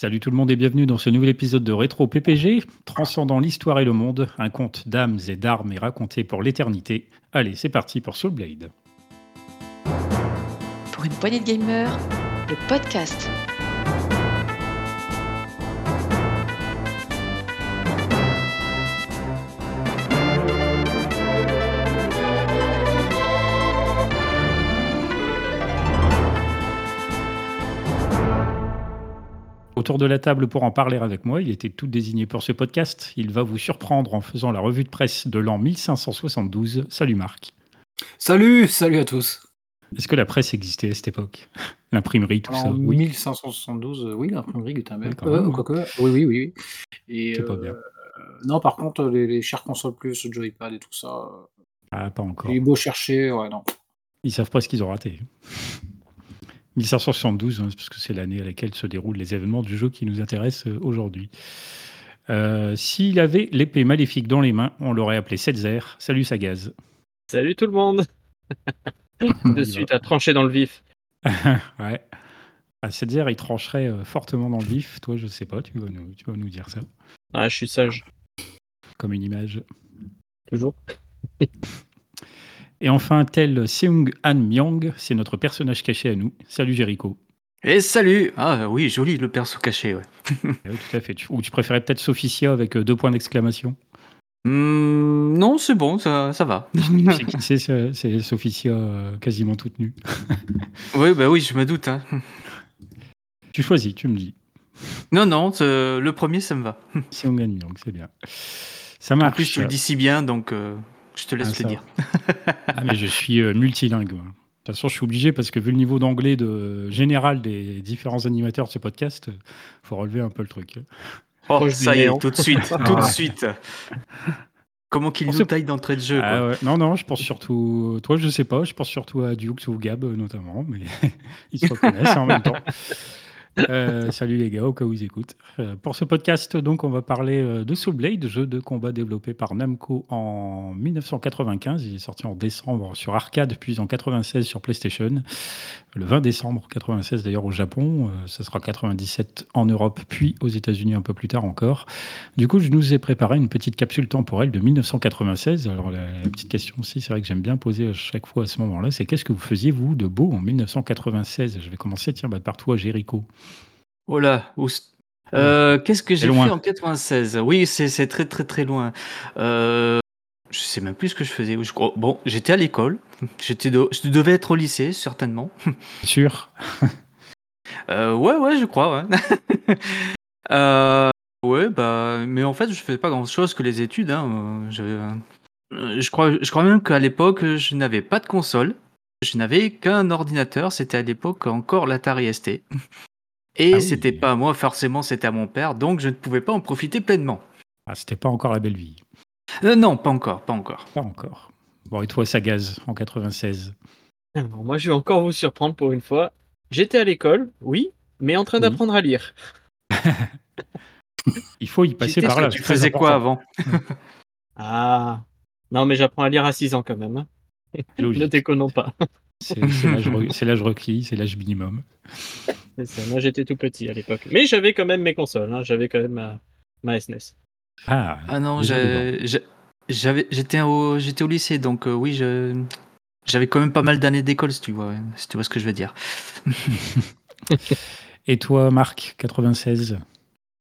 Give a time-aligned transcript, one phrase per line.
[0.00, 3.80] Salut tout le monde et bienvenue dans ce nouvel épisode de Rétro PPG, transcendant l'histoire
[3.80, 7.10] et le monde, un conte d'âmes et d'armes et raconté pour l'éternité.
[7.34, 8.70] Allez, c'est parti pour Soulblade.
[10.90, 11.98] Pour une poignée de gamers,
[12.48, 13.28] le podcast.
[29.80, 32.52] Autour de la table pour en parler avec moi, il était tout désigné pour ce
[32.52, 33.14] podcast.
[33.16, 36.84] Il va vous surprendre en faisant la revue de presse de l'an 1572.
[36.90, 37.52] Salut Marc.
[38.18, 39.42] Salut, salut à tous.
[39.96, 41.48] Est-ce que la presse existait à cette époque?
[41.92, 42.94] L'imprimerie, tout En ça Oui.
[42.98, 45.14] 1572, euh, oui, l'imprimerie Gutenberg.
[45.22, 46.54] Oui, Euh, quoique, oui, oui, oui.
[47.08, 47.70] Et, C'est pas bien.
[47.70, 47.80] euh,
[48.44, 52.22] non, par contre, les, les chères consoles plus, joypad et tout ça, euh, Ah, pas
[52.22, 52.50] encore.
[52.52, 53.62] j'ai beau chercher, ouais, non.
[54.24, 55.20] Ils savent pas ce qu'ils ont raté.
[56.76, 60.06] 1572, hein, parce que c'est l'année à laquelle se déroulent les événements du jeu qui
[60.06, 61.30] nous intéressent euh, aujourd'hui.
[62.28, 65.80] Euh, S'il avait l'épée maléfique dans les mains, on l'aurait appelé Setzer.
[65.98, 66.72] Salut Sagaz.
[67.30, 68.04] Salut tout le monde
[69.44, 70.82] On De suite à trancher dans le vif.
[71.78, 72.00] ouais.
[72.82, 75.00] Ah, Setzer, il trancherait euh, fortement dans le vif.
[75.00, 76.80] Toi, je sais pas, tu vas nous, tu vas nous dire ça,
[77.34, 78.04] Ah, je suis sage,
[78.96, 79.62] comme une image.
[80.50, 80.74] toujours.
[82.80, 86.32] Et enfin, tel Seung Han Myong, c'est notre personnage caché à nous.
[86.48, 87.18] Salut Jericho.
[87.62, 90.02] Et salut Ah oui, joli le perso caché, ouais.
[90.44, 90.52] Oui,
[90.90, 91.14] tout à fait.
[91.28, 93.76] Ou tu préférais peut-être Sophicia avec euh, deux points d'exclamation?
[94.46, 96.70] Hmm, non, c'est bon, ça, ça va.
[97.40, 99.92] C'est Sophicia euh, quasiment toute nue.
[100.94, 101.88] oui, bah oui, je me doute.
[101.88, 102.00] hein.
[103.52, 104.34] Tu choisis, tu me dis.
[105.12, 106.80] Non, non, le premier, ça me va.
[107.10, 108.08] Seung Han Myong, c'est bien.
[108.98, 109.34] Ça En marche.
[109.34, 110.74] plus, tu le dis si bien, donc euh,
[111.22, 111.84] je te laisse Ah, le dire.
[112.66, 114.12] Ah, mais je suis euh, multilingue.
[114.12, 114.22] moi.
[114.24, 114.28] De
[114.72, 118.26] toute façon, je suis obligé parce que vu le niveau d'anglais de général des différents
[118.26, 119.32] animateurs de ce podcast, euh,
[119.82, 120.74] faut relever un peu le truc.
[121.48, 123.10] Oh, ça y est, tout de suite, tout de Ah.
[123.10, 123.46] suite.
[124.88, 126.48] Comment qu'il nous taille d'entrée de jeu, Ah quoi.
[126.48, 126.56] ouais.
[126.62, 128.00] Non, non, je pense surtout.
[128.02, 130.80] Toi, je sais pas, je pense surtout à Dukes ou Gab notamment, mais
[131.52, 132.56] ils se reconnaissent en même temps.
[133.68, 135.36] Euh, salut les gars, au cas où ils écoutent.
[135.58, 138.92] Euh, pour ce podcast, donc, on va parler euh, de Soul Blade, jeu de combat
[138.92, 141.84] développé par Namco en 1995.
[141.84, 145.22] Il est sorti en décembre sur arcade, puis en 96 sur PlayStation.
[145.96, 148.08] Le 20 décembre 96 d'ailleurs au Japon.
[148.08, 151.86] Euh, ce sera 97 en Europe, puis aux États-Unis un peu plus tard encore.
[152.36, 155.68] Du coup, je nous ai préparé une petite capsule temporelle de 1996.
[155.68, 158.44] Alors, la, la petite question aussi, c'est vrai que j'aime bien poser à chaque fois
[158.44, 161.76] à ce moment-là, c'est qu'est-ce que vous faisiez, vous, de beau en 1996 Je vais
[161.76, 163.24] commencer, tiens, bah, par toi, Jericho.
[164.06, 164.52] Oh là,
[165.34, 168.92] euh, qu'est-ce que j'ai fait en 96 Oui, c'est très très très loin.
[169.36, 170.00] Euh,
[170.50, 171.56] je sais même plus ce que je faisais.
[171.96, 172.98] Bon, j'étais à l'école.
[173.22, 175.50] De- je devais être au lycée, certainement.
[176.04, 176.50] Sûr
[177.88, 179.76] Euh, ouais, ouais, je crois, ouais.
[180.50, 181.10] Euh,
[181.44, 184.10] ouais, bah, mais en fait, je faisais pas grand chose que les études.
[184.10, 184.68] Hein.
[184.80, 185.14] euh,
[185.70, 188.74] Je, je, crois, je crois même qu'à l'époque, je n'avais pas de console.
[189.22, 190.72] Je n'avais qu'un ordinateur.
[190.72, 192.48] C'était à l'époque encore l'Atari ST.
[192.48, 192.62] Et
[193.74, 193.82] Ah oui.
[193.82, 195.74] c'était pas à moi, forcément, c'était à mon père.
[195.76, 197.40] Donc, je ne pouvais pas en profiter pleinement.
[197.86, 198.96] ah, C'était pas encore la belle vie.
[199.62, 200.86] Euh, non, pas encore, pas encore.
[200.94, 201.49] Pas encore.
[201.88, 203.74] Bon, et toi, Sagaz, en 96
[204.34, 206.32] Alors, moi, je vais encore vous surprendre pour une fois.
[206.70, 208.62] J'étais à l'école, oui, mais en train Oui.
[208.62, 209.34] d'apprendre à lire.
[211.60, 212.48] Il faut y passer par là.
[212.48, 213.40] Tu faisais quoi avant?
[214.56, 215.22] Ah
[215.70, 217.16] Non, mais j'apprends à lire à 6 ans quand même.
[217.16, 217.26] hein.
[217.98, 218.94] Ne déconnons pas.
[219.42, 221.82] C'est l'âge re- c'est l'âge requis, c'est l'âge minimum.
[222.84, 224.26] Ça, moi, j'étais tout petit à l'époque.
[224.30, 225.52] Mais j'avais quand même mes consoles.
[225.52, 225.62] hein.
[225.62, 226.40] J'avais quand même ma,
[226.82, 227.34] ma E SNES.
[227.86, 229.26] Ah, Ah non, j'ai-
[229.92, 232.60] j'avais, j'étais au, j'étais au lycée, donc euh, oui, je,
[233.26, 235.60] j'avais quand même pas mal d'années d'école, si tu vois, si tu vois ce que
[235.60, 235.94] je veux dire.
[238.26, 239.98] Et toi, Marc, 96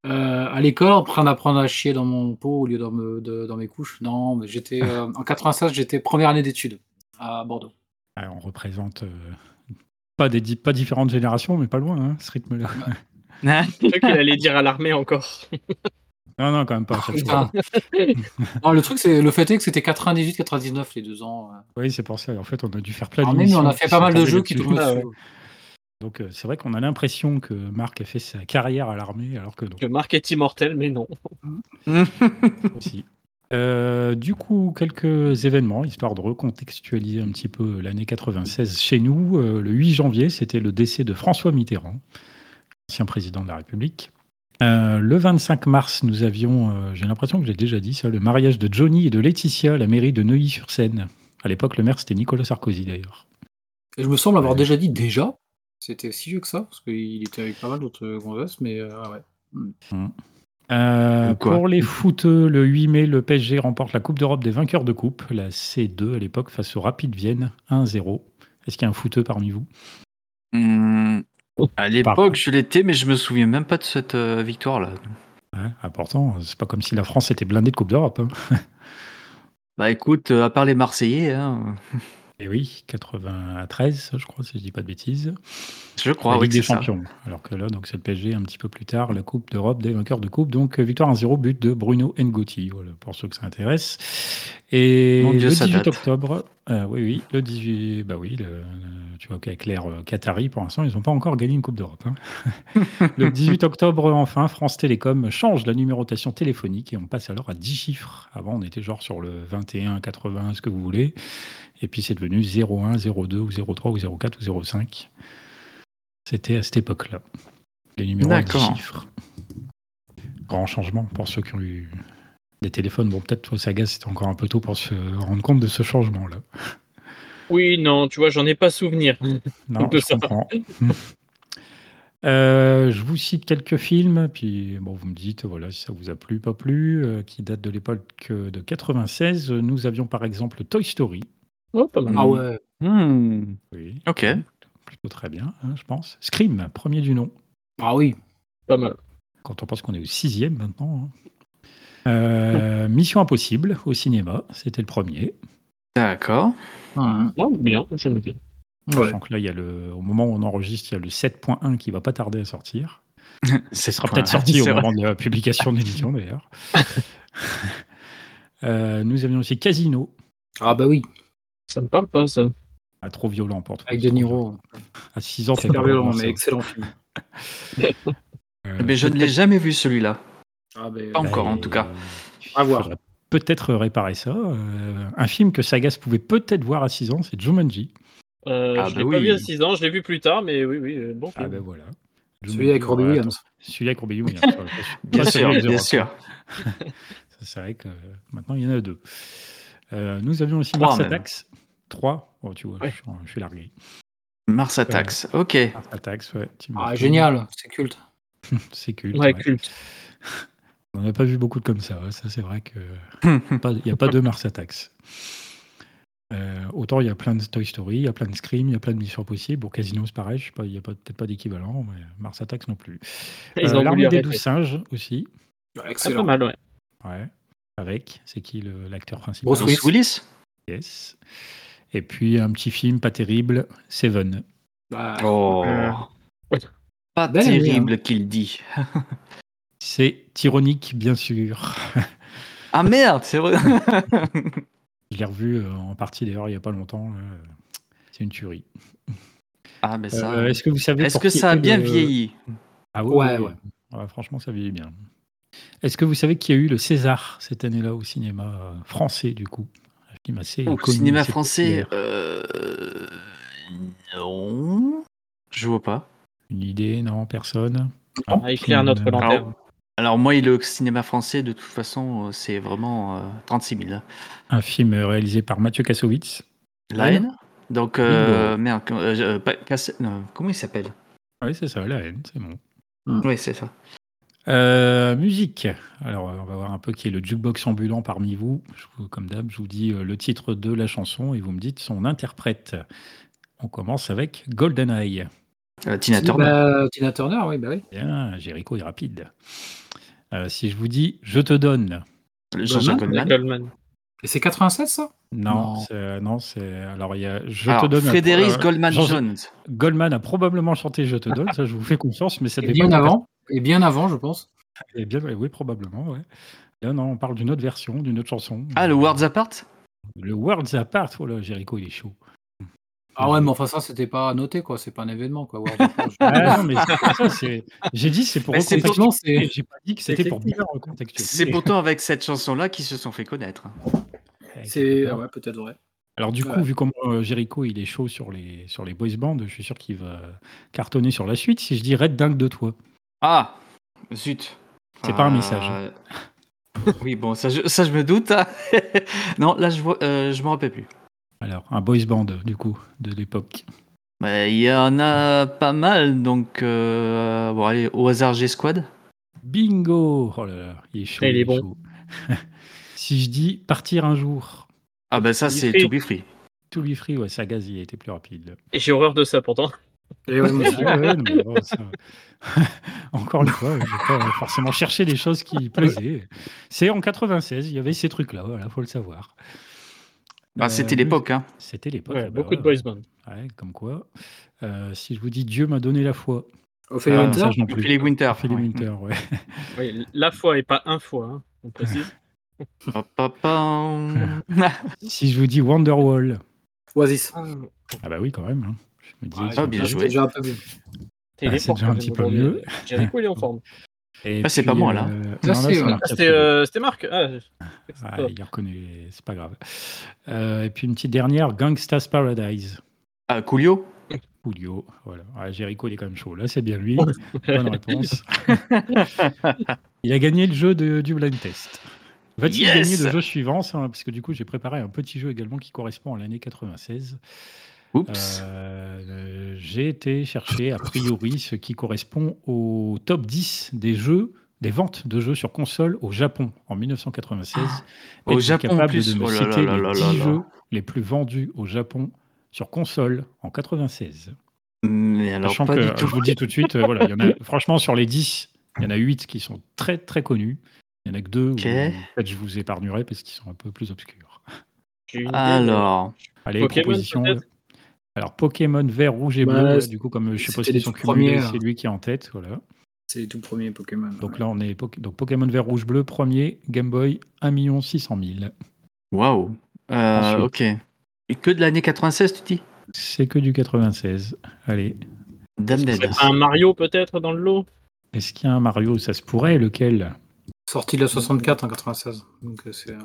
[0.05, 3.19] Euh, à l'école, en train d'apprendre à chier dans mon pot au lieu dans, me-
[3.21, 3.99] de- dans mes couches.
[4.01, 6.79] Non, mais j'étais euh, en 96, j'étais première année d'études
[7.19, 7.71] à Bordeaux.
[8.15, 9.09] Ah, On représente euh,
[10.17, 12.69] pas, des, pas différentes générations, mais pas loin, hein, ce rythme-là.
[13.43, 15.45] Je crois qu'il allait dire à l'armée encore.
[16.39, 17.03] Non, non, quand même pas.
[18.63, 21.51] non, le truc, c'est le fait est que c'était 98-99 les deux ans.
[21.75, 22.33] Oui, c'est pour ça.
[22.33, 24.25] En fait, on a dû faire plein même, d'émissions on a fait pas mal de
[24.25, 25.05] jeux qui Ah dessus.
[26.01, 29.37] Donc, euh, c'est vrai qu'on a l'impression que Marc a fait sa carrière à l'armée,
[29.37, 29.75] alors que non.
[29.75, 31.07] Que Marc est immortel, mais non.
[32.77, 33.03] aussi.
[33.51, 39.39] Euh, du coup, quelques événements, histoire de recontextualiser un petit peu l'année 96 chez nous.
[39.39, 41.99] Euh, le 8 janvier, c'était le décès de François Mitterrand,
[42.89, 44.11] ancien président de la République.
[44.61, 48.19] Euh, le 25 mars, nous avions, euh, j'ai l'impression que j'ai déjà dit ça, le
[48.19, 51.07] mariage de Johnny et de Laetitia à la mairie de Neuilly-sur-Seine.
[51.43, 53.25] À l'époque, le maire, c'était Nicolas Sarkozy d'ailleurs.
[53.97, 55.37] Et je me semble avoir déjà dit déjà.
[55.79, 58.89] C'était si vieux que ça, parce qu'il était avec pas mal d'autres gonzesses, mais euh,
[59.01, 59.97] ah ouais.
[60.71, 64.51] Euh, Quoi pour les footeux, le 8 mai, le PSG remporte la Coupe d'Europe des
[64.51, 68.21] vainqueurs de coupe, la C2 à l'époque, face au Rapid Vienne, 1-0.
[68.67, 69.65] Est-ce qu'il y a un footeux parmi vous?
[70.53, 71.21] Hmm,
[71.77, 74.89] à l'époque, je l'étais, mais je me souviens même pas de cette euh, victoire-là.
[75.55, 78.19] Ouais, Important, c'est pas comme si la France était blindée de Coupe d'Europe.
[78.51, 78.57] hein.
[79.77, 81.75] Bah écoute, euh, à part les Marseillais, hein,
[82.41, 85.33] Et oui, 93, je crois, si je dis pas de bêtises.
[86.01, 86.75] je crois, la oui, Ligue des ça.
[86.75, 87.03] Champions.
[87.25, 89.83] Alors que là, donc c'est le PSG un petit peu plus tard, la Coupe d'Europe
[89.83, 90.49] des vainqueurs de coupe.
[90.49, 93.97] Donc victoire 1-0, but de Bruno Ngoti, voilà, pour ceux que ça intéresse.
[94.71, 95.87] Et Mon Dieu, le ça 18 date.
[95.87, 100.01] octobre, euh, oui, oui, le 18, bah oui, le- le- tu vois qu'avec l'ère euh,
[100.05, 102.05] Qatari, pour l'instant, ils n'ont pas encore gagné une Coupe d'Europe.
[102.05, 102.15] hein.
[103.17, 107.53] le 18 octobre, enfin, France Télécom change la numérotation téléphonique et on passe alors à
[107.53, 108.29] 10 chiffres.
[108.31, 111.13] Avant, on était genre sur le 21, 80, ce que vous voulez.
[111.81, 115.09] Et puis c'est devenu 01, 02 ou 03 ou 04 ou 05.
[116.27, 117.21] C'était à cette époque-là.
[117.97, 118.75] Les numéros 10 D'accord.
[118.75, 119.07] chiffres.
[120.47, 121.89] Grand changement pour ceux qui ont eu
[122.61, 123.09] des téléphones.
[123.09, 125.83] Bon, peut-être toi, Saga, c'était encore un peu tôt pour se rendre compte de ce
[125.83, 126.37] changement-là.
[127.49, 129.17] Oui, non, tu vois, j'en ai pas souvenir.
[129.69, 130.15] Non, peu je ça.
[130.15, 130.47] comprends.
[132.25, 136.09] Euh, je vous cite quelques films, puis bon, vous me dites voilà si ça vous
[136.09, 139.51] a plu, pas plu, euh, qui datent de l'époque euh, de 96.
[139.51, 141.21] Nous avions par exemple Toy Story.
[141.73, 142.13] Oh, pas mal.
[142.17, 142.59] Ah ouais.
[142.81, 144.25] Hmm, Oui, Ok.
[144.85, 146.17] plutôt très bien, hein, je pense.
[146.21, 147.29] Scream, premier du nom.
[147.81, 148.15] Ah oui.
[148.67, 148.95] Pas mal.
[149.43, 151.09] Quand on pense qu'on est au sixième maintenant.
[151.11, 151.29] hein.
[152.07, 155.35] Euh, Mission Impossible au cinéma, c'était le premier.
[155.95, 156.53] D'accord.
[156.95, 158.33] Oh, bien, j'aime bien.
[158.87, 159.05] Ouais.
[159.05, 160.99] Sachant que là, il y a le, au moment où on enregistre, il y a
[160.99, 163.03] le 7.1 qui va pas tarder à sortir.
[163.71, 164.73] Ce sera peut-être sorti au vrai.
[164.73, 166.49] moment de la publication de l'émission d'ailleurs.
[168.63, 170.13] Euh, nous avions aussi Casino,
[170.59, 171.01] Ah bah oui.
[171.69, 172.49] Ça me parle pas, ça.
[173.01, 173.87] Ah, trop violent pour toi.
[173.89, 174.55] Avec De Niro.
[175.15, 176.27] À 6 ans, t'as Super pas violent, mais ça.
[176.27, 176.85] excellent film.
[178.67, 180.19] Euh, Mais je ne l'ai jamais vu celui-là.
[180.75, 181.87] Ah bah, Pas encore, en euh, tout cas.
[182.55, 182.89] À voir.
[183.29, 184.31] Peut-être réparer ça.
[184.31, 187.93] Euh, un film que Sagas pouvait peut-être voir à 6 ans, c'est Jumanji.
[188.47, 189.23] Euh, Ah, je bah l'ai pas oui.
[189.23, 191.59] vu à 6 ans, je l'ai vu plus tard, mais oui, oui, bon Ah ben
[191.59, 191.83] voilà.
[192.45, 193.39] Celui avec Robbie Williams.
[193.59, 194.55] Celui avec Robbie Williams.
[195.03, 196.07] Bien Pas sûr, bien sûr.
[196.57, 197.87] Ça, C'est vrai que
[198.31, 198.99] maintenant, il y en a deux.
[199.93, 200.99] Euh, nous avions aussi Mars.
[200.99, 201.45] Attacks.
[201.89, 202.37] Trois.
[202.43, 202.89] Oh, tu vois, Ouais.
[202.91, 203.71] je, suis- je suis largué.
[204.47, 205.27] Mars Attacks.
[205.33, 205.57] Ok.
[205.73, 206.49] Mars Attacks, ouais.
[206.75, 207.97] Ah génial, c'est culte.
[208.71, 209.17] C'est culte.
[209.17, 209.41] Ouais, ouais.
[209.41, 209.69] culte.
[210.95, 211.99] On n'a pas vu beaucoup de comme ça.
[212.01, 212.11] ouais.
[212.11, 212.79] Ça, c'est vrai que
[213.57, 214.91] pas- il n'y a pas de Mars Attacks.
[216.31, 218.69] Euh, autant il y a plein de Toy Story, il y a plein de Scream,
[218.69, 219.59] il y a plein de Missions Possibles.
[219.61, 220.43] Pour Casino, c'est pareil.
[220.55, 222.99] pas, Il n'y a pas- peut-être pas d'équivalent, mais Mars Attacks non plus.
[223.57, 225.27] Ils Euh, L'armée des douze singes aussi.
[225.77, 226.23] Ah, pas Excellent.
[226.23, 226.55] mal, ouais.
[227.03, 227.27] Ouais.
[227.79, 230.21] Avec, c'est qui le- l'acteur principal Bruce Bruce Willis
[230.67, 231.17] Yes.
[231.93, 234.43] Et puis un petit film pas terrible, Seven.
[234.91, 235.63] Bah, Oh.
[235.65, 235.91] Euh.
[237.15, 238.61] Pas terrible qu'il dit.
[239.79, 241.75] C'est ironique, bien sûr.
[242.71, 243.57] Ah merde, c'est vrai.
[245.11, 247.09] Je l'ai revu euh, en partie d'ailleurs il n'y a pas longtemps.
[247.09, 247.19] là.
[248.11, 248.63] C'est une tuerie.
[249.81, 250.31] ah mais ça.
[250.33, 252.31] Euh, Est-ce que vous savez Est-ce que ça a bien le- vieilli?
[252.93, 253.53] Ah Ouais, ouais, ouais.
[253.93, 254.07] ouais.
[254.07, 254.93] franchement, ça vieillit bien.
[255.81, 258.73] Est-ce que vous savez qu'il y a eu le César cette année-là au cinéma euh,
[258.83, 259.67] français, du coup?
[260.11, 263.07] Un film assez Au connu, cinéma assez français euh...
[264.15, 265.03] Non.
[265.51, 266.09] Je vois pas.
[266.49, 267.89] Une idée Non, personne?
[268.27, 269.31] Ah, éclaire notre euh, lanterne.
[269.31, 269.53] Alors,
[269.97, 274.01] alors moi, et le cinéma français, de toute façon, euh, c'est vraiment euh, 36 000.
[274.49, 276.41] Un film réalisé par Mathieu Kassovitz.
[276.91, 277.31] La haine
[277.69, 278.83] Donc, euh, merde,
[279.43, 280.91] pas- Cass- non, comment il s'appelle?
[281.45, 282.57] Oui, c'est ça, La haine, c'est bon.
[283.23, 283.71] Oui, c'est ça.
[284.47, 285.67] Euh, musique.
[286.03, 288.61] Alors, euh, on va voir un peu qui est le jukebox ambulant parmi vous.
[288.75, 291.59] Je comme d'hab, je vous dis euh, le titre de la chanson et vous me
[291.59, 292.75] dites son interprète.
[293.61, 295.27] On commence avec GoldenEye.
[295.87, 296.45] Euh, Tina Turner.
[296.45, 297.83] bah, Tina Turner, oui, bah oui.
[297.91, 299.27] Bien, Jericho est rapide.
[300.33, 302.03] Euh, si je vous dis je te donne.
[302.57, 303.69] Jean-Jacques Goldman.
[304.23, 305.09] Et c'est 87 ça?
[305.31, 305.75] Non,
[306.21, 306.39] Non.
[306.39, 308.01] c'est- alors il y a je Alors, te donne.
[308.01, 309.35] Frédéric euh, Goldman Jones.
[309.69, 312.89] Goldman a probablement chanté Je te donne, ça je vous fais confiance, mais ça bien
[312.89, 313.27] pas avant.
[313.49, 314.49] Et bien avant, je pense.
[314.95, 316.21] Eh bien, oui, probablement, ouais.
[316.81, 318.65] Là, non, on parle d'une autre version, d'une autre chanson.
[318.75, 319.49] Ah, le Worlds Apart?
[320.15, 322.13] Le Worlds Apart, oh là, Jericho, il est chaud.
[323.21, 324.77] Ah ouais, mais enfin ça, c'était pas noté, quoi.
[324.77, 325.61] C'est pas un événement, quoi.
[326.21, 326.75] Ah, non, mais
[327.93, 331.45] j'ai dit c'est pour recontextualiser, J'ai pas dit que c'était pour bien recontextualiser.
[331.45, 333.63] C'est pourtant avec cette chanson-là qu'ils se sont fait connaître.
[334.63, 335.75] C'est ah ouais, peut-être vrai.
[336.15, 339.15] Alors du coup, vu comment euh, Jericho il est chaud sur les sur les boys
[339.17, 340.21] bands, je suis sûr qu'il va
[340.71, 341.59] cartonner sur la suite.
[341.59, 342.73] Si je dis Red dingue de toi,
[343.21, 343.55] Ah
[344.13, 344.57] Zut
[345.03, 345.63] C'est pas un Ah, message.
[347.01, 348.31] Oui, bon, ça je, ça, je me doute.
[348.31, 348.45] hein.
[349.37, 350.87] non, là, je vois, euh, je me rappelle plus.
[351.41, 353.65] alors un boys band du coup de l'époque.
[354.21, 358.85] Bah, Il y en a pas mal, donc euh, bon, allez, au hasard G-Squad.
[359.43, 361.25] Bingo Oh là là, il est chaud.
[361.25, 361.59] Il est est bon.
[361.59, 361.77] chaud.
[362.95, 364.67] si je dis partir un jour,
[365.11, 365.73] Ah bah ça c'est.
[365.73, 366.23] To Be Free.
[366.69, 368.55] to be free, ouais, Sagaz, il a été plus rapide.
[368.71, 369.71] Et j'ai horreur de ça pourtant.
[370.27, 370.49] Et ouais.
[370.85, 371.77] Ah ouais, non, mais bon, ça-
[373.11, 376.27] Encore une fois, je vais pas forcément chercher des choses qui plaisaient.
[376.69, 379.35] C'est en 96, il y avait ces trucs-là, voilà, faut le savoir.
[380.55, 381.43] Bah, Euh, c'était l'époque, hein.
[381.57, 382.15] C'était l'époque.
[382.15, 383.01] Ouais, bah beaucoup de ouais, boys band.
[383.27, 384.07] ouais, comme quoi.
[384.63, 386.45] Euh, si je vous dis Dieu m'a donné la foi.
[386.89, 387.81] Ophélie Ah, Winter plus.
[387.83, 388.27] Philip Winter.
[388.27, 388.61] Ophélie ouais.
[388.61, 389.15] Winter, ouais.
[389.77, 392.11] Oui, la fois et pas un fois, hein, on précise.
[395.01, 396.39] Si je vous dis Wonderwall.
[396.95, 397.31] Oasis.
[398.03, 398.63] Ah bah oui, quand même.
[398.69, 398.75] hein.
[399.21, 400.03] Je me dis, Ouais, Ah, bien joué.
[400.05, 400.41] déjà un peu.
[401.37, 402.61] T'es Ah, c'est déjà un petit peu mieux.
[402.85, 403.59] Jericho, il est en forme.
[404.43, 405.07] Ah, c'est pas moi, là.
[405.09, 405.51] euh, euh,
[405.93, 407.29] a c'était euh, Marc ah,
[408.03, 409.55] Ah, il a reconnu, c'est pas grave.
[410.27, 412.81] Euh, et puis une petite dernière, Gangsta's Paradise.
[413.29, 413.85] Ah, Coolio?
[414.45, 415.23] Julio, voilà.
[415.37, 416.35] Ah, Jericho, il est quand même chaud.
[416.35, 416.97] Là, c'est bien lui.
[417.47, 418.23] Bonne réponse.
[420.03, 421.81] il a gagné le jeu de- du blind test.
[422.37, 425.19] Va-t-il Yes gagner le jeu suivant ça, Parce que du coup, j'ai préparé un petit
[425.19, 427.17] jeu également qui correspond à l'année 96.
[427.93, 428.41] Oups.
[428.43, 434.69] Euh, j'ai été chercher a priori ce qui correspond au top 10 des jeux, des
[434.71, 437.63] ventes de jeux sur console au Japon en 1996.
[438.25, 440.13] au Êtes-vous Japon capable plus de me Oh là citer là les là 10 là
[440.13, 440.23] là.
[440.23, 440.41] jeux
[440.71, 442.11] les plus vendus au Japon
[442.51, 444.35] sur console en 96
[444.83, 446.07] Mais alors, Sachant pas que, du euh, je tout.
[446.07, 448.05] vous le dis tout de suite, euh, voilà, il y en a, franchement, sur les
[448.05, 450.57] 10, il y en a 8 qui sont très très connus.
[451.05, 451.63] Il y en a que deux où Ok.
[451.63, 454.41] peut-être je vous épargnerai parce qu'ils sont un peu plus obscurs.
[455.33, 456.13] Alors,
[456.45, 457.23] Allez, Pokémon, proposition.
[458.19, 460.79] Alors, Pokémon vert, rouge et Bah, bleu, c'est- du coup, comme je sais pas les
[460.79, 461.03] sont cumulés,
[461.35, 461.59] premiers, c'est hein.
[461.61, 462.29] lui qui est en tête.
[462.33, 462.59] Voilà.
[463.07, 464.09] C'est les tout premiers Pokémon.
[464.21, 464.39] Donc ouais.
[464.39, 468.51] là, on est donc Pokémon vert, rouge, bleu, premier, Game Boy, 1 600 000.
[469.11, 469.55] waouh.
[469.91, 470.61] Euh, ok.
[470.61, 472.61] Et que de l'année 96, tu dis?
[472.93, 474.37] C'est que du 96.
[474.67, 474.97] Allez,
[475.59, 475.83] Dame
[476.21, 477.65] un Mario peut-être dans le lot?
[478.13, 478.97] Est-ce qu'il y a un Mario?
[478.97, 480.13] Ça se pourrait, lequel?
[480.69, 482.25] Sorti de la 64 en 96.
[482.41, 482.99] Donc euh, c'est euh,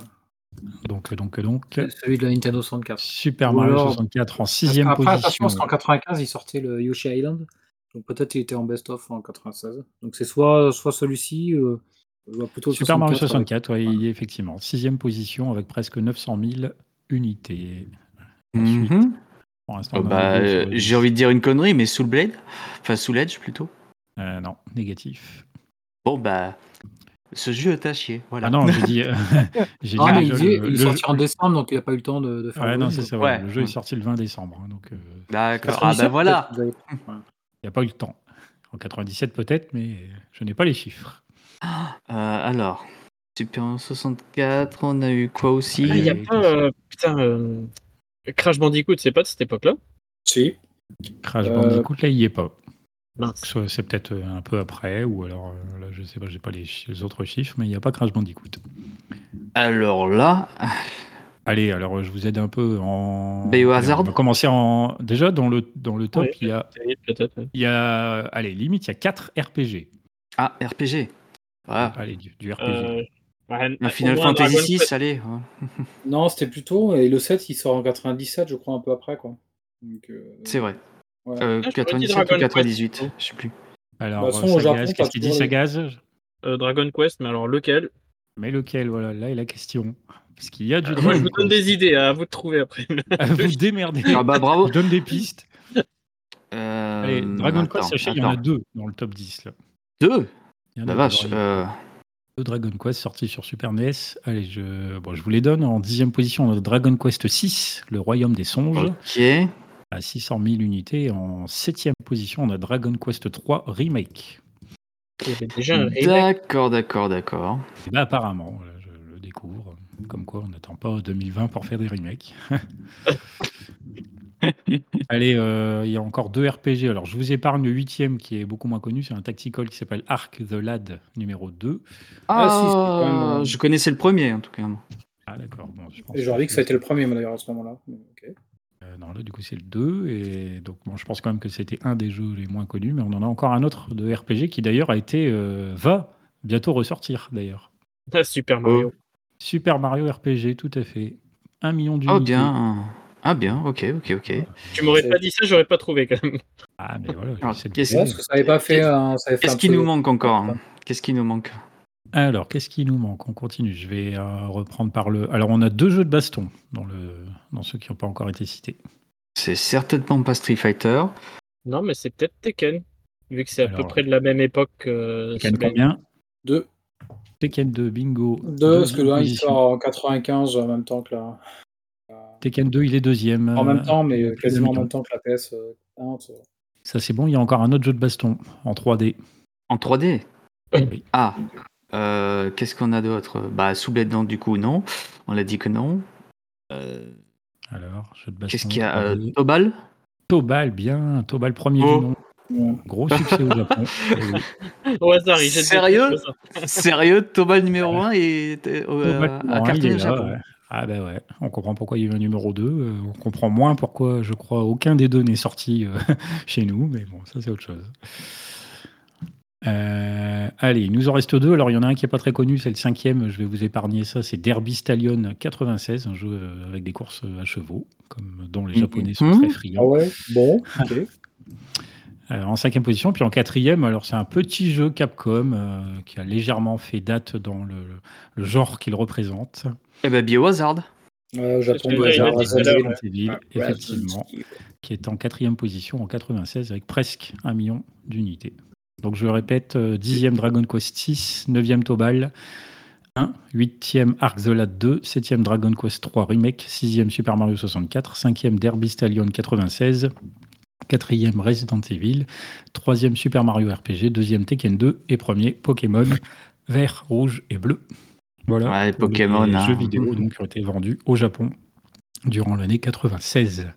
[0.89, 2.99] Donc, donc, donc, c'est celui de la Nintendo 64.
[3.01, 5.19] Super Mario alors- 64 en sixième Après, position.
[5.19, 7.47] attention, parce qu'en 95, il sortait le Yoshi Island.
[7.95, 9.85] Donc peut-être il était en best-of en 96.
[10.03, 11.77] Donc c'est soit, soit celui-ci, euh,
[12.29, 15.99] euh, plutôt le Super Mario 64, 64, ouais, il est effectivement sixième position avec presque
[15.99, 16.73] 900 000
[17.09, 17.89] unités.
[18.57, 19.13] Ensuite, Mhm.
[19.67, 22.33] Pour l'instant, Oh, bah, euh, j'ai envie de dire une connerie, mais Soul Blade
[22.83, 23.69] Enfin, Soul Edge plutôt?
[24.19, 25.47] Euh, non, négatif.
[26.05, 26.59] Bon, bah,
[27.35, 28.23] ce jeu est à chier.
[28.31, 28.47] Voilà.
[28.47, 29.03] Ah non, j'ai dit.
[29.03, 29.13] euh,
[29.83, 31.83] j'ai Ah, dit mais le il, jeu- est le- sorti en décembre, donc il n'a
[31.83, 33.03] pas eu le temps de, de faire Ouais, non, jeu.
[33.03, 33.19] c'est ça.
[33.19, 33.41] Ouais.
[33.43, 34.97] Le jeu est sorti le 20 décembre, hein, donc euh,
[35.31, 35.75] D'accord.
[35.83, 36.51] Ah, 97, bah voilà.
[36.59, 36.65] il
[37.63, 38.17] n'y a pas eu le temps.
[38.73, 39.99] En 97 peut-être, mais
[40.33, 41.23] je n'ai pas les chiffres.
[41.65, 41.69] Euh,
[42.09, 42.85] alors,
[43.39, 45.87] Super 64, on a eu quoi aussi?
[45.91, 46.35] Ah, il y a pas.
[46.45, 47.63] euh, putain, euh,
[48.37, 49.75] Crash Bandicoot, c'est pas de cette époque-là?
[50.25, 50.55] Si.
[51.23, 52.51] Crash Euh, Bandicoot, là, il n'y est pas.
[53.17, 53.55] Mince.
[53.69, 56.51] C'est peut-être euh, un peu après, ou alors, euh, là, je sais pas, j'ai pas
[56.51, 58.51] les, autres chiffres, mais il n'y a pas Crash Bandicoot.
[59.55, 60.49] Alors là,
[61.47, 63.47] Allez, alors je vous aide un peu en.
[63.49, 64.97] Mais au Allez, hasard On va commencer en.
[65.01, 66.69] Déjà, dans le, dans le top, il, y a,
[67.53, 68.21] il y a.
[68.33, 69.89] Allez, limite, il y a 4 RPG.
[70.39, 71.09] ah, RPG.
[71.67, 71.93] Voilà.
[71.97, 72.63] Allez, du, du RPG.
[72.63, 73.03] Euh,
[73.49, 74.93] Un Final moins Fantasy Dragon 6, Quest.
[74.93, 75.21] allez.
[76.07, 76.95] Non, c'était plutôt.
[76.97, 79.17] Et le 7, il sort en 97, je crois, un peu après.
[79.19, 79.37] quoi.
[79.85, 80.77] Euh, C'est vrai.
[81.27, 81.43] Ouais.
[81.43, 83.13] Euh, Ah, 97 ou Dragon Quest, 98, plutôt.
[83.19, 83.51] je sais plus.
[84.01, 85.79] alors, Sagaz, Japon, qu'est-ce qu'il dit, Sagaz
[86.45, 87.91] Euh, Dragon Quest, mais alors lequel?
[88.39, 89.95] Mais lequel Voilà, là est la question.
[90.37, 91.65] Parce qu'il y a du Euh, Moi, je vous donne Quest.
[91.65, 92.87] des idées, à vous de trouver après.
[93.19, 94.03] À vous démerder.
[94.15, 94.67] Ah bah bravo.
[94.69, 95.47] Je donne des pistes.
[96.55, 99.45] Euh, Allez, Dragon attends, Quest, sachez, il y en a deux dans le top 10.
[99.47, 99.53] Là.
[100.01, 100.29] Deux?
[100.77, 101.27] Il y en a La deux, vache.
[101.33, 101.65] euh,
[102.37, 103.93] deux Dragon Quest sortis sur Super NES.
[104.25, 105.65] Allez, je, bon, je vous les donne.
[105.65, 109.21] En dixième position, on a Dragon Quest 6, Le Royaume des Songes, Ok.
[109.95, 111.11] À 600 000 unités.
[111.11, 114.41] En septième position, on a Dragon Quest 3 Remake.
[115.23, 116.07] Il y avait déjà un remake.
[116.07, 117.61] D'accord, d'accord, d'accord.
[117.87, 119.77] Et ben, apparemment, je le découvre.
[120.09, 122.35] Comme quoi, on n'attend pas 2020 pour faire des remakes.
[125.09, 126.91] Allez, euh, il y a encore deux RPG.
[126.91, 129.03] Alors, je vous épargne le huitième qui est beaucoup moins connu.
[129.03, 131.81] C'est un tactical qui s'appelle Ark the Lad numéro 2.
[132.29, 134.65] Ah, si, c'est quand même, euh, Je connaissais le premier en tout cas.
[135.27, 135.69] Ah, d'accord.
[135.69, 137.51] Bon, je pense Et j'aurais dit que ça a été le premier, d'ailleurs, à ce
[137.53, 137.79] moment-là.
[137.87, 138.25] Mais, ok.
[138.29, 138.33] Euh,
[138.99, 140.09] non, là, du coup, c'est le 2.
[140.09, 142.93] Et donc, bon, je pense quand même que c'était un des jeux les moins connus.
[142.93, 145.29] Mais on en a encore un autre de RPG qui, d'ailleurs, a été.
[145.31, 147.71] euh, va bientôt ressortir, d'ailleurs.
[148.13, 148.93] Ah, Super Mario.
[149.39, 151.17] Super Mario RPG, tout à fait.
[151.63, 152.17] Un million d'unités.
[152.17, 152.85] Oh bien.
[153.27, 154.35] Ah bien, ok, ok, ok.
[154.75, 156.39] Tu m'aurais pas dit ça, j'aurais pas trouvé quand même.
[156.77, 157.33] Ah, mais voilà.
[157.73, 158.83] Qu'est-ce- que ça n'avait pas fait.
[158.83, 160.57] avait Qu'est-ce qui nous manque encore hein?
[160.85, 161.51] Qu'est-ce qui nous manque?
[162.17, 163.29] Alors, qu'est-ce qui nous manque?
[163.29, 163.75] On continue.
[163.75, 165.29] Je vais euh, reprendre par le.
[165.33, 167.27] Alors, on a deux jeux de baston dans, le...
[167.53, 168.77] dans ceux qui n'ont pas encore été cités.
[169.37, 171.07] C'est certainement pas Street Fighter.
[171.67, 172.85] Non, mais c'est peut-être Tekken.
[173.31, 175.33] Vu que c'est à peu Alors, près de la même époque que.
[175.35, 175.71] Tekken Smash.
[175.71, 175.99] combien?
[176.45, 176.69] Deux.
[177.41, 178.39] Tekken 2, bingo.
[178.45, 181.41] Deux, parce que le 1 il sort en 95 en même temps que la.
[182.39, 183.49] Tekken 2, il est deuxième.
[183.49, 185.53] En euh, même temps, mais quasiment en même temps que la PS.
[185.53, 186.43] euh, 1, tu vois.
[186.85, 187.27] Ça, c'est bon.
[187.27, 189.17] Il y a encore un autre jeu de baston en 3D.
[189.69, 190.21] En 3D
[190.75, 191.03] Oui.
[191.13, 191.35] Ah,
[191.95, 193.41] euh, qu'est-ce qu'on a d'autre?
[193.41, 194.83] Bah, sous Blade, du coup, non.
[195.27, 196.01] On l'a dit que non.
[196.73, 197.05] Euh,
[197.71, 198.47] Alors, de baston.
[198.49, 198.97] qu'est-ce qu'il y a?
[198.99, 199.33] Euh, 3D.
[199.35, 199.73] Tobal?
[200.29, 201.25] Tobal, bien.
[201.27, 201.99] Tobal, premier Oh.
[201.99, 202.17] du nom.
[202.51, 202.75] Ouais.
[202.87, 203.85] Gros succès au Japon.
[204.87, 204.97] Eh.
[205.01, 206.17] Au hasard, il Sérieux.
[206.67, 210.25] Sérieux, Tobal numéro 1 et euh, Tobal, à est au Japon.
[210.31, 210.37] ouais.
[210.77, 212.63] Ah ben ouais, on comprend pourquoi il y a eu un numéro 2.
[212.65, 215.97] euh, on comprend moins pourquoi, je crois, aucun des deux n'est sorti euh,
[216.47, 217.85] chez nous, mais bon, ça c'est autre chose.
[219.67, 221.53] Euh, allez, il nous en reste deux.
[221.55, 223.39] Alors il y en a un qui est pas très connu, c'est le cinquième, je
[223.39, 227.45] vais vous épargner ça, c'est Derby Stallion 96, un jeu euh, avec des courses à
[227.45, 228.81] chevaux, comme dont les Mhm.
[228.81, 229.85] Japonais sont très Ah friands.
[229.87, 230.93] ouais, bon, ok.
[232.31, 236.19] Euh, en cinquième position, puis en quatrième, alors c'est un petit jeu Capcom euh, qui
[236.19, 237.75] a légèrement fait date dans le,
[238.35, 239.67] le genre qu'il représente.
[240.05, 240.77] Eh ben, Biohazard.
[241.37, 242.31] Euh, Japon, ouais, Ah,
[243.55, 244.25] effectivement,
[244.81, 248.55] qui est en quatrième position en 96 avec presque un million d'unités.
[249.03, 252.33] Donc je le répète, euh, dixième Dragon Quest 6, neuvième Tobal
[253.17, 258.17] 1, huitième Ark the Lad 2, septième Dragon Quest 3 Remake, sixième Super Mario 64,
[258.17, 260.11] cinquième Derby Stallion 96,
[260.89, 262.27] quatrième Resident Evil,
[262.73, 266.05] troisième Super Mario RPG, deuxième Tekken 2 et premier Pokémon
[266.69, 267.81] vert, rouge et bleu.
[268.47, 268.71] Voilà.
[268.71, 269.67] Ouais, pour Pokémon, Les hein.
[269.67, 271.51] jeux vidéo donc, qui ont été vendus au Japon
[272.27, 273.69] durant l'année 96.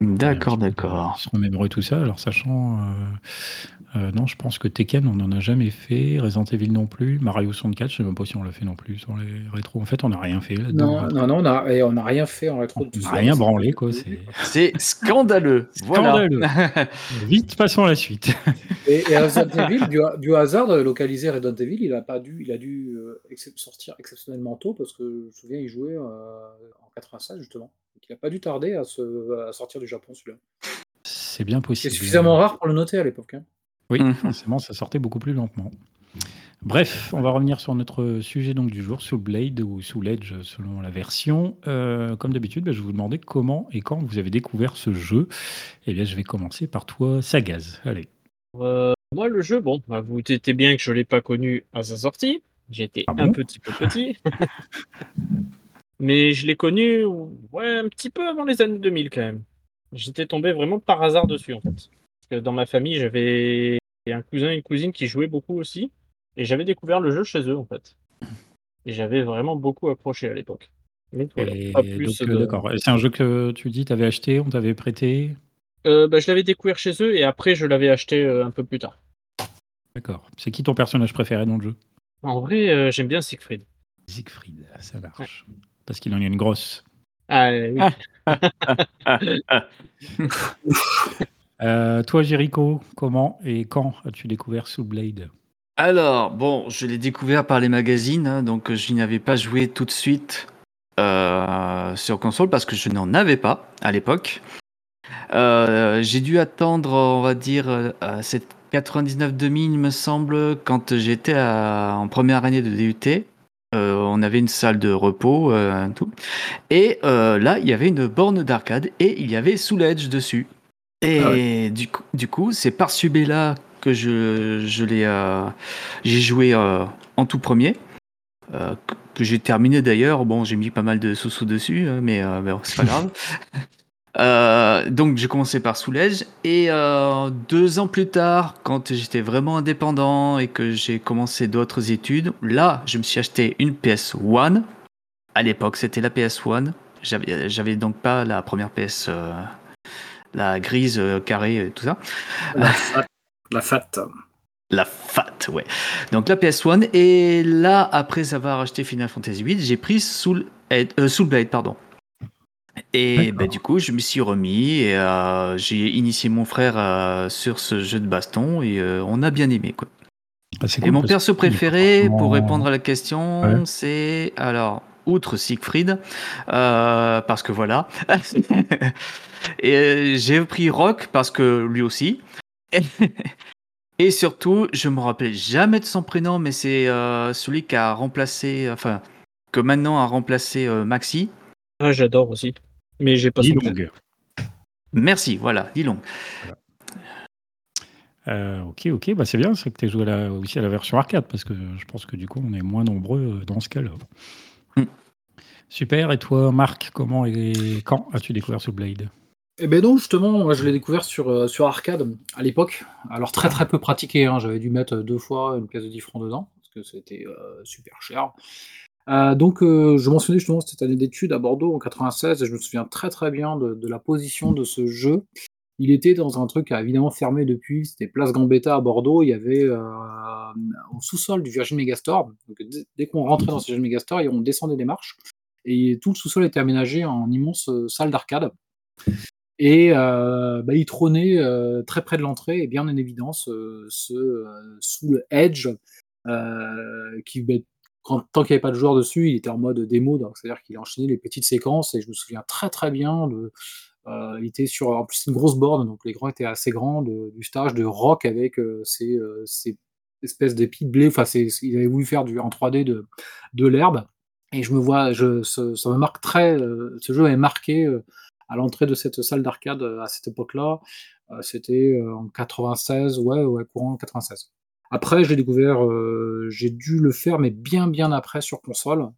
[0.00, 1.18] D'accord, Euh, d'accord.
[1.18, 2.78] Se remémorer tout ça, alors sachant.
[2.80, 2.84] euh,
[3.96, 6.18] euh, non, je pense que Tekken, on n'en a jamais fait.
[6.18, 7.18] Resident Evil non plus.
[7.18, 9.80] Mario 64, je sais même pas si on l'a fait non plus sur les rétros.
[9.80, 11.08] En fait, on n'a rien fait là-dedans.
[11.08, 13.02] Non, non, non, on a, et on n'a rien fait en rétro de tout on
[13.02, 13.16] n'a ça.
[13.16, 13.92] rien C'est- branlé, quoi.
[13.92, 15.68] C'est C'est scandaleux.
[15.72, 16.40] Scandaleux.
[17.26, 18.30] Vite, passons à la suite.
[18.86, 22.42] Et, et Resident Evil, du, du hasard, euh, localisé Resident Evil, il a pas dû,
[22.44, 25.96] il a dû euh, excep- sortir exceptionnellement tôt parce que je me souviens, il jouait
[25.96, 27.70] euh, en 96 justement.
[27.94, 30.38] Donc, il n'a pas dû tarder à, se, à sortir du Japon celui-là.
[31.04, 31.94] C'est bien C'est possible.
[31.94, 33.34] suffisamment rare pour le noter à l'époque.
[33.34, 33.42] hein.
[33.90, 34.14] Oui, Mhm.
[34.14, 35.70] forcément, ça sortait beaucoup plus lentement.
[36.62, 40.34] Bref, on va revenir sur notre sujet donc du jour, Soul Blade ou Soul Edge
[40.42, 41.56] selon la version.
[41.66, 44.92] Euh, comme d'habitude, bah, je vais vous demander comment et quand vous avez découvert ce
[44.92, 45.28] jeu.
[45.86, 47.80] Eh bien, je vais commencer par toi, Sagaz.
[47.84, 48.06] Allez.
[48.60, 51.82] Euh, moi, le jeu, bon, bah, vous doutez bien que je l'ai pas connu à
[51.82, 52.42] sa sortie.
[52.70, 53.32] J'étais Ah un bon?
[53.32, 54.16] petit peu petit.
[55.98, 59.42] Mais je l'ai connu ouais, un petit peu avant les années 2000 quand même.
[59.92, 61.90] J'étais tombé vraiment par hasard dessus en fait.
[62.32, 65.92] Que dans ma famille, j'avais un cousin et une cousine qui jouaient beaucoup aussi.
[66.38, 67.94] Et j'avais découvert le jeu chez eux en fait.
[68.86, 70.70] Et j'avais vraiment beaucoup accroché à l'époque.
[71.14, 72.72] Euh, de- d'accord.
[72.78, 75.36] C'est un jeu que tu dis, tu avais acheté, on t'avait prêté.
[75.86, 78.64] Euh, bah, je l'avais découvert chez eux et après je l'avais acheté euh, un peu
[78.64, 78.96] plus tard.
[79.94, 80.26] D'accord.
[80.38, 81.74] C'est qui ton personnage préféré dans le jeu?
[82.22, 83.60] En vrai, euh, j'aime bien Siegfried.
[84.06, 85.44] Siegfried, ça marche.
[85.84, 86.82] Parce qu'il en a une grosse.
[87.28, 87.78] Ah, oui.
[91.62, 95.30] Euh, toi, Jericho, comment et quand as-tu découvert Soul Blade?
[95.76, 99.68] Alors, bon, je l'ai découvert par les magazines, hein, donc je n'y avais pas joué
[99.68, 100.48] tout de suite
[100.98, 104.42] euh, sur console parce que je n'en avais pas à l'époque.
[105.34, 112.08] Euh, J'ai dû attendre, on va dire, cette 99-2000, il me semble, quand j'étais en
[112.08, 113.24] première année de DUT.
[113.74, 115.52] On avait une salle de repos,
[115.94, 116.10] tout.
[116.70, 120.46] Et là, il y avait une borne d'arcade et il y avait Soul Edge dessus.
[121.02, 125.44] Et du coup, du coup, c'est par ce biais-là que je, je l'ai, euh,
[126.04, 126.84] j'ai joué euh,
[127.16, 127.76] en tout premier,
[128.54, 128.74] euh,
[129.14, 130.24] que- j'ai terminé d'ailleurs.
[130.24, 132.22] Bon, j'ai mis pas mal de sous-sous dessus, hein, mais,
[132.62, 133.10] c'est pas grave.
[134.90, 136.68] Donc j'ai commencé par Soul Edge et
[137.48, 142.82] deux ans plus tard, quand j'étais vraiment indépendant et que j'ai commencé d'autres études, là
[142.86, 144.62] je me suis acheté une PS1.
[145.34, 146.72] À l'époque c'était la PS1.
[147.02, 149.10] J'avais, j'avais donc pas la première PS,
[150.34, 151.98] la grise euh, carrée et tout ça.
[152.54, 153.04] La fat.
[153.50, 153.90] La fat.
[154.70, 155.64] La FAT, ouais.
[156.12, 156.88] Donc la PS1.
[156.94, 161.48] Et là, après avoir acheté Final Fantasy VIII, j'ai pris Soul, Ed- euh, Soul Blade,
[161.48, 161.76] pardon.
[162.94, 167.28] Et bah, du coup, je me suis remis et euh, j'ai initié mon frère euh,
[167.28, 169.74] sur ce jeu de baston et euh, on a bien aimé.
[169.76, 169.88] Quoi.
[170.62, 173.60] Ah, c'est Et cool mon perso préféré, pour répondre à la question, Ouais.
[173.66, 175.98] c'est alors outre Siegfried,
[176.48, 177.88] euh, parce que voilà.
[179.58, 182.20] et euh, j'ai pris Rock parce que lui aussi.
[183.98, 187.92] Et surtout, je me rappelais jamais de son prénom, mais c'est euh, celui qui a
[187.92, 189.00] remplacé, enfin,
[189.52, 191.30] que maintenant a remplacé euh, Maxi.
[191.78, 192.54] Ah, j'adore aussi.
[192.98, 193.90] Mais j'ai pas son Lilong.
[194.92, 196.00] Merci, voilà, dis donc.
[198.28, 200.62] Euh, ok, ok, bah c'est bien, c'est que tu as joué à la- aussi à
[200.62, 203.60] la version arcade, parce que je pense que du coup, on est moins nombreux dans
[203.60, 203.90] ce cas-là.
[204.76, 204.84] Mm.
[205.68, 209.08] Super, et toi, Marc, comment et quand as-tu découvert ce Blade
[209.64, 212.84] Eh ben non, justement, moi je l'ai découvert sur, euh, sur arcade à l'époque.
[213.08, 214.40] Alors très très peu pratiqué, hein.
[214.40, 217.60] j'avais dû mettre deux fois une pièce de 10 francs dedans, parce que c'était euh,
[217.62, 218.32] super cher.
[219.08, 222.58] Euh, donc je mentionnais justement cette année d'études à Bordeaux en 96, et je me
[222.58, 225.22] souviens très très bien de, la position de ce jeu.
[225.78, 229.28] Il était dans un truc a évidemment fermé depuis, c'était Place Gambetta à Bordeaux, il
[229.28, 233.82] y avait au sous-sol du Virgin Megastore, donc dès, dès qu'on rentrait dans ce Virgin
[233.82, 235.16] Megastore, on descendait des marches,
[235.64, 238.50] et tout le sous-sol était aménagé en immense salle d'arcade.
[239.58, 243.86] Et euh, bah, il trônait euh, très près de l'entrée et bien en évidence euh,
[243.90, 245.68] ce euh, Soul Edge
[247.26, 247.54] qui, bah,
[248.04, 250.62] tant qu'il n'y avait pas de joueur dessus, il était en mode démo, donc c'est-à-dire
[250.62, 253.52] qu'il enchaînait les petites séquences et je me souviens très très bien de.
[254.38, 257.42] il était sur, en plus une grosse borne, donc l'écran était assez grand, de- du
[257.42, 259.76] stage de rock avec ces, ces
[260.22, 263.04] espèces d'épis de blé, enfin c'est, il avait voulu faire du, en 3D de,
[263.54, 264.04] de l'herbe.
[264.52, 267.88] Et je me vois, je, ça me marque très, ce jeu est marqué
[268.52, 270.78] à l'entrée de cette salle d'arcade euh, à cette époque-là.
[271.30, 274.52] Euh, C'était euh, en 96, ouais, ouais, courant 96.
[274.90, 275.78] Après, j'ai découvert,
[276.50, 279.08] j'ai dû le faire, mais bien, bien après sur console.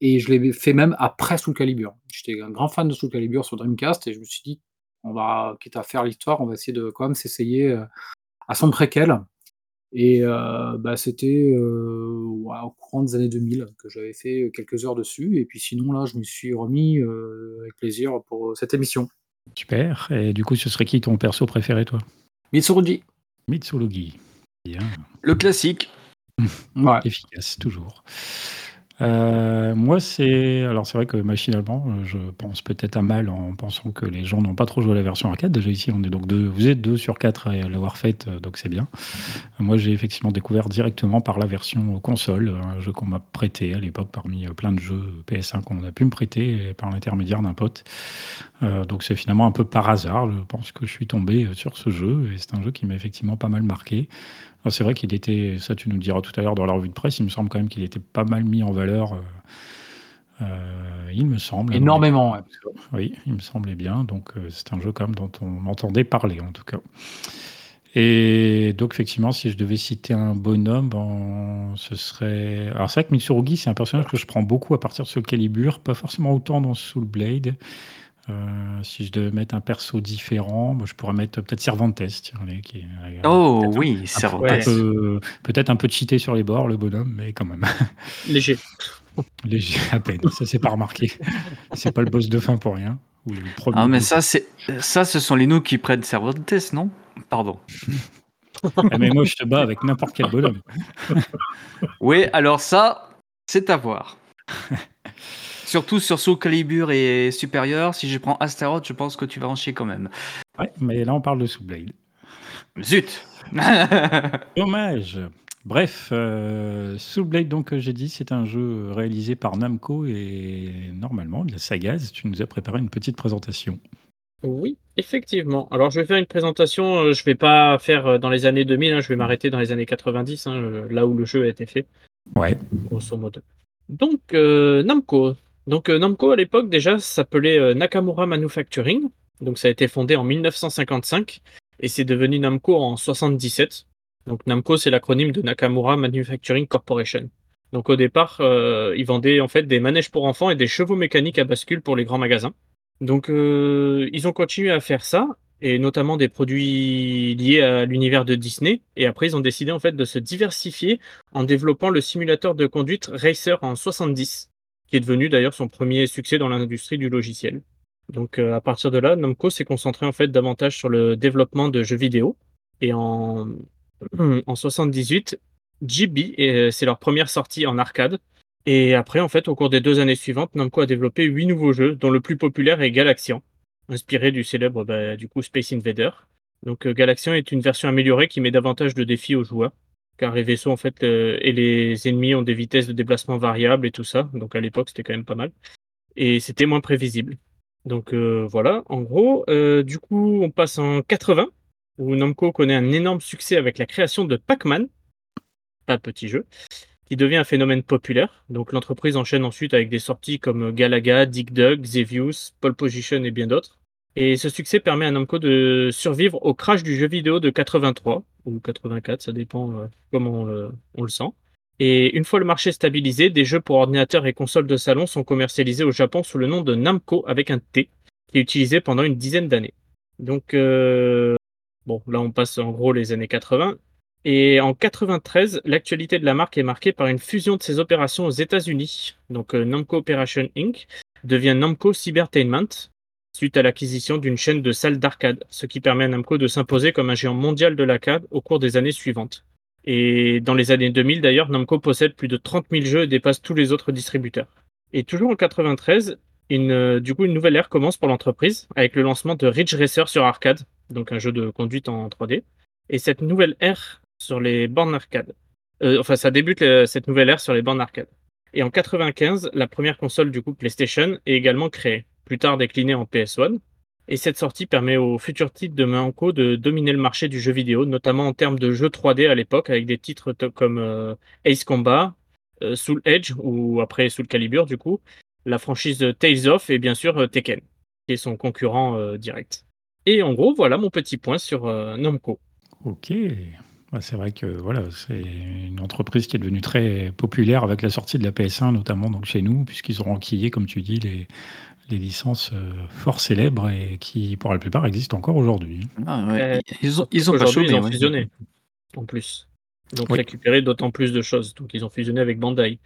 [0.00, 1.96] Et je l'ai fait même après Soul Calibur.
[2.12, 4.60] J'étais un grand fan de Soul Calibur sur Dreamcast et je me suis dit,
[5.02, 7.76] on va, quitte à faire l'histoire, on va essayer de quand même s'essayer
[8.46, 9.24] à son préquel.
[9.96, 14.96] Et euh, bah, c'était euh, au courant des années 2000 que j'avais fait quelques heures
[14.96, 15.38] dessus.
[15.38, 19.08] Et puis sinon, là, je me suis remis euh, avec plaisir pour cette émission.
[19.54, 22.00] Super, et du coup, ce serait qui ton perso préféré, toi?
[22.52, 23.04] Mitsurugi.
[23.46, 24.18] Mitsurugi.
[24.64, 24.80] Bien,
[25.22, 25.90] Le classique.
[26.74, 26.98] Ouais.
[27.04, 28.02] efficace, toujours.
[29.00, 30.62] Euh, moi, c'est.
[30.62, 34.40] Alors, c'est vrai que machinalement, je pense peut-être à mal en pensant que les gens
[34.40, 35.50] n'ont pas trop joué à la version arcade.
[35.50, 36.46] Déjà, ici, on est donc deux.
[36.46, 38.86] Vous êtes deux sur quatre à l'avoir faite, euh, donc c'est bien.
[39.58, 43.78] Moi, j'ai effectivement découvert directement par la version console, un jeu qu'on m'a prêté à
[43.78, 47.54] l'époque parmi euh, plein de jeux PS1 qu'on a pu me prêter par l'intermédiaire d'un
[47.54, 47.84] pote.
[48.88, 50.30] Donc, c'est finalement un peu par hasard.
[50.30, 52.94] Je pense que je suis tombé sur ce jeu et c'est un jeu qui m'a
[52.94, 54.08] effectivement pas mal marqué.
[54.64, 56.72] Alors, C'est vrai qu'il était, ça tu nous le diras tout à l'heure dans la
[56.72, 59.12] revue de presse, il me semble quand même qu'il était pas mal mis en valeur.
[59.14, 59.20] euh,
[60.42, 61.74] euh, il me semble.
[61.74, 62.40] Énormément, ouais.
[62.92, 64.04] Oui, il me semblait bien.
[64.04, 66.78] Donc, euh, c'est un jeu quand même dont on entendait parler, en tout cas.
[67.96, 72.68] Et donc, effectivement, si je devais citer un bonhomme, ben, ce serait.
[72.74, 75.08] Alors, c'est vrai que Mitsurugi, c'est un personnage que je prends beaucoup à partir de
[75.08, 77.54] Soul Calibur, pas forcément autant dans Soul Blade.
[78.30, 82.00] Euh, si je devais mettre un perso différent, moi, je pourrais mettre peut-être Cervantes.
[82.22, 82.86] tiens, allez, qui est,
[83.24, 84.50] Oh peut-être un- oui, un, Cervantes.
[84.50, 87.64] un peu, peut-être un peu cheaté sur les bords, le bonhomme, mais quand même.
[88.28, 88.56] Léger.
[89.44, 91.12] Léger à peine, ça c'est pas remarqué.
[91.74, 92.98] C'est pas le boss de fin pour rien.
[93.26, 94.48] Ou le premier Ah mais ça c'est
[94.80, 96.90] ça ce sont les nous qui prennent Cervantes, non?
[97.30, 97.60] Pardon.
[98.90, 100.60] Ah, mais moi je te bats avec n'importe quel bonhomme.
[102.00, 103.10] Oui, alors ça,
[103.46, 104.16] c'est à voir.
[105.74, 109.48] Surtout sur Soul Calibur et supérieur, si je prends Astaroth, je pense que tu vas
[109.48, 110.08] en chier quand même.
[110.56, 111.90] Ouais, mais là on parle de Soul Blade.
[112.80, 113.26] Zut
[114.56, 115.18] Dommage.
[115.64, 120.70] Bref, euh, Soul Blade, donc euh, j'ai dit, c'est un jeu réalisé par Namco et
[120.94, 122.12] normalement de la Sagaz.
[122.12, 123.80] Tu nous as préparé une petite présentation.
[124.44, 125.66] Oui, effectivement.
[125.72, 126.98] Alors, je vais faire une présentation.
[126.98, 128.92] euh, je vais pas faire euh, dans les années 2000.
[128.92, 131.66] hein, je vais m'arrêter dans les années 90, hein, là où le jeu a été
[131.66, 131.84] fait,
[132.36, 132.56] Ouais.
[132.88, 133.40] grosso modo.
[133.88, 135.34] Donc, euh, Namco.
[135.66, 139.08] Donc, euh, Namco, à l'époque, déjà, s'appelait euh, Nakamura Manufacturing.
[139.40, 141.40] Donc, ça a été fondé en 1955
[141.80, 143.86] et c'est devenu Namco en 77.
[144.26, 147.30] Donc, Namco, c'est l'acronyme de Nakamura Manufacturing Corporation.
[147.72, 150.96] Donc, au départ, euh, ils vendaient en fait des manèges pour enfants et des chevaux
[150.96, 152.52] mécaniques à bascule pour les grands magasins.
[153.00, 155.26] Donc, ils ont continué à faire ça,
[155.60, 158.82] et notamment des produits liés à l'univers de Disney.
[158.96, 161.00] Et après, ils ont décidé en fait de se diversifier
[161.32, 164.50] en développant le simulateur de conduite Racer en 70,
[164.94, 167.62] qui est devenu d'ailleurs son premier succès dans l'industrie du logiciel.
[168.12, 171.68] Donc, euh, à partir de là, Namco s'est concentré en fait davantage sur le développement
[171.68, 172.36] de jeux vidéo.
[172.80, 173.48] Et en,
[174.46, 175.40] en 78,
[175.84, 178.20] GB, euh, c'est leur première sortie en arcade.
[178.66, 181.72] Et après, en fait, au cours des deux années suivantes, Namco a développé huit nouveaux
[181.72, 183.42] jeux, dont le plus populaire est Galaxian,
[183.88, 186.10] inspiré du célèbre bah, du coup Space Invader.
[186.62, 189.72] Donc euh, Galaxian est une version améliorée qui met davantage de défis aux joueurs,
[190.16, 193.86] car les vaisseaux en fait euh, et les ennemis ont des vitesses de déplacement variables
[193.86, 194.28] et tout ça.
[194.32, 195.52] Donc à l'époque, c'était quand même pas mal.
[196.16, 197.36] Et c'était moins prévisible.
[197.84, 201.48] Donc euh, voilà, en gros, euh, du coup, on passe en 80,
[201.98, 204.88] où Namco connaît un énorme succès avec la création de Pac-Man,
[205.86, 206.46] pas petit jeu,
[207.06, 208.44] qui devient un phénomène populaire.
[208.48, 213.30] Donc l'entreprise enchaîne ensuite avec des sorties comme Galaga, Dig Dug, Xevious, Pole Position et
[213.30, 213.78] bien d'autres.
[214.16, 218.22] Et ce succès permet à Namco de survivre au crash du jeu vidéo de 83
[218.44, 221.30] ou 84, ça dépend euh, comment on le, on le sent.
[221.80, 225.24] Et une fois le marché stabilisé, des jeux pour ordinateurs et consoles de salon sont
[225.24, 227.90] commercialisés au Japon sous le nom de Namco avec un T,
[228.28, 229.74] qui est utilisé pendant une dizaine d'années.
[230.20, 231.34] Donc, euh,
[231.86, 233.76] bon, là on passe en gros les années 80.
[234.26, 238.24] Et en 93, l'actualité de la marque est marquée par une fusion de ses opérations
[238.24, 239.16] aux États-Unis.
[239.28, 240.86] Donc euh, Namco Operation Inc.
[241.24, 242.88] devient Namco Cybertainment
[243.34, 246.92] suite à l'acquisition d'une chaîne de salles d'arcade, ce qui permet à Namco de s'imposer
[246.92, 249.44] comme un géant mondial de l'arcade au cours des années suivantes.
[249.84, 253.42] Et dans les années 2000 d'ailleurs, Namco possède plus de 30 000 jeux et dépasse
[253.42, 254.46] tous les autres distributeurs.
[254.92, 256.16] Et toujours en 93,
[256.50, 259.74] une, euh, du coup, une nouvelle ère commence pour l'entreprise avec le lancement de Ridge
[259.74, 262.44] Racer sur arcade, donc un jeu de conduite en 3D.
[262.88, 265.34] Et cette nouvelle ère sur les bornes arcade.
[265.82, 268.06] Euh, enfin, ça débute le- cette nouvelle ère sur les bornes arcade.
[268.52, 272.94] Et en 95, la première console du coup PlayStation est également créée, plus tard déclinée
[272.94, 273.58] en PS1.
[274.06, 277.52] Et cette sortie permet aux futurs titres de Namco de dominer le marché du jeu
[277.52, 281.64] vidéo, notamment en termes de jeux 3D à l'époque, avec des titres comme euh, Ace
[281.64, 282.14] Combat,
[282.62, 285.00] euh, Soul Edge, ou après Soul Calibur du coup,
[285.46, 287.60] la franchise Tales of et bien sûr euh, Tekken,
[288.06, 289.64] qui est son concurrent direct.
[290.04, 291.64] Et en gros, voilà mon petit point sur
[291.96, 292.38] Namco.
[292.84, 293.10] Ok.
[294.00, 298.18] C'est vrai que voilà, c'est une entreprise qui est devenue très populaire avec la sortie
[298.18, 301.28] de la PS1, notamment donc chez nous, puisqu'ils ont enquillé, comme tu dis, les,
[301.90, 305.86] les licences euh, fort célèbres et qui, pour la plupart, existent encore aujourd'hui.
[306.06, 306.56] Ah, ouais.
[306.56, 307.68] Euh, Ils ont, ils ont pas Aujourd'hui, chômé.
[307.68, 307.90] ils ont ouais.
[307.92, 308.28] fusionné,
[308.96, 309.48] en plus.
[309.94, 310.16] Donc Oui.
[310.18, 311.54] récupéré d'autant plus de choses.
[311.54, 312.78] Donc ils ont fusionné avec Bandai.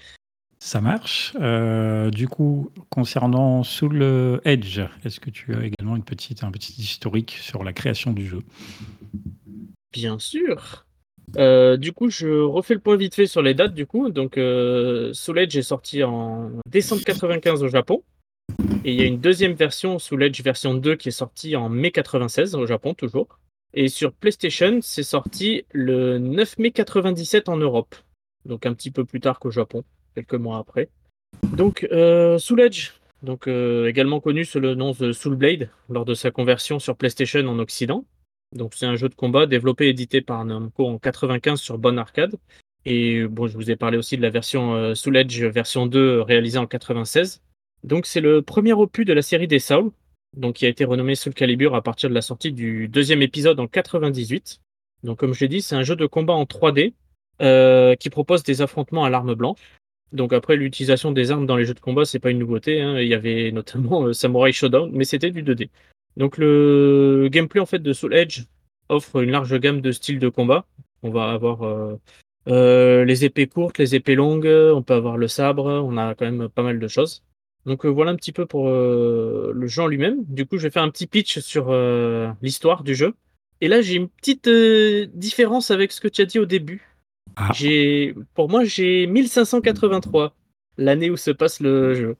[0.60, 1.34] Ça marche.
[1.40, 6.72] Euh, du coup, concernant Soul Edge, est-ce que tu as également une petite, un petit
[6.80, 8.42] historique sur la création du jeu?
[9.92, 10.84] Bien sûr.
[11.36, 13.74] Euh, du coup, je refais le point vite fait sur les dates.
[13.74, 18.02] Du coup, donc euh, Soul Edge est sorti en décembre 95 au Japon.
[18.84, 21.68] Et il y a une deuxième version, Soul Edge version 2, qui est sortie en
[21.68, 23.38] mai 96 au Japon toujours.
[23.74, 27.94] Et sur PlayStation, c'est sorti le 9 mai 97 en Europe.
[28.44, 29.84] Donc un petit peu plus tard qu'au Japon,
[30.14, 30.88] quelques mois après.
[31.56, 36.04] Donc euh, Soul Edge, donc euh, également connu sous le nom de Soul Blade lors
[36.04, 38.04] de sa conversion sur PlayStation en Occident.
[38.54, 41.98] Donc c'est un jeu de combat développé et édité par Namco en 95 sur Bonne
[41.98, 42.36] Arcade.
[42.84, 45.98] Et bon, je vous ai parlé aussi de la version euh, Soul Edge version 2
[45.98, 47.42] euh, réalisée en 96.
[47.84, 49.90] Donc c'est le premier opus de la série des Soul,
[50.36, 53.60] donc qui a été renommé Soul Calibur à partir de la sortie du deuxième épisode
[53.60, 54.60] en 98.
[55.04, 56.94] Donc comme je l'ai dit, c'est un jeu de combat en 3D
[57.40, 59.58] euh, qui propose des affrontements à l'arme blanche.
[60.12, 62.80] Donc après l'utilisation des armes dans les jeux de combat, c'est pas une nouveauté.
[62.80, 62.98] hein.
[62.98, 65.70] Il y avait notamment euh, Samurai Shodown, mais c'était du 2D.
[66.16, 68.42] Donc le gameplay en fait de Soul Edge
[68.88, 70.66] offre une large gamme de styles de combat.
[71.02, 71.96] On va avoir euh,
[72.48, 76.24] euh, les épées courtes, les épées longues, on peut avoir le sabre, on a quand
[76.24, 77.22] même pas mal de choses.
[77.68, 80.24] Donc euh, voilà un petit peu pour euh, le jeu en lui-même.
[80.26, 83.14] Du coup, je vais faire un petit pitch sur euh, l'histoire du jeu.
[83.60, 84.48] Et là, j'ai une petite
[85.14, 86.96] différence avec ce que tu as dit au début.
[87.36, 87.50] Ah.
[87.54, 90.34] J'ai, pour moi, j'ai 1583,
[90.78, 92.16] l'année où se passe le jeu.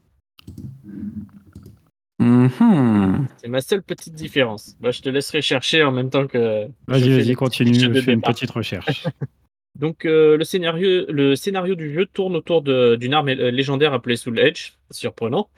[2.18, 3.26] Mhm.
[3.38, 4.76] C'est ma seule petite différence.
[4.80, 6.66] Bah, je te laisserai chercher en même temps que.
[6.88, 9.06] je Vas-y, vas-y, continue, de fais une petite recherche.
[9.78, 14.16] Donc euh, le, scénario, le scénario du jeu tourne autour d'une arme euh, légendaire appelée
[14.16, 15.48] Soul Edge, surprenant,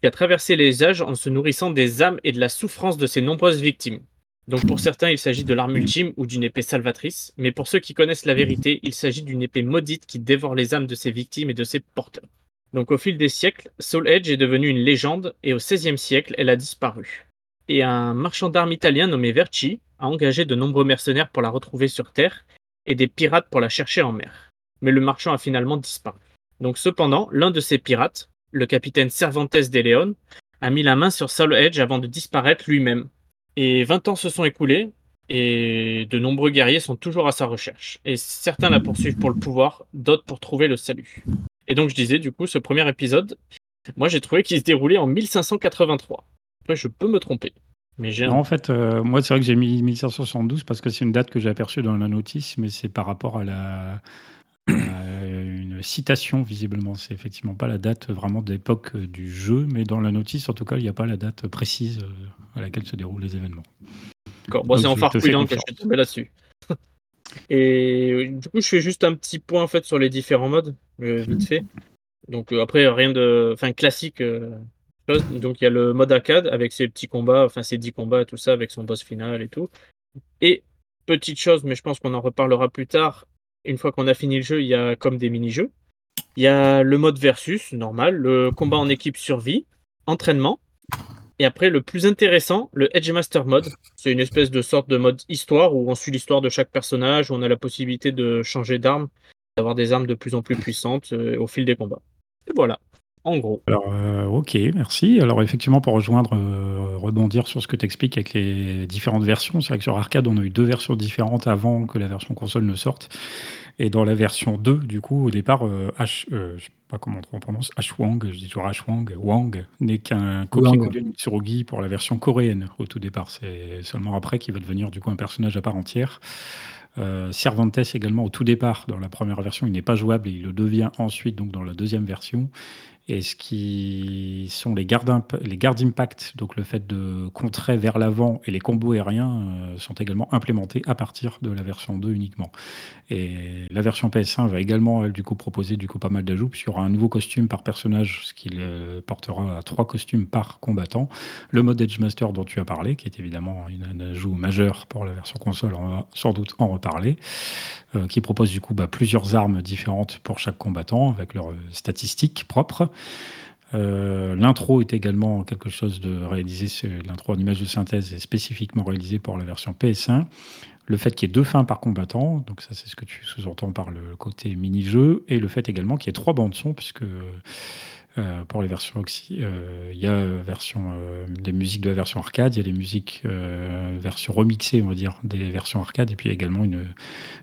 [0.00, 3.06] qui a traversé les âges en se nourrissant des âmes et de la souffrance de
[3.06, 4.00] ses nombreuses victimes.
[4.46, 7.80] Donc pour certains, il s'agit de l'arme ultime ou d'une épée salvatrice, mais pour ceux
[7.80, 11.10] qui connaissent la vérité, il s'agit d'une épée maudite qui dévore les âmes de ses
[11.10, 12.28] victimes et de ses porteurs.
[12.74, 16.34] Donc au fil des siècles, Soul Edge est devenue une légende et au XVIe siècle,
[16.36, 17.26] elle a disparu.
[17.68, 21.88] Et un marchand d'armes italien nommé Verci a engagé de nombreux mercenaires pour la retrouver
[21.88, 22.44] sur Terre
[22.86, 24.50] et des pirates pour la chercher en mer.
[24.80, 26.18] Mais le marchand a finalement disparu.
[26.60, 30.14] Donc cependant, l'un de ces pirates, le capitaine Cervantes de Leon,
[30.60, 33.08] a mis la main sur Soul Edge avant de disparaître lui-même.
[33.56, 34.92] Et 20 ans se sont écoulés,
[35.28, 37.98] et de nombreux guerriers sont toujours à sa recherche.
[38.04, 41.24] Et certains la poursuivent pour le pouvoir, d'autres pour trouver le salut.
[41.66, 43.38] Et donc je disais, du coup, ce premier épisode,
[43.96, 46.24] moi j'ai trouvé qu'il se déroulait en 1583.
[46.62, 47.52] Après, je peux me tromper.
[47.98, 50.80] Mais j'ai un Non, en fait, euh, moi, c'est vrai que j'ai mis 1572 parce
[50.80, 53.44] que c'est une date que j'ai aperçue dans la notice, mais c'est par rapport à
[53.44, 54.00] la
[54.66, 56.94] à une citation, visiblement.
[56.94, 60.54] C'est effectivement pas la date vraiment d'époque euh, du jeu, mais dans la notice, en
[60.54, 63.36] tout cas, il n'y a pas la date précise euh, à laquelle se déroulent les
[63.36, 63.62] événements.
[64.46, 64.64] D'accord.
[64.64, 66.32] Bon, Donc, c'est en farfouillant que je suis tombé là-dessus.
[67.50, 70.74] Et du coup, je fais juste un petit point en fait sur les différents modes,
[71.02, 71.64] euh, vite fait.
[72.28, 74.20] Donc euh, après, rien de, enfin classique.
[74.20, 74.56] euh.
[75.08, 78.24] Donc il y a le mode arcade avec ses petits combats, enfin ses 10 combats
[78.24, 79.68] tout ça, avec son boss final et tout.
[80.40, 80.62] Et
[81.06, 83.26] petite chose, mais je pense qu'on en reparlera plus tard.
[83.64, 85.70] Une fois qu'on a fini le jeu, il y a comme des mini-jeux.
[86.36, 89.66] Il y a le mode versus, normal, le combat en équipe survie,
[90.06, 90.60] entraînement,
[91.40, 93.68] Et après, le plus intéressant, le Edgemaster mode.
[93.96, 97.30] C'est une espèce de sorte de mode histoire où on suit l'histoire de chaque personnage,
[97.30, 99.08] où on a la possibilité de changer d'arme,
[99.56, 102.02] d'avoir des armes de plus en plus puissantes euh, au fil des combats.
[102.46, 102.78] Et voilà,
[103.24, 103.62] en gros.
[103.66, 105.20] Alors, euh, ok, merci.
[105.20, 109.60] Alors, effectivement, pour rejoindre, euh, rebondir sur ce que tu expliques avec les différentes versions,
[109.60, 112.34] c'est vrai que sur arcade, on a eu deux versions différentes avant que la version
[112.34, 113.08] console ne sorte.
[113.78, 116.98] Et dans la version 2, du coup, au départ, euh, H, euh, je sais pas
[116.98, 121.80] comment on prononce, H-Wang, je dis toujours H-Wang, Wang, n'est qu'un copier-coller de Mitsurugi pour
[121.80, 123.30] la version coréenne au tout départ.
[123.30, 126.20] C'est seulement après qu'il va devenir du coup un personnage à part entière.
[126.98, 130.32] Euh, Cervantes également au tout départ, dans la première version, il n'est pas jouable et
[130.32, 132.50] il le devient ensuite donc dans la deuxième version.
[133.06, 135.12] Et ce qui sont les gardes,
[135.42, 139.42] les gardes impact, donc le fait de contrer vers l'avant et les combos aériens
[139.74, 142.50] euh, sont également implémentés à partir de la version 2 uniquement.
[143.10, 146.48] Et la version PS1 va également, elle, du coup, proposer du coup pas mal d'ajouts,
[146.48, 150.26] puisqu'il y aura un nouveau costume par personnage, ce qui le portera à trois costumes
[150.26, 151.08] par combattant.
[151.50, 154.86] Le mode Edge Master dont tu as parlé, qui est évidemment une- un ajout majeur
[154.86, 157.16] pour la version console, on va sans doute en reparler,
[157.96, 161.56] euh, qui propose du coup bah, plusieurs armes différentes pour chaque combattant, avec leurs euh,
[161.72, 162.90] statistiques propres.
[163.72, 166.68] Euh, l'intro est également quelque chose de réalisé,
[167.06, 170.26] l'intro en image de synthèse est spécifiquement réalisé pour la version PS1
[170.86, 173.24] le fait qu'il y ait deux fins par combattant, donc ça c'est ce que tu
[173.24, 176.74] sous-entends par le côté mini-jeu, et le fait également qu'il y ait trois bandes son,
[176.74, 177.04] puisque
[178.16, 181.96] euh, pour les versions Oxy, euh, il y a version, euh, les musiques de la
[181.96, 185.80] version arcade, il y a les musiques euh, version remixée, on va dire, des versions
[185.80, 186.86] arcade, et puis également une,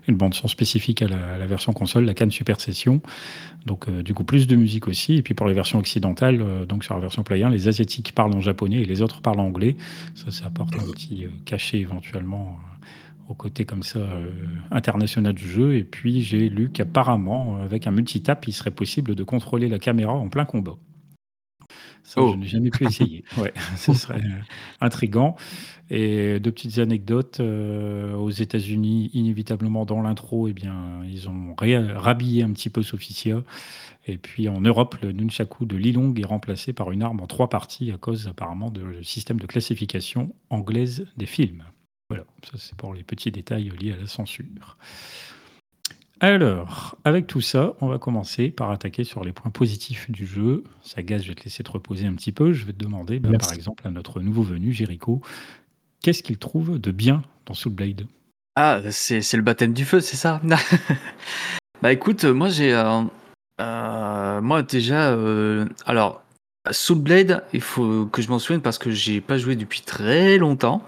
[0.08, 3.02] une bande son spécifique à la, à la version console, la Cannes Super Session.
[3.66, 6.94] Donc du coup plus de musique aussi, et puis pour les versions occidentales, donc sur
[6.94, 9.76] la version Play 1, les asiatiques parlent en japonais et les autres parlent en anglais.
[10.16, 12.58] Ça, ça apporte un petit cachet éventuellement
[13.32, 14.30] au côté comme ça euh,
[14.70, 15.74] international du jeu.
[15.76, 19.78] Et puis j'ai lu qu'apparemment, euh, avec un multitap, il serait possible de contrôler la
[19.80, 20.76] caméra en plein combat.
[22.04, 22.32] Ça, Oh.
[22.32, 23.24] je n'ai jamais pu essayer.
[23.38, 24.40] Ouais, ce serait euh,
[24.80, 25.36] intriguant.
[25.90, 27.40] Et deux petites anecdotes.
[27.40, 33.42] euh, aux États-Unis, inévitablement dans l'intro, eh bien, ils ont rhabillé un petit peu Sophicia.
[34.06, 37.48] Et puis en Europe, le nunchaku de Lilong est remplacé par une arme en trois
[37.48, 41.64] parties à cause apparemment du système de classification anglaise des films.
[42.12, 44.76] Voilà, ça c'est pour les petits détails liés à la censure.
[46.20, 50.62] Alors, avec tout ça, on va commencer par attaquer sur les points positifs du jeu.
[50.82, 52.52] Sagaz, je vais te laisser te reposer un petit peu.
[52.52, 53.48] Je vais te demander, Merci.
[53.48, 55.20] par exemple, à notre nouveau venu, Jericho,
[56.00, 58.06] qu'est-ce qu'il trouve de bien dans Soul Blade?
[58.54, 60.40] Ah, c'est c'est le baptême du feu, c'est ça?
[61.82, 62.72] Bah écoute, moi j'ai...
[62.72, 63.02] euh,
[63.60, 65.10] euh, moi déjà...
[65.10, 66.22] euh, alors,
[66.70, 70.38] Soul Blade, il faut que je m'en souvienne parce que j'ai pas joué depuis très
[70.38, 70.82] longtemps.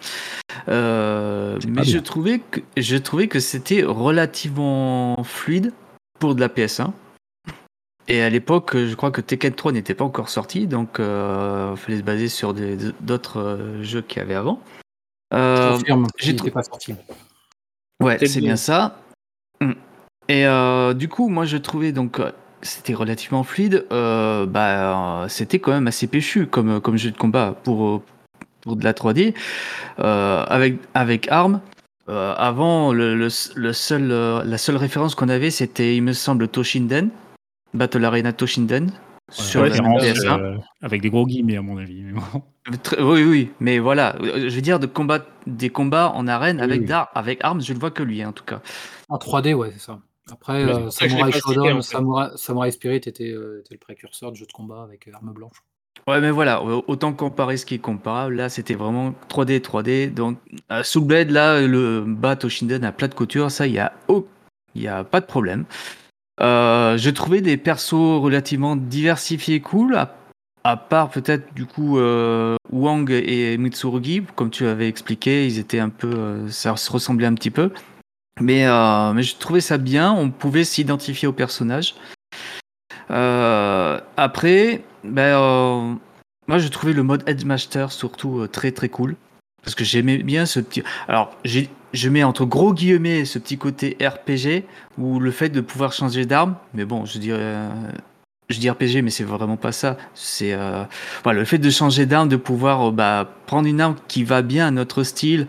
[0.68, 5.72] Euh, mais je trouvais que, je trouvais que c'était relativement fluide
[6.20, 6.92] pour de la PS1.
[8.06, 11.76] Et à l'époque, je crois que Tekken 3 n'était pas encore sorti, donc euh, il
[11.78, 14.60] fallait se baser sur des- d'autres euh, jeux qu'il y avait avant.
[15.32, 16.94] Euh, Confirme, j'ai il trou- n'était pas sorti.
[18.02, 18.56] Ouais, C'est bien.
[18.56, 19.00] ça.
[19.60, 19.72] Mm.
[20.28, 22.30] Et euh, du coup, moi, je trouvais donc euh,
[22.64, 23.86] c'était relativement fluide.
[23.92, 28.02] Euh, bah, c'était quand même assez péchu comme comme jeu de combat pour
[28.62, 29.34] pour de la 3D
[30.00, 31.60] euh, avec avec armes.
[32.10, 34.08] Euh, avant, le, le, le seul
[34.44, 37.08] la seule référence qu'on avait, c'était, il me semble, Toshinden,
[37.72, 38.90] Battle Arena Toshinden
[39.30, 40.38] sur Ouais, Référence, PS1.
[40.38, 42.02] euh, avec des gros guillemets, à mon avis.
[42.02, 42.42] mais bon.
[42.82, 46.62] Très- Oui, oui, mais voilà, je veux dire de combat, des combats en arène Oui,
[46.64, 46.86] avec, oui.
[46.86, 48.60] d'ar- avec armes, je ne vois que lui en tout cas.
[49.08, 49.98] En 3D, ouais, c'est ça.
[50.32, 51.96] Après, euh, Samurai Shodown, en fait.
[51.96, 55.32] Samurai, Samurai Spirit était, euh, était le précurseur de jeu de combat avec euh, arme
[55.32, 55.62] blanche.
[56.08, 60.08] Ouais, mais voilà, au- autant comparer ce qui est comparable, là c'était vraiment 3D, 3D.
[60.10, 60.38] Donc,
[60.72, 63.92] euh, Soul Blade, là, le bas Toshinden à plat de couture, ça, il y a,
[64.08, 64.26] oh,
[64.74, 65.64] y a pas de problème.
[66.40, 70.16] Euh, je trouvais des persos relativement diversifiés, cool, à,
[70.64, 71.98] à part peut-être du coup
[72.72, 77.34] Wang et Mitsurugi, comme tu avais expliqué, ils étaient un peu, ça se ressemblait un
[77.34, 77.70] petit peu.
[78.40, 81.94] Mais, euh, mais je trouvais ça bien, on pouvait s'identifier au personnage.
[83.10, 85.94] Euh, après, ben, euh,
[86.48, 89.16] moi je trouvais le mode Headmaster surtout très très cool.
[89.62, 90.82] Parce que j'aimais bien ce petit.
[91.08, 94.64] Alors, je mets entre gros guillemets ce petit côté RPG
[94.98, 96.56] ou le fait de pouvoir changer d'arme.
[96.74, 97.68] Mais bon, je dirais.
[98.50, 99.96] Je dis RPG, mais c'est vraiment pas ça.
[100.14, 100.84] C'est euh,
[101.22, 104.42] voilà, le fait de changer d'arme, de pouvoir euh, bah, prendre une arme qui va
[104.42, 105.46] bien à notre style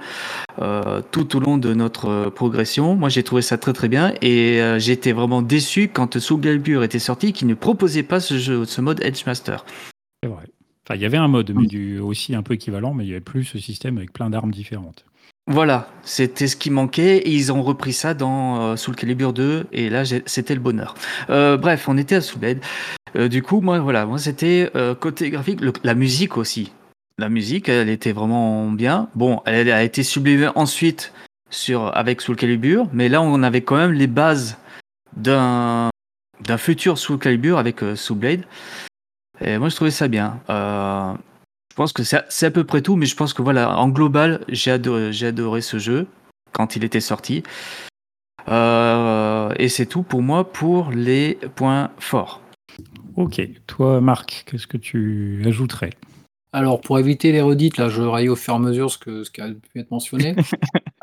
[0.61, 2.95] euh, tout au long de notre progression.
[2.95, 6.99] Moi, j'ai trouvé ça très très bien et été vraiment déçu quand Soul Calibur était
[6.99, 9.65] sorti, qu'il ne proposait pas ce jeu, ce mode Edgemaster.
[10.23, 10.45] C'est vrai.
[10.87, 13.13] Enfin, il y avait un mode mais du, aussi un peu équivalent, mais il n'y
[13.13, 15.03] avait plus ce système avec plein d'armes différentes.
[15.47, 19.67] Voilà, c'était ce qui manquait et ils ont repris ça dans euh, Soul Calibur 2
[19.71, 20.95] et là c'était le bonheur.
[21.29, 22.59] Euh, bref, on était à Soul Blade.
[23.15, 26.73] Euh, du coup, moi voilà, moi c'était euh, côté graphique, la musique aussi.
[27.19, 29.07] la musique, elle était vraiment bien.
[29.13, 31.13] Bon, elle a été sublimée ensuite
[31.51, 34.57] sur, avec Soul Calibur, mais là, on avait quand même les bases
[35.15, 35.89] d'un
[36.41, 38.43] d'un futur Soul Calibur avec Soul Blade.
[39.41, 40.39] Et moi, je trouvais ça bien.
[41.75, 44.45] Je pense que c'est à peu près tout, mais je pense que voilà, en global,
[44.47, 46.07] j'ai adoré, j'ai adoré ce jeu
[46.53, 47.43] quand il était sorti.
[48.47, 52.39] Euh, et c'est tout pour moi pour les points forts.
[53.17, 55.89] Ok, toi Marc, qu'est-ce que tu ajouterais?
[56.55, 59.25] Alors, pour éviter les redites, là, je raille au fur et à mesure ce, que,
[59.25, 60.35] ce qui a pu être mentionné.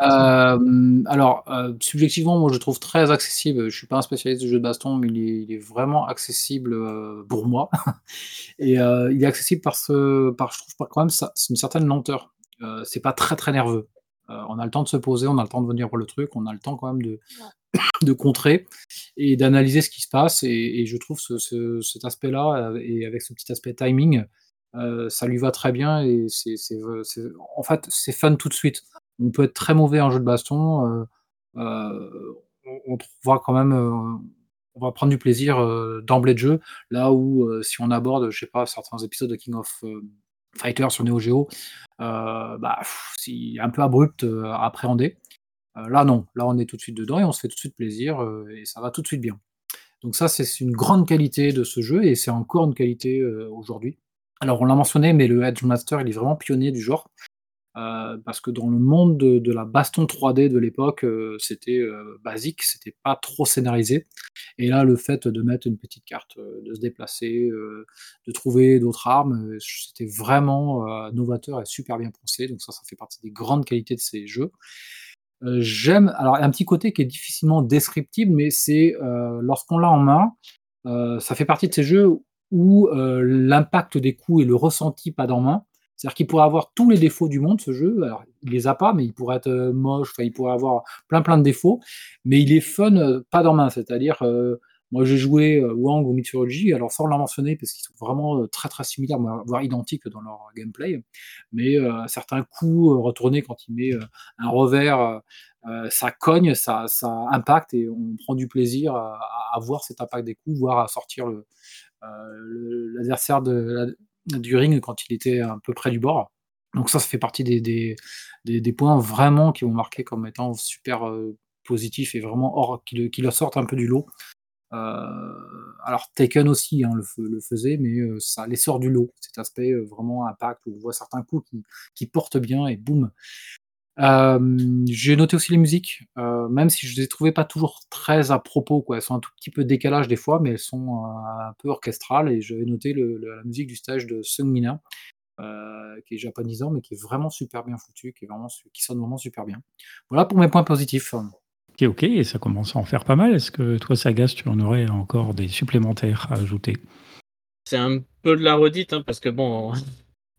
[0.01, 3.69] Euh, alors, euh, subjectivement, moi, je trouve très accessible.
[3.69, 7.23] Je suis pas un spécialiste du jeu de baston, mais il est, vraiment accessible euh,
[7.29, 7.71] pour moi.
[8.59, 11.57] et il est accessible par ce, par, je trouve, par quand même, ça, c'est une
[11.57, 12.35] certaine lenteur.
[12.83, 13.87] c'est pas très très nerveux.
[14.29, 16.07] on a le temps de se poser, on a le temps de venir voir le
[16.07, 17.21] truc, on a le temps quand même de,
[18.03, 18.67] de contrer
[19.17, 20.43] et d'analyser ce qui se passe.
[20.43, 24.25] Et, je trouve ce, cet aspect-là, et avec ce petit aspect timing,
[24.75, 26.57] euh, ça lui va très bien et c'est,
[27.57, 28.83] en fait, c'est fun tout de suite.
[29.19, 31.05] On peut être très mauvais en jeu de baston, euh,
[31.57, 32.35] euh,
[32.87, 32.97] on,
[33.27, 33.73] on quand même,
[34.75, 35.59] on va prendre du plaisir
[36.03, 36.61] d'emblée de jeu,
[36.91, 39.85] là où si on aborde, je sais pas, certains épisodes de King of
[40.57, 41.49] Fighters sur Neo Geo,
[41.99, 42.81] bah,
[43.19, 45.19] c'est un peu abrupt à appréhender.
[45.77, 47.61] là non, là on est tout de suite dedans et on se fait tout de
[47.61, 48.19] suite plaisir
[48.51, 49.39] et ça va tout de suite bien.
[50.03, 53.99] Donc ça, c'est une grande qualité de ce jeu et c'est encore une qualité aujourd'hui.
[54.43, 57.09] Alors, on l'a mentionné, mais le Edge Master, il est vraiment pionnier du genre.
[57.77, 62.19] Euh, parce que dans le monde de, la baston 3D de l'époque, euh, c'était euh,
[62.25, 64.09] basique, c'était pas trop scénarisé.
[64.59, 69.07] Et là, le fait de mettre une petite carte, de se déplacer, de trouver d'autres
[69.07, 72.49] armes, c'était vraiment novateur et super bien pensé.
[72.49, 74.51] Donc ça, ça fait partie des grandes qualités de ces jeux.
[75.59, 78.95] J'aime, alors un petit côté qui est difficilement descriptible, mais c'est
[79.41, 80.33] lorsqu'on l'a en main,
[81.21, 82.19] ça fait partie de ces jeux
[82.53, 85.65] où euh, l'impact des coups et le ressenti pas dans main.
[85.97, 88.03] C'est-à-dire qu'il pourrait avoir tous les défauts du monde, ce jeu.
[88.03, 91.23] Alors, il les a pas, mais il pourrait être euh, moche, il pourrait avoir plein
[91.23, 91.81] plein de défauts,
[92.25, 93.71] mais il est fun euh, pas dans main.
[93.71, 94.23] C'est-à-dire,
[94.91, 98.69] moi j'ai joué Wang ou Mythology, alors sans le mentionner, parce qu'ils sont vraiment très
[98.69, 101.03] très similaires, voire identiques dans leur gameplay,
[101.51, 101.77] mais
[102.09, 103.93] certains coups retournés quand il met
[104.37, 105.23] un revers,
[105.89, 109.19] ça cogne, ça, ça impacte, et on prend du plaisir à,
[109.55, 111.47] à voir cet impact des coups, voire à sortir le,
[112.05, 116.33] euh, l'adversaire du ring quand il était un peu près du bord.
[116.75, 117.61] Donc ça, ça fait partie des,
[118.45, 122.97] des, points vraiment qui vont marquer comme étant super euh, positifs et vraiment hors, qui
[122.97, 124.07] le, qui sortent un peu du lot.
[124.73, 129.13] Euh, alors Taken aussi hein, le, faisait, mais ça les sort du lot.
[129.21, 131.63] Cet aspect vraiment impact où on voit certains coups qui,
[131.95, 133.11] qui portent bien et boum,
[133.99, 138.83] j'ai noté aussi les musiques, même si je les trouvais pas toujours très à propos,
[138.83, 138.97] quoi.
[138.97, 142.31] Elles sont un tout petit peu décalage des fois, mais elles sont, un peu orchestrales
[142.31, 144.81] et j'avais noté le la musique du stage de Sung Mina,
[146.07, 148.99] qui est japonisant, mais qui est vraiment super bien foutu, qui est vraiment qui sonne
[148.99, 149.63] vraiment super bien.
[150.09, 151.15] Voilà pour mes points positifs.
[151.15, 153.35] OK, OK et ça commence à en faire pas mal.
[153.35, 156.77] Est-ce que toi, Sagas, tu en aurais encore des supplémentaires à ajouter?
[157.65, 159.73] C'est un peu de la redite, hein, parce que bon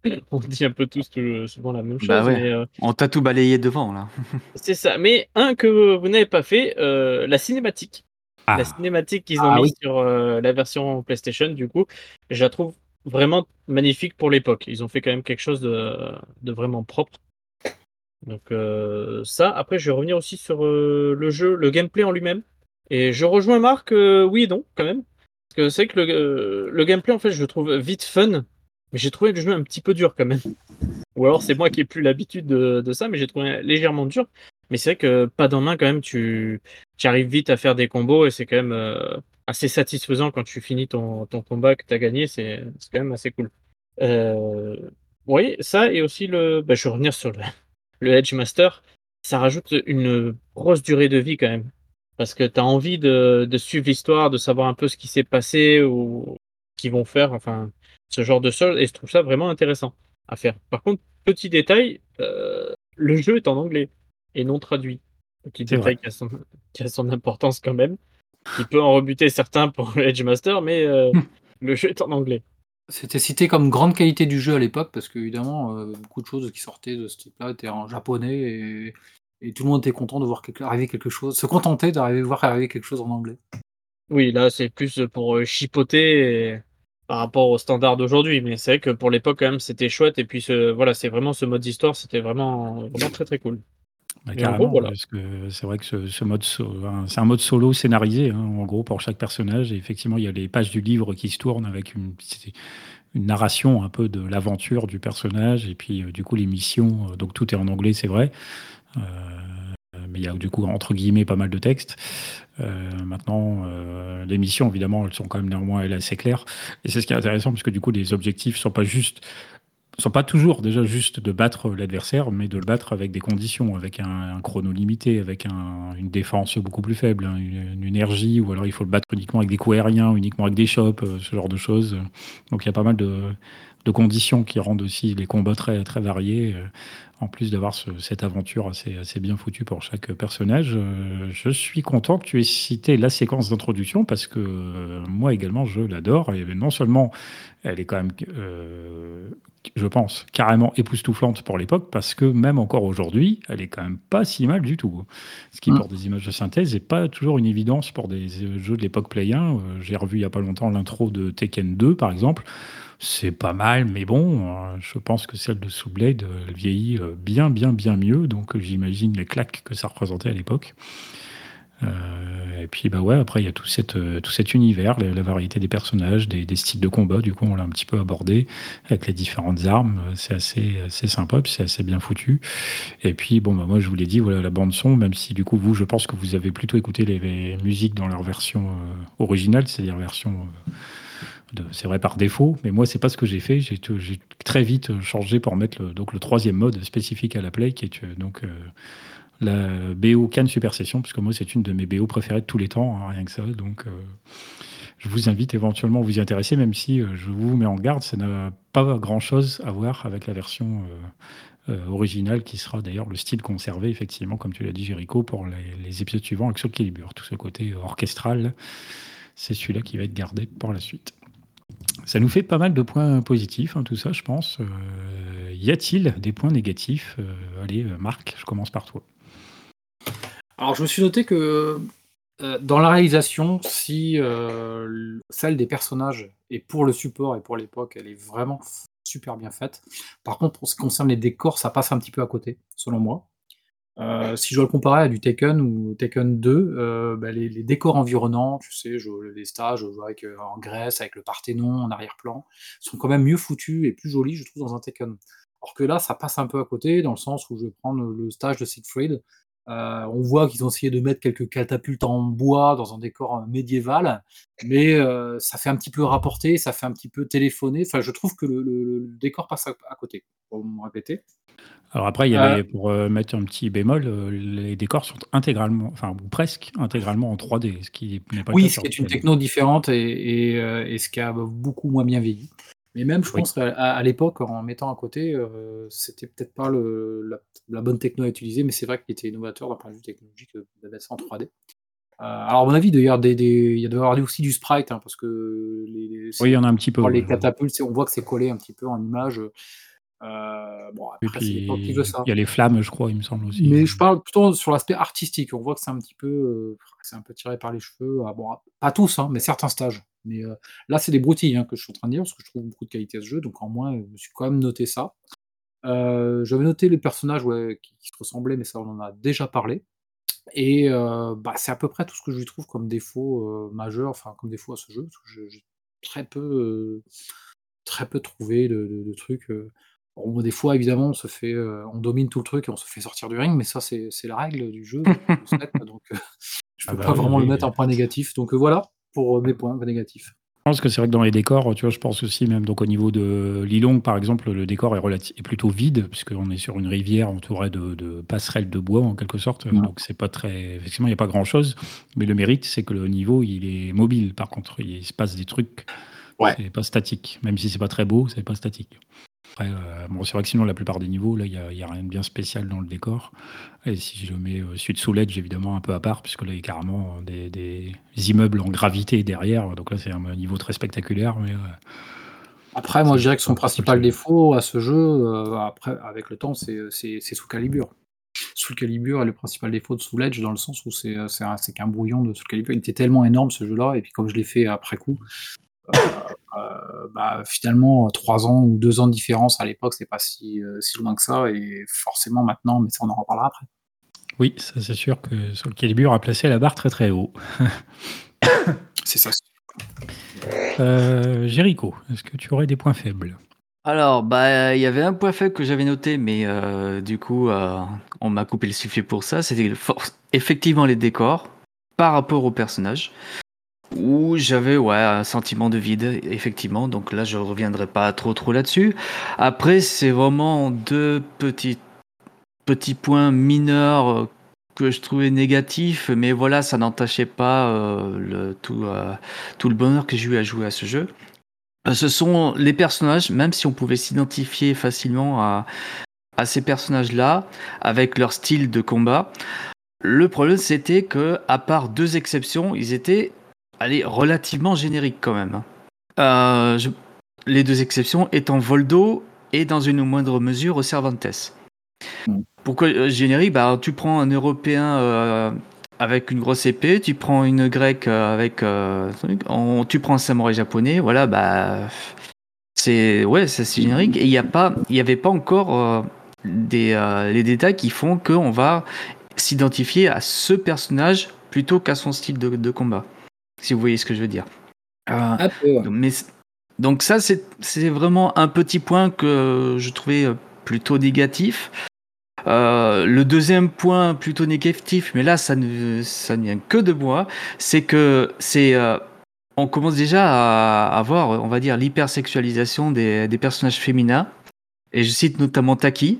[0.32, 1.10] on dit un peu tous
[1.48, 2.36] souvent la même bah chose.
[2.38, 4.08] Euh, on t'a tout balayé devant là.
[4.56, 4.98] c'est ça.
[4.98, 8.04] Mais un que vous n'avez pas fait, euh, la cinématique.
[8.48, 8.64] La ah.
[8.66, 11.86] cinématique qu'ils ont ah mis sur euh, la version PlayStation, du coup,
[12.30, 12.74] je la trouve
[13.06, 14.66] vraiment magnifique pour l'époque.
[14.68, 17.20] Ils ont fait quand même quelque chose de, vraiment propre.
[18.28, 18.54] Donc
[19.26, 22.42] ça, après je vais revenir aussi sur le jeu, le gameplay en lui-même.
[22.90, 25.04] Et je rejoins Marc, oui et non, quand même.
[25.50, 28.44] Parce que c'est que le, le, gameplay, en fait, je le trouve vite fun.
[28.94, 30.40] Mais j'ai trouvé le jeu un petit peu dur quand même.
[31.16, 34.28] Ou alors c'est moi qui ai plus l'habitude de, ça, mais j'ai trouvé légèrement dur.
[34.70, 36.62] Mais c'est vrai que pas dans main quand même, tu,
[37.04, 39.18] arrives vite à faire des combos et c'est quand même euh,
[39.48, 43.32] assez satisfaisant quand tu finis ton, combat que tu as gagné, c'est quand même assez
[43.32, 43.50] cool.
[44.02, 44.78] Euh,
[45.28, 46.62] oui, ça et aussi le.
[46.62, 47.40] Bah, je vais revenir sur le,
[48.00, 48.84] le Edge Master.
[49.24, 51.70] Ça rajoute une grosse durée de vie quand même.
[52.18, 55.08] Parce que tu as envie de, de suivre l'histoire, de savoir un peu ce qui
[55.08, 56.38] s'est passé ou
[56.84, 57.32] qu'ils vont faire.
[57.32, 57.72] Enfin,
[58.10, 59.94] ce genre de choses et je trouve ça vraiment intéressant
[60.28, 60.56] à faire.
[60.70, 63.90] Par contre, petit détail, euh, le jeu est en anglais
[64.36, 65.00] et non traduit.
[65.44, 66.30] Petit détail qui a, son,
[66.74, 67.98] qui a, son, importance quand même,
[68.56, 71.12] qui peut en rebuter certains pour Edge Master, mais euh,
[71.62, 72.44] le jeu est en anglais.
[72.90, 76.52] C'était cité comme grande qualité du jeu à l'époque, parce qu'évidemment, euh, beaucoup de choses
[76.52, 78.94] qui sortaient de ce type-là étaient en japonais et,
[79.42, 82.44] et, tout le monde était content de voir arriver quelque chose, se contenter d'arriver voir
[82.44, 83.38] arriver quelque chose en anglais.
[84.10, 86.60] Oui, là, c'est plus pour chipoter et
[87.08, 88.42] par rapport aux standards d'aujourd'hui.
[88.42, 90.20] Mais c'est vrai que pour l'époque, quand même, c'était chouette.
[90.20, 93.60] Et puis, ce, voilà, c'est vraiment ce mode d'histoire, c'était vraiment, vraiment très très cool.
[94.26, 94.34] Bah,
[95.50, 99.18] c'est vrai que ce, mode, c'est un mode solo scénarisé, hein, en gros, pour chaque
[99.18, 99.74] personnage.
[99.74, 102.14] Et effectivement, il y a les pages du livre qui se tournent avec une,
[103.16, 107.12] une narration un peu de l'aventure du personnage et puis du coup les missions.
[107.18, 108.32] donc tout est en anglais, c'est vrai.
[110.14, 111.96] Mais il y a du coup entre guillemets pas mal de textes.
[113.06, 113.66] maintenant,
[114.28, 116.46] les missions évidemment, elles sont quand même néanmoins assez claires.
[116.86, 119.22] Et c'est ce qui est intéressant parce que du coup les objectifs sont pas juste
[120.00, 123.76] sont pas toujours déjà juste de battre l'adversaire, mais de le battre avec des conditions,
[123.76, 128.66] avec un, chrono limité, avec une défense beaucoup plus faible, hein, une, énergie, ou alors
[128.66, 131.36] il faut le battre uniquement avec des coups aériens, uniquement avec des chops, euh, ce
[131.36, 131.98] genre de choses.
[132.50, 133.22] Donc il y a pas mal de,
[133.92, 136.66] conditions qui rendent aussi les combats très, très variés, euh,
[137.20, 140.74] en plus d'avoir cette aventure assez, assez bien foutue pour chaque personnage.
[140.76, 145.66] Euh, je suis content que tu aies cité la séquence d'introduction, parce que moi également
[145.66, 147.12] je l'adore, et non seulement
[147.64, 148.12] elle est quand même
[149.76, 153.98] je pense, carrément époustouflante pour l'époque, parce que même encore aujourd'hui, elle est quand même
[153.98, 155.06] pas si mal du tout.
[155.52, 155.78] Ce qui, mm.
[155.78, 159.10] pour des images de synthèse, n'est pas toujours une évidence pour des jeux de l'époque
[159.10, 159.42] Play 1.
[159.42, 162.44] Euh, j'ai revu il n'y a pas longtemps l'intro de Tekken 2, par exemple.
[163.06, 167.14] C'est pas mal, mais bon, euh, je pense que celle de Soulblade, elle vieillit euh,
[167.18, 168.28] bien, bien, bien mieux.
[168.28, 170.74] Donc j'imagine les claques que ça représentait à l'époque.
[171.84, 173.66] Euh, et puis bah ouais, après il y a tout,
[173.98, 177.20] euh, cet univers, la, variété des personnages, des, styles de combat.
[177.20, 178.48] Du coup, on l'a un petit peu abordé
[178.86, 180.00] avec les différentes armes.
[180.16, 182.40] C'est assez, assez sympa, c'est assez bien foutu.
[183.04, 184.96] Et puis bon, bah moi je vous l'ai dit, voilà la bande son.
[184.96, 188.08] Même si du coup vous, je pense que vous avez plutôt écouté les, musiques dans
[188.08, 190.48] leur version euh, originale, c'est-à-dire version
[191.72, 193.60] c'est vrai par défaut, mais moi c'est pas ce que j'ai fait.
[193.60, 193.80] J'ai
[194.44, 197.86] très vite changé pour mettre le, donc le troisième mode spécifique à la play, qui
[197.86, 198.42] est donc
[199.44, 202.58] la BO Cannes Super Session, puisque moi c'est une de mes BO préférées de tous
[202.58, 203.44] les temps, hein, rien que ça.
[203.44, 203.92] Donc euh,
[204.98, 207.76] je vous invite éventuellement à vous y intéresser, même si euh, je vous mets en
[207.76, 210.84] garde, ça n'a pas grand-chose à voir avec la version
[211.70, 215.46] euh, originale, qui sera d'ailleurs le style conservé, effectivement, comme tu l'as dit, Jericho, pour
[215.46, 217.14] les, épisodes suivants avec Soul Calibur.
[217.14, 218.54] Tout ce côté orchestral,
[219.36, 221.14] c'est celui-là qui va être gardé pour la suite.
[222.06, 224.60] Ça nous fait pas mal de points positifs, hein, tout ça, je pense.
[225.52, 227.18] y a-t-il des points négatifs
[227.62, 229.02] Allez, Marc, je commence par toi.
[230.58, 231.80] Alors, je me suis noté que
[232.42, 237.58] euh, dans la réalisation, si euh, celle des personnages et pour le support et pour
[237.58, 238.60] l'époque, elle est vraiment
[239.04, 239.82] super bien faite.
[240.24, 242.58] Par contre, pour ce qui concerne les décors, ça passe un petit peu à côté,
[242.76, 243.28] selon moi.
[244.00, 247.96] Euh, si je dois le comparer à du Taken ou Taken 2, bah, les, décors
[247.96, 252.46] environnants, tu sais, je, les stages je avec, en Grèce, avec le Parthénon en arrière-plan,
[252.80, 255.18] sont quand même mieux foutus et plus jolis, je trouve, dans un Taken.
[255.62, 257.72] Alors que là, ça passe un peu à côté, dans le sens où je vais
[257.72, 259.22] prendre le stage de Siegfried,
[259.70, 263.38] euh, on voit qu'ils ont essayé de mettre quelques catapultes en bois dans un décor
[263.38, 264.22] euh, médiéval,
[264.66, 267.84] mais euh, ça fait un petit peu rapporter, ça fait un petit peu téléphoner.
[267.86, 271.22] Enfin, je trouve que le, décor passe à, côté, pour me répéter.
[271.92, 276.10] Alors après, il y avait, pour mettre un petit bémol, les décors sont intégralement, enfin
[276.12, 279.36] ou presque intégralement en 3D, ce qui n'est pas Oui, ce qui est une techno
[279.36, 282.50] différente et, et, ce qui a beaucoup moins bien vieilli.
[282.96, 287.42] Mais même, je pense qu'à l'époque, en mettant à côté, euh, c'était peut-être pas le,
[287.68, 290.02] la, bonne techno à utiliser, mais c'est vrai qu'il était innovateur d'un point de vue
[290.02, 291.44] technologique de mettre ça en 3D.
[291.44, 291.48] Euh,
[292.20, 295.16] alors, à mon avis, d'ailleurs, des, il y a avoir aussi du sprite, hein, parce
[295.16, 297.08] que les, oui, il y en a un petit peu.
[297.10, 299.42] Les catapultes, on voit que c'est collé un petit peu en image.
[300.24, 303.68] Euh, bon, après, puis, il y a les flammes, je crois, il me semble aussi.
[303.68, 305.54] Mais je parle plutôt sur l'aspect artistique.
[305.54, 308.22] On voit que c'est un petit peu, c'est un peu tiré par les cheveux.
[308.26, 308.48] Ah, bon,
[308.80, 310.04] pas tous, hein, mais certains stages.
[310.26, 310.56] Mais euh,
[310.88, 312.50] là, c'est des broutilles hein, que je suis en train de dire, parce que je
[312.50, 314.60] trouve beaucoup de qualité à ce jeu, donc en moins, je me suis quand même
[314.60, 315.14] noté ça.
[315.86, 317.44] Euh, J'avais noté les personnages
[317.82, 319.84] qui, se ressemblaient, mais ça, on en a déjà parlé.
[320.54, 323.72] Et euh, bah, c'est à peu près tout ce que je lui trouve comme défaut
[323.72, 325.64] majeur, enfin comme défaut à ce jeu, parce que j'ai
[326.02, 327.02] très peu,
[327.86, 329.52] très peu trouvé de, trucs.
[330.18, 331.56] Des fois, évidemment, on se fait,
[331.94, 334.10] on domine tout le truc et on se fait sortir du ring, mais ça, c'est
[334.26, 335.04] la règle du jeu.
[335.86, 336.02] donc,
[336.78, 338.34] je peux ah pas bah vraiment le mettre en point négatif.
[338.34, 338.84] Donc voilà
[339.14, 340.34] pour mes points négatifs.
[340.66, 342.64] Je pense que c'est vrai que dans les décors, tu vois, je pense aussi même
[342.64, 346.58] donc au niveau de Lilong, par exemple, le décor est, est plutôt vide puisqu'on est
[346.58, 349.68] sur une rivière entourée de, passerelles de bois en quelque sorte.
[349.68, 351.76] Donc c'est pas très, effectivement, il n'y a pas grand chose.
[352.16, 354.34] Mais le mérite, c'est que le niveau, il est mobile.
[354.34, 355.86] Par contre, il se passe des trucs.
[356.40, 356.56] Ouais.
[356.58, 357.42] C'est pas statique.
[357.44, 358.98] Même si c'est pas très beau, c'est pas statique.
[359.54, 361.88] Après, euh, bon, c'est vrai que sinon, la plupart des niveaux, là, il n'y a,
[361.88, 363.32] rien de bien spécial dans le décor.
[363.86, 366.56] Et si je mets euh, de sous évidemment, un peu à part, puisque là, il
[366.56, 369.76] y a carrément des, immeubles en gravité derrière.
[369.76, 371.38] Donc là, c'est un niveau très spectaculaire.
[371.38, 371.58] Mais, euh,
[372.74, 376.56] après, moi, je dirais que son principal défaut à ce jeu, après, avec le temps,
[376.56, 376.90] c'est
[377.22, 377.94] sous Calibur.
[378.56, 381.88] Sous Calibur est le principal défaut de Soul Edge dans le sens où c'est qu'un
[381.88, 382.74] brouillon de Soul Calibur.
[382.74, 385.26] Il était tellement énorme ce jeu-là, et puis comme je l'ai fait après coup, euh,
[387.14, 390.80] bah, finalement, trois ans ou deux ans de différence à l'époque, c'est pas si, euh,
[390.82, 393.66] si loin que ça, et forcément maintenant, mais ça on en reparlera après.
[394.40, 397.34] Oui, ça c'est sûr que sur le Calibur a placé la barre très très haut.
[399.06, 399.30] c'est ça.
[400.80, 403.38] Euh, Jericho, est-ce que tu aurais des points faibles?
[403.86, 407.50] Alors, bah, il y avait un point faible que j'avais noté, mais euh, du coup,
[407.50, 407.82] euh,
[408.22, 409.44] on m'a coupé le sifflet pour ça.
[409.44, 409.74] C'était
[410.32, 411.50] effectivement les décors
[411.98, 413.12] par rapport au personnage.
[413.96, 416.88] Où j'avais ouais, un sentiment de vide, effectivement.
[416.88, 418.96] Donc là, je reviendrai pas trop trop là-dessus.
[419.38, 421.78] Après, c'est vraiment deux petits,
[422.66, 424.30] petits points mineurs euh,
[424.76, 429.14] que je trouvais négatifs, mais voilà, ça n'entachait pas euh, le, tout, euh,
[429.58, 431.08] tout le bonheur que j'ai eu à jouer à ce jeu.
[431.92, 435.66] Ce sont les personnages, même si on pouvait s'identifier facilement à,
[436.38, 437.46] à ces personnages-là,
[437.82, 439.32] avec leur style de combat.
[440.02, 443.32] Le problème, c'était que, à part deux exceptions, ils étaient
[443.80, 445.56] allez, relativement génériques quand même.
[445.56, 445.64] hein.
[446.20, 446.90] Euh, je-
[447.46, 451.52] Les deux exceptions étant Voldo et, dans une moindre mesure, Cervantes.
[452.28, 452.38] Mm.
[452.64, 453.52] Pourquoi euh, générique?
[453.54, 455.52] Bah, Tu prends un Européen euh,
[456.00, 458.64] avec une grosse épée, tu prends une grecque avec.
[458.64, 461.90] on- tu prends un samouraï japonais, voilà, bah.
[462.76, 464.18] C'est ouais, c'est générique.
[464.18, 466.06] Et il n'y avait pas encore
[466.44, 466.96] des,
[467.32, 468.84] les détails qui font qu'on va
[469.36, 473.06] s'identifier à ce personnage plutôt qu'à son style de, de combat.
[473.64, 474.44] Si vous voyez ce que je veux dire.
[475.10, 475.82] Euh, ouais.
[475.82, 476.12] donc, mais,
[476.80, 480.34] donc ça, c'est vraiment un petit point que je trouvais euh,
[480.66, 481.72] plutôt négatif.
[482.46, 486.92] Euh, le deuxième point plutôt négatif, mais là, ça ne, ça ne vient que de
[486.92, 488.98] moi, c'est que c'est, euh,
[489.56, 494.28] on commence déjà à avoir, on va dire, l'hypersexualisation des, des personnages féminins.
[494.92, 496.20] Et je cite notamment Taki.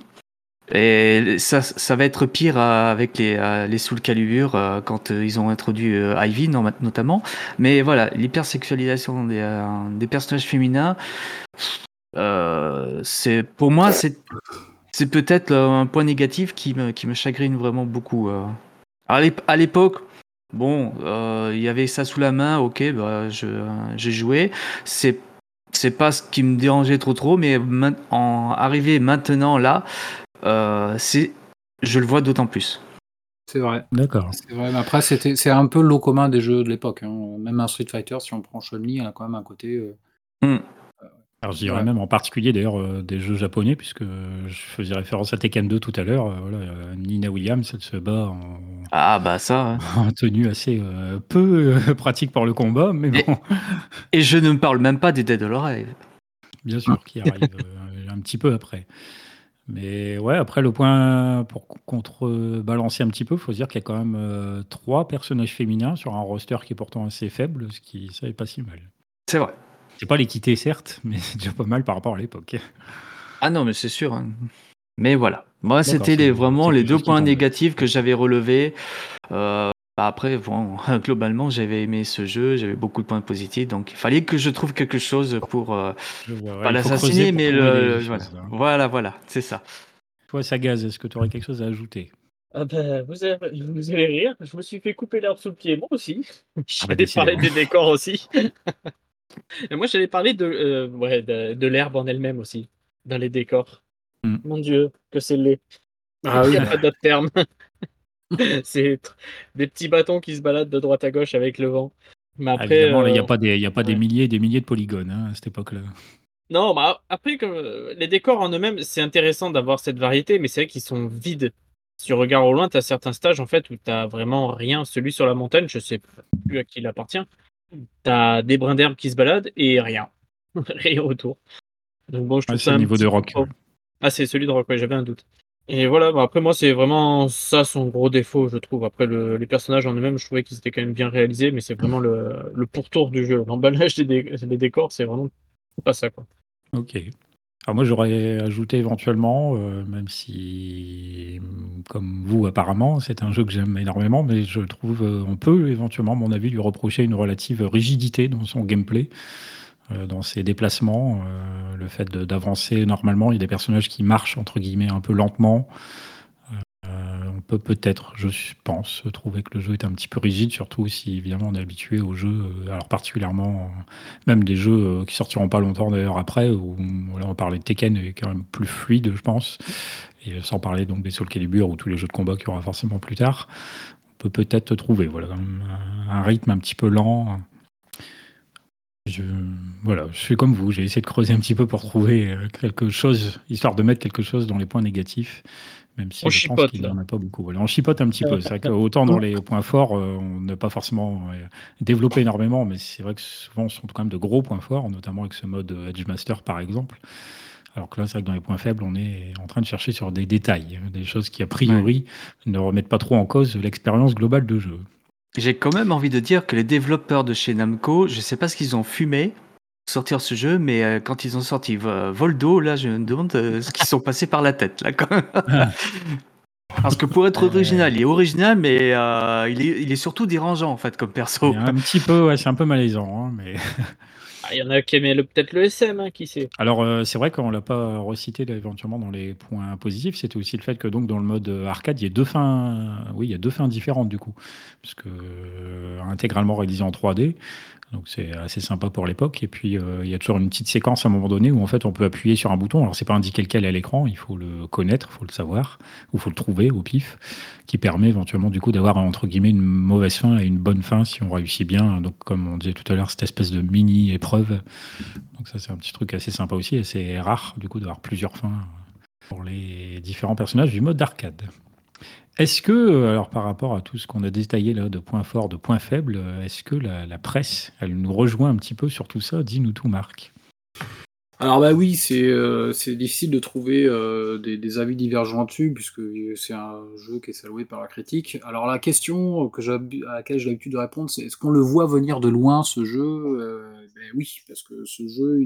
[0.72, 5.10] Et ça, ça va être pire euh, avec les, euh, les Soul Calibur euh, quand
[5.10, 7.22] ils ont introduit Ivy no- notamment.
[7.60, 10.96] Mais voilà, l'hypersexualisation des, des personnages féminins,
[13.58, 18.30] pour moi c'est peut-être un point négatif qui me, qui me chagrine vraiment beaucoup.
[19.10, 19.98] À l'ép- à l'époque,
[20.54, 20.94] bon,
[21.52, 24.52] il y avait ça sous la main, ok, bah, j'ai joué.
[24.86, 25.20] C'est
[25.76, 27.60] c'est pas ce qui me dérangeait trop trop, mais
[28.12, 29.84] en arrivé maintenant là,
[30.98, 31.32] c'est
[31.82, 32.82] je le vois d'autant plus.
[33.52, 33.86] C'est vrai.
[33.92, 34.30] D'accord.
[34.34, 37.04] C'est vrai, mais après, c'était, c'est un peu l'eau commun des jeux de l'époque.
[37.04, 37.36] hein.
[37.40, 39.76] Même un Street Fighter, si on prend Chun-Li, elle a quand même un côté.
[39.76, 39.98] euh,
[40.42, 40.58] Hmm.
[41.42, 41.84] Alors, je dirais Ouais.
[41.84, 45.80] même en particulier d'ailleurs euh, des jeux japonais, puisque je faisais référence à Tekken 2
[45.80, 46.28] tout à l'heure.
[46.28, 48.60] euh, voilà, euh, Nina Williams, elle se bat en,
[48.94, 49.74] Ah bah ça.
[49.74, 49.78] hein.
[49.98, 53.38] en tenue assez euh, peu euh, pratique pour le combat, mais Et- bon,
[54.14, 55.94] Et je ne me parle même pas des Dead or Alive.
[56.64, 58.88] bien sûr, qui arrive euh, un petit peu après.
[59.68, 63.80] Mais ouais, après le point pour contrebalancer un petit peu, il faut se dire qu'il
[63.80, 67.30] y a quand même euh, trois personnages féminins sur un roster qui est pourtant assez
[67.30, 68.82] faible, ce qui ça est pas si mal.
[69.30, 69.54] C'est vrai.
[69.98, 72.58] C'est pas l'équité certes, mais c'est déjà pas mal par rapport à l'époque.
[73.42, 74.14] Ah non, mais c'est sûr.
[74.14, 74.28] hein.
[74.98, 75.46] Mais voilà.
[75.62, 78.74] Moi, c'était vraiment les deux points négatifs que j'avais relevés.
[79.32, 83.92] Euh, bah après, bon, globalement, j'avais aimé ce jeu, j'avais beaucoup de points positifs, donc
[83.92, 85.94] il fallait que je trouve quelque chose pour euh,
[86.28, 88.24] Je vois, ouais, pas l'assassiner, mais le, des voilà.
[88.24, 88.48] choses, hein.
[88.50, 89.64] voilà, voilà, c'est ça.
[90.28, 92.12] Toi, Sagaz, est-ce que tu aurais quelque chose à ajouter?
[92.56, 93.38] Ah ben, vous, allez,
[93.68, 96.28] vous allez rire, je me suis fait couper l'herbe sous le pied, moi aussi.
[96.68, 97.26] J'allais décidément.
[97.26, 98.28] parler des décors aussi.
[99.72, 102.70] Et moi, j'allais parler de, euh, ouais, de, de l'herbe en elle-même aussi,
[103.06, 103.82] dans les décors.
[104.24, 104.38] Hmm.
[104.44, 105.60] Mon Dieu, que c'est laid.
[106.26, 106.52] Ah Il oui.
[106.52, 107.30] n'y a pas d'autre terme.
[108.64, 109.00] c'est
[109.56, 111.92] des petits bâtons qui se baladent de droite à gauche avec le vent.
[112.38, 114.28] Mais Ah, après, il n'y a euh, pas, des, y a pas des milliers et
[114.28, 115.82] des milliers de polygones hein, à cette époque-là.
[116.50, 120.62] Non, bah après, euh, les décors en eux-mêmes, c'est intéressant d'avoir cette variété, mais c'est
[120.62, 121.54] vrai qu'ils sont vides.
[121.98, 124.84] Si tu regardes au loin, tu as certains stages en fait où tu vraiment rien.
[124.84, 126.02] Celui sur la montagne, je sais
[126.48, 127.22] plus à qui il appartient.
[127.72, 130.10] Tu as des brins d'herbe qui se baladent et rien.
[130.56, 131.38] rien autour.
[132.10, 133.34] Donc bon, je trouve Ouais, c'est ça un niveau de rock.
[134.02, 135.26] Ah, c'est celui de rock, ouais, j'avais un doute.
[135.70, 138.84] Et voilà, bah, après moi, c'est vraiment ça son gros défaut, je trouve.
[138.84, 141.62] Après, le- les personnages en eux-mêmes, je trouvais qu'ils étaient quand même bien réalisés, mais
[141.62, 143.44] c'est vraiment le, le pourtour du jeu.
[143.48, 145.30] L'emballage des, dé- décors, c'est vraiment
[145.84, 146.26] pas ça, quoi.
[146.74, 146.98] Ok.
[147.68, 151.40] Alors moi, j'aurais ajouté éventuellement, euh, même si,
[151.90, 155.70] comme vous apparemment, c'est un jeu que j'aime énormément, mais je trouve euh, on peut
[155.70, 159.10] éventuellement, à mon avis, lui reprocher une relative rigidité dans son gameplay,
[159.90, 163.32] dans ses déplacements, euh, le fait d'avancer normalement.
[163.32, 165.68] Il y a des personnages qui marchent entre guillemets un peu lentement.
[166.86, 168.28] Euh, on peut peut-être, je
[168.64, 171.62] pense, trouver que le jeu est un petit peu rigide, surtout si évidemment on est
[171.62, 172.28] habitué aux jeux,
[172.68, 173.82] euh, alors particulièrement euh,
[174.28, 174.72] même des jeux
[175.02, 176.76] euh, qui sortiront pas longtemps d'ailleurs après, où
[177.10, 179.58] voilà, on parlait de Tekken est quand même plus fluide, je pense,
[180.26, 182.52] et sans parler donc des Soul Calibur ou tous les jeux de combat qu'il y
[182.52, 183.48] aura forcément plus tard,
[184.20, 185.28] on peut peut-être trouver voilà,
[186.10, 187.40] un rythme un petit peu lent.
[189.06, 189.22] Je,
[189.84, 192.48] voilà, je suis comme vous, j'ai essayé de creuser un petit peu pour trouver euh,
[192.48, 195.44] quelque chose, histoire de mettre quelque chose dans les points négatifs,
[195.98, 197.44] même si On je pense qu'il n'y en a pas beaucoup.
[197.44, 198.40] Voilà, on chipote un petit peu.
[198.40, 201.46] C'est vrai qu'autant dans les points forts, euh, on n'a pas forcément euh,
[201.82, 204.90] développé énormément, mais c'est vrai que souvent, ce sont quand même de gros points forts,
[204.90, 206.98] notamment avec ce mode Edge Master, par exemple.
[207.76, 209.66] Alors que là, c'est vrai que dans les points faibles, on est en train de
[209.66, 212.06] chercher sur des détails, des choses qui, a priori,
[212.46, 214.80] ne remettent pas trop en cause l'expérience globale de jeu.
[215.38, 218.48] J'ai quand même envie de dire que les développeurs de chez Namco, je sais pas
[218.48, 219.34] ce qu'ils ont fumé
[219.86, 223.04] pour sortir ce jeu, mais euh, quand ils ont sorti euh, Voldo, là, je me
[223.04, 225.72] demande euh, ce qu'ils sont passés par la tête, là, quand même.
[226.82, 228.90] Parce que pour être original, il est original, mais
[229.50, 231.54] il, est, il est surtout dérangeant, en fait, comme perso.
[231.56, 233.56] Un petit peu, ouais, c'est un peu malaisant, hein, mais...
[234.44, 236.50] Ah, Il y en a qui aimaient peut-être le SM, hein, qui sait.
[236.58, 240.58] Alors, euh, c'est vrai qu'on l'a pas recité éventuellement dans les points positifs, c'était aussi
[240.58, 243.28] le fait que donc dans le mode euh, arcade, il y a deux fins, oui,
[243.28, 244.34] il y a deux fins différentes du coup,
[244.82, 247.36] puisque euh, intégralement réalisé en 3D,
[247.94, 249.44] donc c'est assez sympa pour l'époque.
[249.44, 251.62] Et puis euh, il y a toujours une petite séquence à un moment donné où
[251.62, 252.82] en fait on peut appuyer sur un bouton.
[252.82, 255.78] Alors c'est pas indiqué lequel à l'écran, il faut le connaître, il faut le savoir,
[256.12, 257.18] ou il faut le trouver au pif,
[257.68, 261.06] qui permet éventuellement du coup d'avoir entre guillemets une mauvaise fin et une bonne fin
[261.06, 262.02] si on réussit bien.
[262.02, 264.62] Donc comme on disait tout à l'heure, cette espèce de mini épreuve.
[265.38, 268.00] Donc ça c'est un petit truc assez sympa aussi et c'est rare du coup d'avoir
[268.00, 268.68] plusieurs fins
[269.30, 271.44] pour les différents personnages du mode d'arcade.
[272.40, 275.24] Est-ce que, euh, alors par rapport à tout ce qu'on a détaillé là, de points
[275.24, 278.90] forts, de points faibles, euh, est-ce que la, presse, elle nous rejoint un petit peu
[278.90, 279.44] sur tout ça?
[279.44, 280.34] Dis-nous tout, Marc.
[281.38, 286.02] Alors bah oui, c'est euh, difficile de trouver euh, des, avis divergents dessus, puisque
[286.36, 288.40] c'est un jeu qui est salué par la critique.
[288.44, 292.20] Alors la question à laquelle j'ai l'habitude de répondre, c'est est-ce qu'on le voit venir
[292.20, 293.60] de loin ce jeu?
[293.94, 295.40] Ben oui, parce que ce jeu,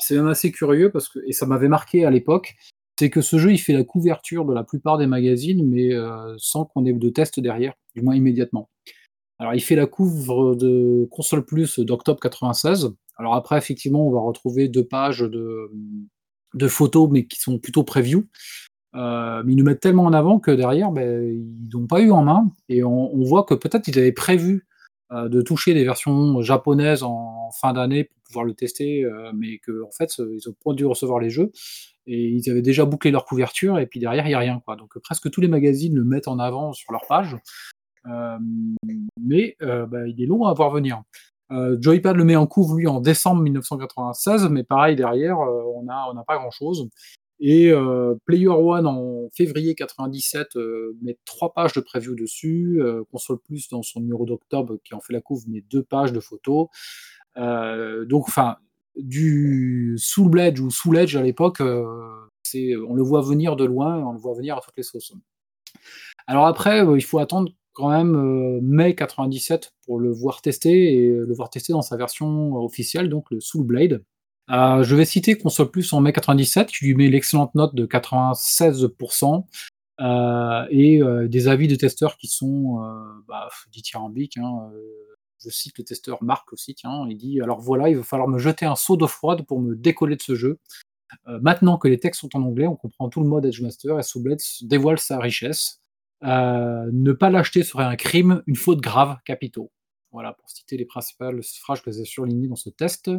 [0.00, 2.54] c'est même assez curieux, parce que, et ça m'avait marqué à l'époque,
[3.02, 6.36] c'est que ce jeu, il fait la couverture de la plupart des magazines, mais euh,
[6.38, 8.70] sans qu'on ait de test derrière, du moins immédiatement.
[9.40, 12.94] Alors, il fait la couvre de Console Plus d'octobre 96.
[13.18, 18.28] Alors après, effectivement, on va retrouver deux pages de, photos, mais qui sont plutôt preview.
[18.94, 22.12] Euh, mais ils nous mettent tellement en avant que derrière, ben, ils n'ont pas eu
[22.12, 22.52] en main.
[22.68, 24.64] Et on, on voit que peut-être ils avaient prévu
[25.12, 29.88] de toucher des versions japonaises en fin d'année pour pouvoir le tester, euh, mais qu'en
[29.88, 31.52] en fait, ils ont pas dû recevoir les jeux.
[32.06, 34.60] Et ils avaient déjà bouclé leur couverture, et puis derrière, il n'y a rien.
[34.64, 34.76] Quoi.
[34.76, 37.36] Donc presque tous les magazines le mettent en avant sur leur page.
[38.06, 38.38] Euh,
[39.20, 41.02] mais euh, bah, il est long à voir venir.
[41.52, 45.84] Euh, Joypad le met en couvre, lui, en décembre 1996, mais pareil, derrière, euh, on
[45.84, 46.88] n'a on n'a pas grand-chose.
[47.44, 52.80] Et euh, Player One, en février 97, euh, met trois pages de preview dessus.
[52.80, 56.12] Euh, Console Plus, dans son numéro d'octobre, qui en fait la couvre, met deux pages
[56.12, 56.68] de photos.
[57.36, 58.58] Donc, enfin,
[58.94, 64.12] du Soul Edge ou Soul Edge à l'époque, on le voit venir de loin, on
[64.12, 65.12] le voit venir à toutes les sauces.
[66.28, 71.34] Alors après, il faut attendre quand même mai 97 pour le voir tester et le
[71.34, 74.04] voir tester dans sa version officielle, donc le Soul Blade.
[74.50, 77.86] Euh, je vais citer Console Plus en mai 97, qui lui met l'excellente note de
[77.86, 79.46] 96%,
[80.00, 82.80] euh, et euh, des avis de testeurs qui sont
[83.28, 84.38] bah, dithyrambiques.
[84.38, 84.70] Hein,
[85.38, 88.38] je cite le testeur Marc aussi, tiens, il dit Alors voilà, il va falloir me
[88.38, 90.58] jeter un seau d'eau froide pour me décoller de ce jeu.
[91.26, 94.02] Maintenant que les textes sont en anglais, on comprend tout le mode Edge Master et
[94.02, 95.80] Soul Blade dévoile sa richesse.
[96.22, 99.70] Ne pas l'acheter serait un crime, une faute grave, capitaux.
[100.10, 103.10] Voilà, pour citer les principales phrases que j'ai surlignées dans ce test.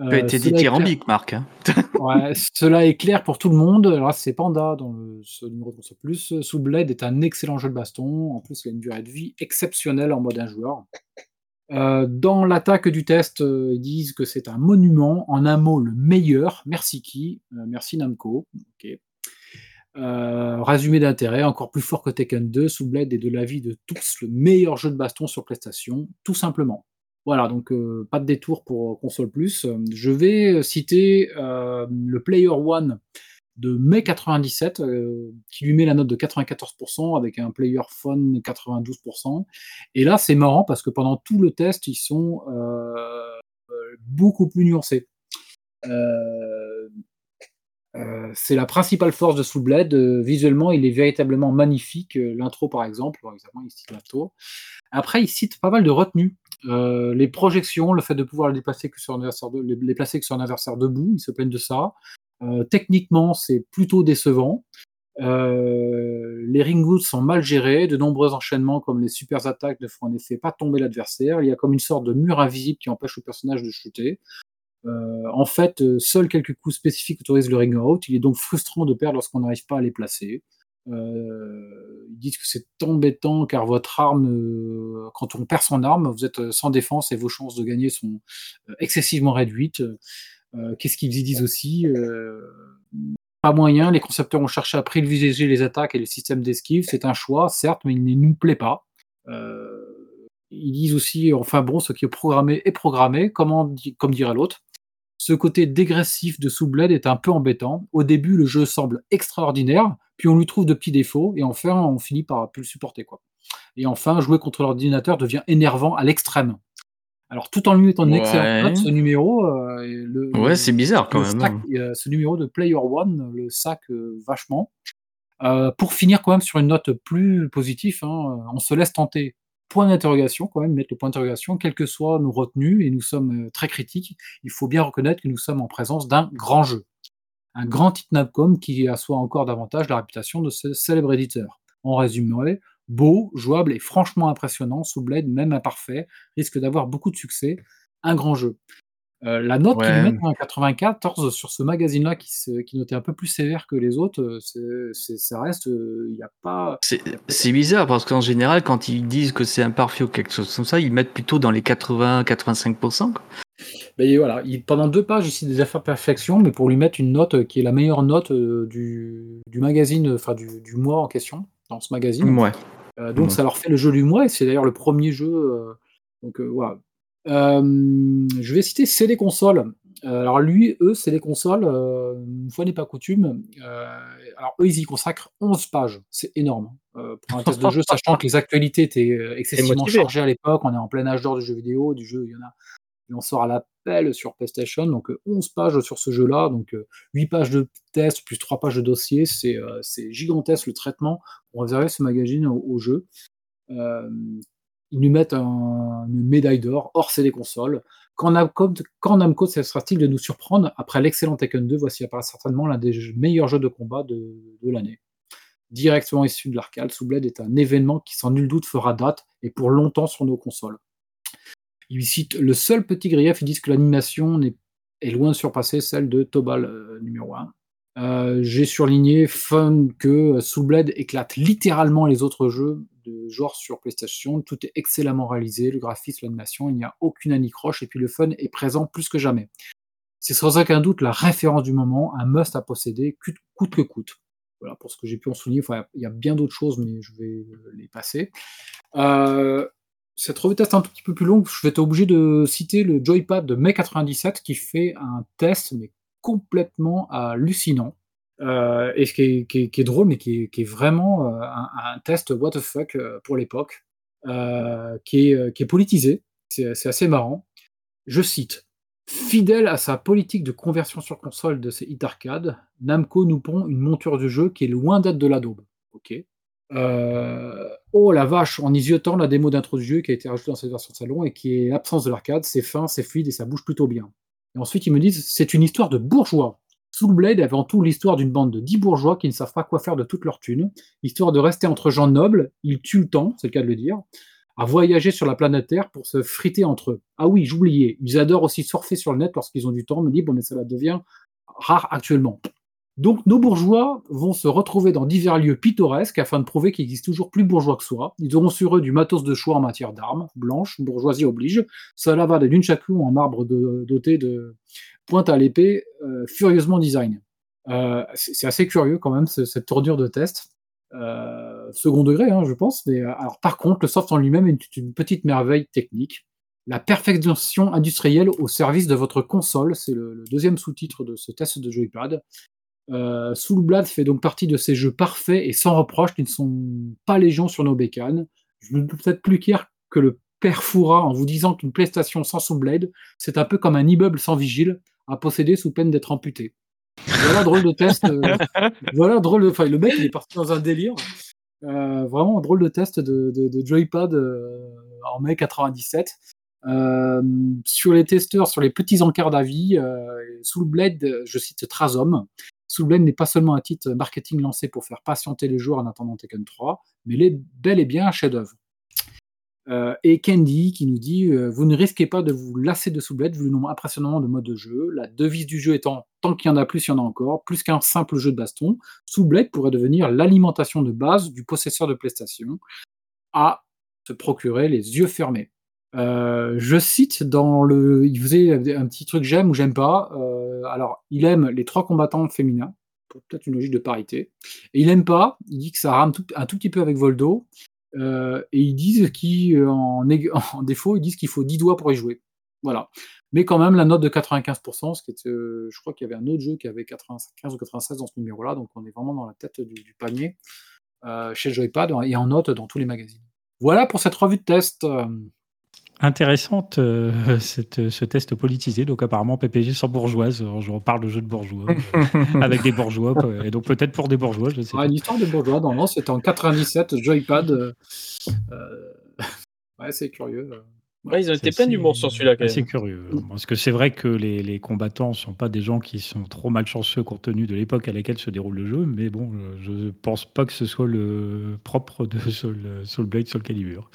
[0.00, 1.34] Euh, dithyrambique, Marc.
[1.34, 1.46] hein.
[2.00, 3.86] ouais, cela est clair pour tout le monde.
[3.86, 6.40] Alors, c'est Panda dans le, ce numéro de Console Plus.
[6.40, 8.32] Soul Blade est un excellent jeu de baston.
[8.34, 10.84] En plus, il a une durée de vie exceptionnelle en mode un joueur.
[11.72, 15.30] Euh, dans l'attaque du test, euh, ils disent que c'est un monument.
[15.30, 16.62] En un mot, le meilleur.
[16.66, 18.46] Merci qui Euh, Merci Namco.
[18.54, 18.98] Ok.
[19.94, 24.16] Résumé d'intérêt, encore plus fort que Tekken 2, Soul Blade est de l'avis de tous
[24.22, 26.86] le meilleur jeu de baston sur PlayStation, tout simplement.
[27.26, 29.66] Voilà, donc euh, pas de détour pour euh, Console Plus.
[29.92, 32.98] Je vais euh, citer le Player One
[33.56, 38.38] de mai 97, euh, qui lui met la note de 94% avec un Player Phone
[38.38, 39.44] 92%.
[39.94, 42.42] Et là, c'est marrant parce que pendant tout le test, ils sont
[44.06, 45.08] beaucoup plus nuancés.
[48.34, 49.94] C'est la principale force de Soul Blade.
[49.94, 52.14] Euh, visuellement, il est véritablement magnifique.
[52.14, 54.32] L'intro, par exemple, exemple, il cite l'intro.
[54.90, 56.36] Après, il cite pas mal de retenues.
[56.66, 59.22] Euh, les projections, le fait de pouvoir les placer que sur un
[60.40, 61.94] adversaire debout, ils se plaignent de ça.
[62.42, 64.64] Euh, techniquement, c'est plutôt décevant.
[65.20, 69.88] Euh, les ring boots sont mal gérés, de nombreux enchaînements comme les super attaques ne
[69.88, 71.42] font en effet pas tomber l'adversaire.
[71.42, 74.20] Il y a comme une sorte de mur invisible qui empêche le personnage de shooter.
[74.86, 78.08] En fait, seuls quelques coups spécifiques autorisent le ring out.
[78.08, 80.42] Il est donc frustrant de perdre lorsqu'on n'arrive pas à les placer.
[80.90, 86.10] Euh, ils disent que c'est embêtant car votre arme, euh, quand on perd son arme,
[86.10, 88.20] vous êtes sans défense et vos chances de gagner sont
[88.68, 89.82] euh, excessivement réduites.
[90.54, 92.40] Euh, Qu'est-ce qu'ils y disent aussi Euh,
[93.42, 96.84] Pas moyen, les concepteurs ont cherché à privilégier les attaques et les systèmes d'esquive.
[96.88, 98.86] C'est un choix, certes, mais il ne nous plaît pas.
[99.28, 99.86] Euh,
[100.50, 104.62] ils disent aussi, enfin bon, ce qui est programmé est programmé, comment, comme dirait l'autre.
[105.22, 107.86] Ce côté dégressif de Soulblade est un peu embêtant.
[107.92, 111.74] Au début, le jeu semble extraordinaire, puis on lui trouve de petits défauts, et enfin,
[111.74, 113.04] on finit par plus le supporter.
[113.04, 113.20] Quoi.
[113.76, 116.56] Et enfin, jouer contre l'ordinateur devient énervant à l'extrême.
[117.28, 121.10] Alors, tout en lui mettant une excellente note, ce numéro, euh, le, Ouais, c'est bizarre
[121.10, 121.42] quand même.
[121.42, 121.62] hein.
[121.74, 124.72] euh, ce numéro de Player One le sac euh, vachement.
[125.76, 129.36] Pour finir quand même sur une note plus positive, hein, on se laisse tenter.
[129.70, 133.00] Point d'interrogation, quand même, mettre le point d'interrogation, quelles que soient nos retenues, et nous
[133.00, 136.64] sommes euh, très critiques, il faut bien reconnaître que nous sommes en présence d'un grand
[136.64, 136.84] jeu.
[137.54, 141.60] Un grand titre Namcom qui assoit encore davantage la réputation de ce célèbre éditeur.
[141.84, 147.16] En résumé, beau, jouable et franchement impressionnant, sous Blade, même imparfait, risque d'avoir beaucoup de
[147.16, 147.56] succès.
[148.02, 148.58] Un grand jeu.
[149.26, 152.30] Euh, la note qu'ils mettent en 94 sur ce magazine-là, qui,
[152.64, 154.60] qui notait un peu plus sévère que les autres, euh, c'est-
[154.94, 156.78] c'est- ça reste, il n'y a pas.
[157.28, 160.64] C'est bizarre parce qu'en général, quand ils disent que c'est imparfait ou quelque chose comme
[160.64, 163.12] ça, ils mettent plutôt dans les 80-85%.
[163.12, 163.22] quoi.
[163.98, 167.34] Mais voilà, il- pendant deux pages ici des imperfections, mais pour lui mettre une note
[167.34, 171.08] euh, qui est la meilleure note euh, du, du magazine, enfin du, du mois en
[171.08, 172.38] question, dans ce magazine.
[172.38, 172.52] Ouais.
[172.98, 173.30] Euh, donc Ouais.
[173.30, 175.28] ça leur fait le jeu du mois et c'est d'ailleurs le premier jeu.
[175.30, 175.74] euh,
[176.22, 176.78] donc euh, voilà.
[177.28, 179.72] Euh, je vais citer CD console.
[180.04, 183.42] Euh, alors lui, eux, c'est les consoles, euh, une fois n'est pas coutume.
[184.36, 186.00] alors eux, ils y consacrent 11 pages.
[186.10, 186.70] C'est énorme.
[186.92, 190.62] pour un test de jeu, sachant que les actualités étaient excessivement chargées à l'époque.
[190.64, 191.94] On est en plein âge d'or du jeu vidéo.
[191.94, 192.54] Du jeu, il y en a.
[193.10, 194.86] Il en sort à l'appel sur PlayStation.
[194.86, 196.48] Donc euh, 11 pages sur ce jeu-là.
[196.48, 199.26] Donc euh, 8 pages de test plus 3 pages de dossier.
[199.26, 203.06] C'est euh, gigantesque le traitement pour réserver ce magazine au, au jeu.
[203.70, 204.08] Euh,
[204.90, 207.82] ils nous mettent un- une médaille d'or, hors CD console.
[208.14, 212.76] Quand Namco, quand Namco cessera-t-il de nous surprendre Après l'excellent Tekken 2, voici certainement l'un
[212.78, 215.00] des meilleurs jeux de combat de, l'année.
[215.70, 219.50] Directement issu de l'arcade, Blade est un événement qui sans nul doute fera date et
[219.50, 220.76] pour longtemps sur nos consoles.
[221.88, 224.40] Ils citent le seul petit grief, ils disent que l'animation
[225.00, 227.52] est loin de surpasser celle de Tobal euh, numéro 1.
[227.98, 233.80] Euh, J'ai surligné fun que Soul Blade éclate littéralement les autres jeux de genre sur
[233.80, 234.40] PlayStation.
[234.40, 238.08] Tout est excellemment réalisé, le graphisme, l'animation, il n'y a aucune anicroche et puis le
[238.08, 239.48] fun est présent plus que jamais.
[240.18, 243.16] C'est sans aucun doute la référence du moment, un must à posséder,
[243.54, 244.16] coûte, que coûte.
[244.60, 245.62] Voilà pour ce que j'ai pu en souligner.
[245.94, 248.30] Il y a bien d'autres choses, mais je vais les passer.
[248.96, 249.66] Euh,
[250.16, 252.82] cette revue test un tout petit peu plus longue, je vais être obligé de citer
[252.82, 255.90] le Joypad de mai 97 qui fait un test mais
[256.20, 257.96] complètement hallucinant.
[258.40, 262.60] Euh, et ce qui est, drôle, mais qui est, vraiment euh, un, test what the
[262.60, 263.84] fuck euh, pour l'époque,
[265.04, 266.22] qui, est, politisé.
[266.48, 267.46] C'est assez marrant.
[268.06, 268.66] Je cite
[269.06, 273.66] Fidèle à sa politique de conversion sur console de ses hit arcade, Namco nous pond
[273.66, 275.62] une monture de jeu qui est loin d'être de la daube.
[275.92, 276.14] Ok.
[277.92, 280.52] Oh la vache, en y jetant la démo d'intro du jeu qui a été rajoutée
[280.52, 283.26] dans cette version de salon et qui est l'absence de l'arcade, c'est fin, c'est fluide
[283.26, 284.12] et ça bouge plutôt bien.
[284.54, 286.60] Et ensuite, ils me disent c'est une histoire de bourgeois.
[286.90, 289.64] Soul Blade est avant tout l'histoire d'une bande de 10 bourgeois qui ne savent pas
[289.64, 290.70] quoi faire de toute leur thune.
[291.02, 293.76] Histoire de rester entre gens nobles, ils tuent le temps, c'est le cas de le
[293.76, 294.00] dire,
[294.56, 297.00] à voyager sur la planète Terre pour se friter entre eux.
[297.16, 300.32] Ah oui, j'oubliais, ils adorent aussi surfer sur le net lorsqu'ils ont du temps libre,
[300.32, 301.00] mais ça devient
[301.46, 302.40] rare actuellement.
[302.96, 307.10] Donc nos bourgeois vont se retrouver dans divers lieux pittoresques afin de prouver qu'ils existent
[307.10, 308.14] toujours plus bourgeois que soi.
[308.18, 311.64] Ils auront sur eux du matos de choix en matière d'armes, blanches, bourgeoisie oblige.
[311.96, 314.54] Cela va d'une chacun en marbre doté de
[315.10, 317.20] pointe à l'épée, euh, furieusement design.
[317.68, 320.48] Euh, c'est assez curieux quand même, ce- cette tournure de test.
[320.94, 322.86] Euh, second degré, hein, je pense.
[322.86, 326.26] Mais, alors, par contre, le soft en lui-même est une petite merveille technique.
[326.66, 331.58] La perfection industrielle au service de votre console, c'est le, deuxième sous-titre de ce test
[331.58, 332.22] de joypad.
[332.90, 336.28] Euh, Soul Blade fait donc partie de ces jeux parfaits et sans reproche qui ne
[336.28, 336.52] sont
[337.06, 338.26] pas légion sur nos bécanes.
[338.60, 342.40] Je ne peux peut-être plus clair que le père en vous disant qu'une PlayStation sans
[342.40, 344.80] Soul Blade, c'est un peu comme un immeuble sans vigile
[345.10, 346.54] à posséder sous peine d'être amputé.
[347.06, 348.04] Voilà drôle de test.
[348.04, 348.20] euh,
[348.94, 349.50] voilà drôle de.
[349.50, 350.94] Enfin, le mec il est parti dans un délire.
[351.62, 354.58] Euh, vraiment un drôle de test de, de, de Joypad euh,
[355.14, 356.08] en mai 97.
[356.66, 357.22] Euh,
[357.64, 359.78] sur les testeurs, sur les petits encarts d'avis,
[360.42, 362.26] Soul Blade, je cite Trazom.
[362.68, 365.86] Soul Blade n'est pas seulement un titre marketing lancé pour faire patienter les joueurs en
[365.86, 368.52] attendant Tekken 3, mais il est bel et bien un chef-d'œuvre.
[369.68, 372.98] Euh, et Candy qui nous dit euh, Vous ne risquez pas de vous lasser de
[372.98, 374.90] Soulblade vu le nombre impressionnant de modes de jeu.
[374.94, 377.02] La devise du jeu étant Tant qu'il y en a plus, il y en a
[377.02, 377.44] encore.
[377.44, 381.94] Plus qu'un simple jeu de baston, Soulblade pourrait devenir l'alimentation de base du possesseur de
[381.94, 382.58] PlayStation
[383.32, 383.62] à
[384.06, 385.50] se procurer les yeux fermés.
[385.96, 388.06] Euh, je cite dans le.
[388.06, 390.10] Il faisait un petit truc j'aime ou j'aime pas.
[390.70, 392.74] alors, il aime les trois combattants féminins,
[393.08, 394.30] peut-être une logique de parité.
[394.74, 397.46] Et il aime pas, il dit que ça rame un tout petit peu avec Voldo.
[397.96, 400.06] Euh, et ils disent qu'en
[400.52, 402.22] en défaut, ils disent qu'il faut 10 doigts pour y jouer.
[402.62, 402.88] Voilà.
[403.32, 406.12] Mais quand même, la note de 95%, ce qui est, euh, je crois qu'il y
[406.12, 408.90] avait un autre jeu qui avait 95 ou 96 dans ce numéro-là, donc on est
[408.90, 410.36] vraiment dans la tête du, panier
[411.04, 413.22] euh, chez Joypad et en note dans tous les magazines.
[413.60, 414.84] Voilà pour cette revue de test
[416.00, 418.84] intéressante euh, cette, ce test politisé.
[418.84, 420.44] Donc apparemment PPG sans bourgeoise.
[420.60, 424.16] je reparle de jeu de bourgeois euh, avec des bourgeois et donc peut-être pour des
[424.16, 424.50] bourgeois.
[424.50, 425.60] Je sais ah, Une histoire de bourgeois.
[425.60, 427.50] Non, c'était en 97 Joypad.
[427.50, 427.72] Euh,
[429.78, 430.48] ouais, c'est curieux
[431.16, 432.36] ils ont été plein d'humour sur celui-là.
[432.48, 433.04] C'est curieux.
[433.28, 436.24] Parce que c'est vrai que les, les combattants ne sont pas des gens qui sont
[436.24, 438.84] trop malchanceux compte tenu de l'époque à laquelle se déroule le jeu.
[438.86, 439.30] Mais bon,
[439.60, 443.90] je ne pense pas que ce soit le propre de Soul, Soulblade, Soul Calibur.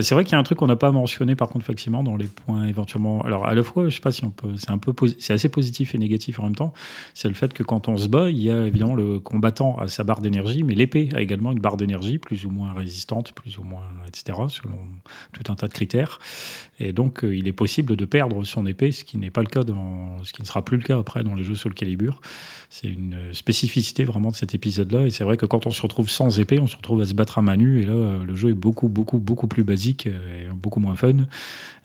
[0.00, 2.16] C'est vrai qu'il y a un truc qu'on n'a pas mentionné par contre facilement dans
[2.16, 3.22] les points éventuellement.
[3.22, 4.54] Alors à la fois, je sais pas si on peut.
[4.56, 6.72] C'est un peu c'est assez positif et négatif en même temps.
[7.14, 9.86] C'est le fait que quand on se bat, il y a évidemment le combattant à
[9.86, 13.58] sa barre d'énergie, mais l'épée a également une barre d'énergie plus ou moins résistante, plus
[13.58, 14.38] ou moins, etc.
[14.48, 14.78] selon
[15.32, 16.18] tout un tas de critères.
[16.80, 19.46] Et donc, euh, il est possible de perdre son épée, ce qui n'est pas le
[19.46, 22.20] cas dans, ce qui ne sera plus le cas après dans les jeux Soul Calibur.
[22.70, 25.06] C'est une spécificité vraiment de cet épisode-là.
[25.06, 27.14] Et c'est vrai que quand on se retrouve sans épée, on se retrouve à se
[27.14, 27.82] battre à main nue.
[27.82, 31.26] Et là, euh, le jeu est beaucoup, beaucoup, beaucoup plus basique et beaucoup moins fun.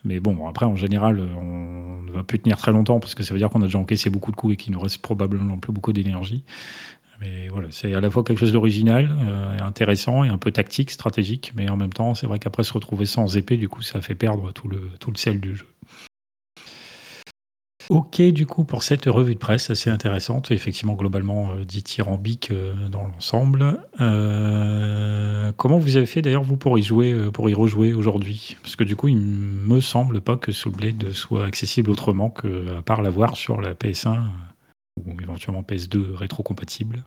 [0.05, 3.33] Mais bon, après, en général, on ne va plus tenir très longtemps parce que ça
[3.33, 5.73] veut dire qu'on a déjà encaissé beaucoup de coups et qu'il nous reste probablement plus
[5.73, 6.43] beaucoup d'énergie.
[7.20, 10.91] Mais voilà, c'est à la fois quelque chose d'original, euh, intéressant et un peu tactique,
[10.91, 14.01] stratégique, mais en même temps, c'est vrai qu'après se retrouver sans épée, du coup, ça
[14.01, 15.68] fait perdre tout le, tout le sel du jeu.
[17.89, 22.74] Ok, du coup, pour cette revue de presse assez intéressante, effectivement, globalement euh, dithyrambique euh,
[22.89, 23.80] dans l'ensemble.
[24.01, 28.57] Euh, comment vous avez fait d'ailleurs, vous, pour y jouer, pour y rejouer aujourd'hui?
[28.61, 32.82] Parce que du coup, il me semble pas que Soulblade soit accessible autrement que à
[32.82, 34.20] part l'avoir sur la PS1
[35.05, 37.03] ou éventuellement PS2 rétro-compatible.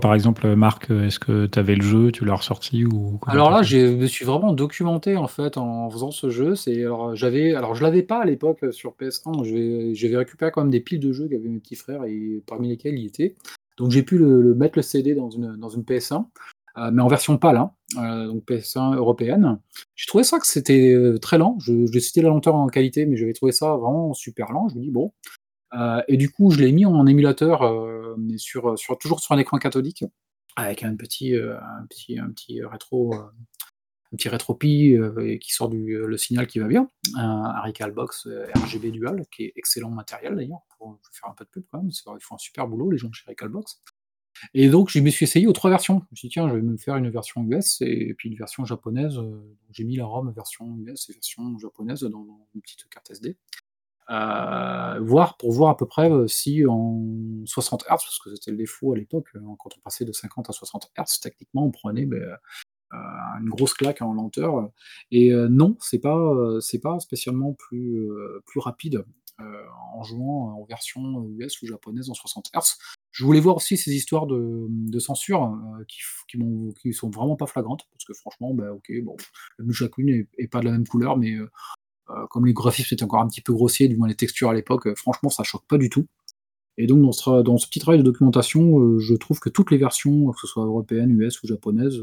[0.00, 3.62] Par exemple, Marc, est-ce que tu avais le jeu, tu l'as ressorti ou Alors là,
[3.62, 6.54] je me suis vraiment documenté en fait en faisant ce jeu.
[6.54, 9.94] C'est alors j'avais, alors je l'avais pas à l'époque sur PS1.
[9.94, 12.98] J'avais récupéré quand même des piles de jeux qu'avaient mes petits frères et parmi lesquels
[12.98, 13.36] il était.
[13.76, 16.24] Donc j'ai pu le, mettre le CD dans une dans une PS1,
[16.78, 19.58] euh, mais en version PAL, hein, euh, donc PS1 européenne.
[19.94, 21.58] J'ai trouvé ça que c'était euh, très lent.
[21.60, 24.68] Je, je cité la lenteur en qualité, mais j'avais trouvé ça vraiment super lent.
[24.68, 25.12] Je me dis bon,
[25.74, 28.16] euh, et du coup, je l'ai mis en émulateur euh,
[29.00, 30.04] toujours sur un écran cathodique
[30.56, 34.94] avec un petit, euh, un petit, un petit rétro un petit rétropie
[35.40, 39.88] qui sort du le signal qui va bien, un, Recalbox RGB dual qui est excellent
[39.88, 40.60] matériel d'ailleurs.
[40.76, 43.08] Pour faire un peu de pub quand même, ils font un super boulot les gens
[43.08, 43.80] de chez Recalbox.
[44.52, 46.00] Et donc je me suis essayé aux trois versions.
[46.00, 48.36] Je me suis dit tiens, je vais me faire une version US et puis une
[48.36, 49.18] version japonaise.
[49.70, 53.38] J'ai mis la ROM version US et version japonaise dans une petite carte SD.
[54.10, 57.00] Euh, voir pour voir à peu près euh, si en
[57.46, 60.50] 60 Hz, parce que c'était le défaut à l'époque, euh, quand on passait de 50
[60.50, 62.36] à 60 Hz, techniquement on prenait ben,
[62.92, 64.70] une grosse claque en lenteur.
[65.10, 68.06] Et non, c'est pas c'est pas spécialement plus
[68.46, 69.04] plus rapide
[69.38, 72.76] en jouant en version US ou japonaise en 60 Hz.
[73.12, 76.38] Je voulais voir aussi ces histoires de, censure qui, qui,
[76.80, 79.16] qui, sont vraiment pas flagrantes, parce que franchement, bah, ok, bon,
[79.58, 81.50] le chacune est, pas de la même couleur, mais euh,
[82.30, 84.86] comme les graphismes étaient encore un petit peu grossiers, du moins les textures à l'époque,
[84.86, 86.06] euh, franchement, ça choque pas du tout.
[86.78, 89.70] Et donc, dans ce, dans ce petit travail de documentation, euh, je trouve que toutes
[89.70, 92.02] les versions, que ce soit européenne, US ou japonaise,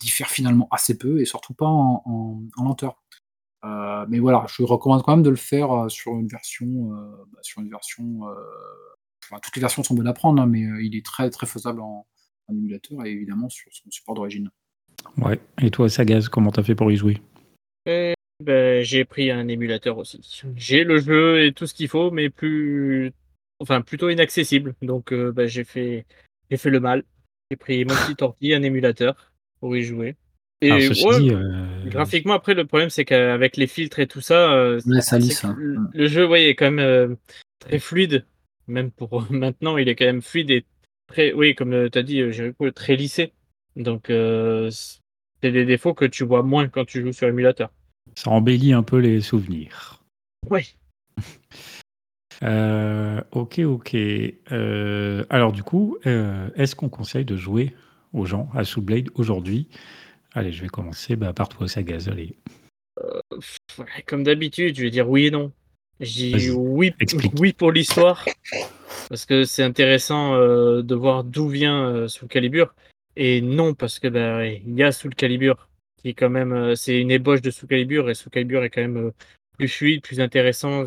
[0.00, 3.00] diffèrent finalement assez peu et surtout pas en, lenteur.
[4.08, 6.90] mais voilà, je recommande quand même de le faire sur une version.
[7.32, 8.22] Bah, sur une version
[9.40, 12.06] toutes les versions sont bonnes à prendre, hein, mais il est très très faisable en,
[12.50, 14.50] émulateur et évidemment sur son support d'origine.
[15.16, 15.40] Ouais.
[15.62, 17.22] Et toi, Sagaz, comment t'as fait pour y jouer?
[18.42, 20.20] Ben, j'ai pris un émulateur aussi.
[20.56, 23.12] J'ai le jeu et tout ce qu'il faut, mais plus,
[23.60, 24.74] enfin plutôt inaccessible.
[24.82, 26.06] Donc euh, ben, j'ai fait,
[26.50, 27.04] j'ai fait le mal.
[27.50, 30.16] J'ai pris mon petit ordi, un émulateur pour y jouer.
[30.60, 35.56] Et euh, graphiquement, après, le problème, c'est qu'avec les filtres et tout ça, euh, hein.
[35.92, 37.16] le, jeu, ouais, est quand même
[37.58, 38.24] très fluide.
[38.68, 40.64] Même pour maintenant, il est quand même fluide et
[41.08, 42.22] très, oui, comme tu as dit,
[42.76, 43.32] très lissé.
[43.74, 47.72] Donc, c'est des défauts que tu vois moins quand tu joues sur émulateur.
[48.14, 50.02] Ça embellit un peu les souvenirs.
[50.50, 50.74] Oui.
[52.42, 53.94] Euh, ok, ok.
[53.94, 57.72] Euh, alors du coup, euh, est-ce qu'on conseille de jouer
[58.12, 59.68] aux gens à Soulblade aujourd'hui?
[60.32, 62.08] Allez, je vais commencer bah, par toi, Sagaz.
[62.08, 62.34] Allez.
[64.06, 65.52] Comme d'habitude, je vais dire oui et non.
[66.00, 67.32] Je dis Vas-y, oui, explique.
[67.38, 68.24] oui pour l'histoire,
[69.08, 72.74] parce que c'est intéressant de voir d'où vient Soul Calibur,
[73.14, 75.68] et non parce que bah, il y a Soul Calibur
[76.02, 78.70] qui est quand même, euh, c'est une ébauche de Soul Calibur, et Soul Calibur est
[78.70, 79.10] quand même euh,
[79.58, 80.84] plus fluide, plus intéressant.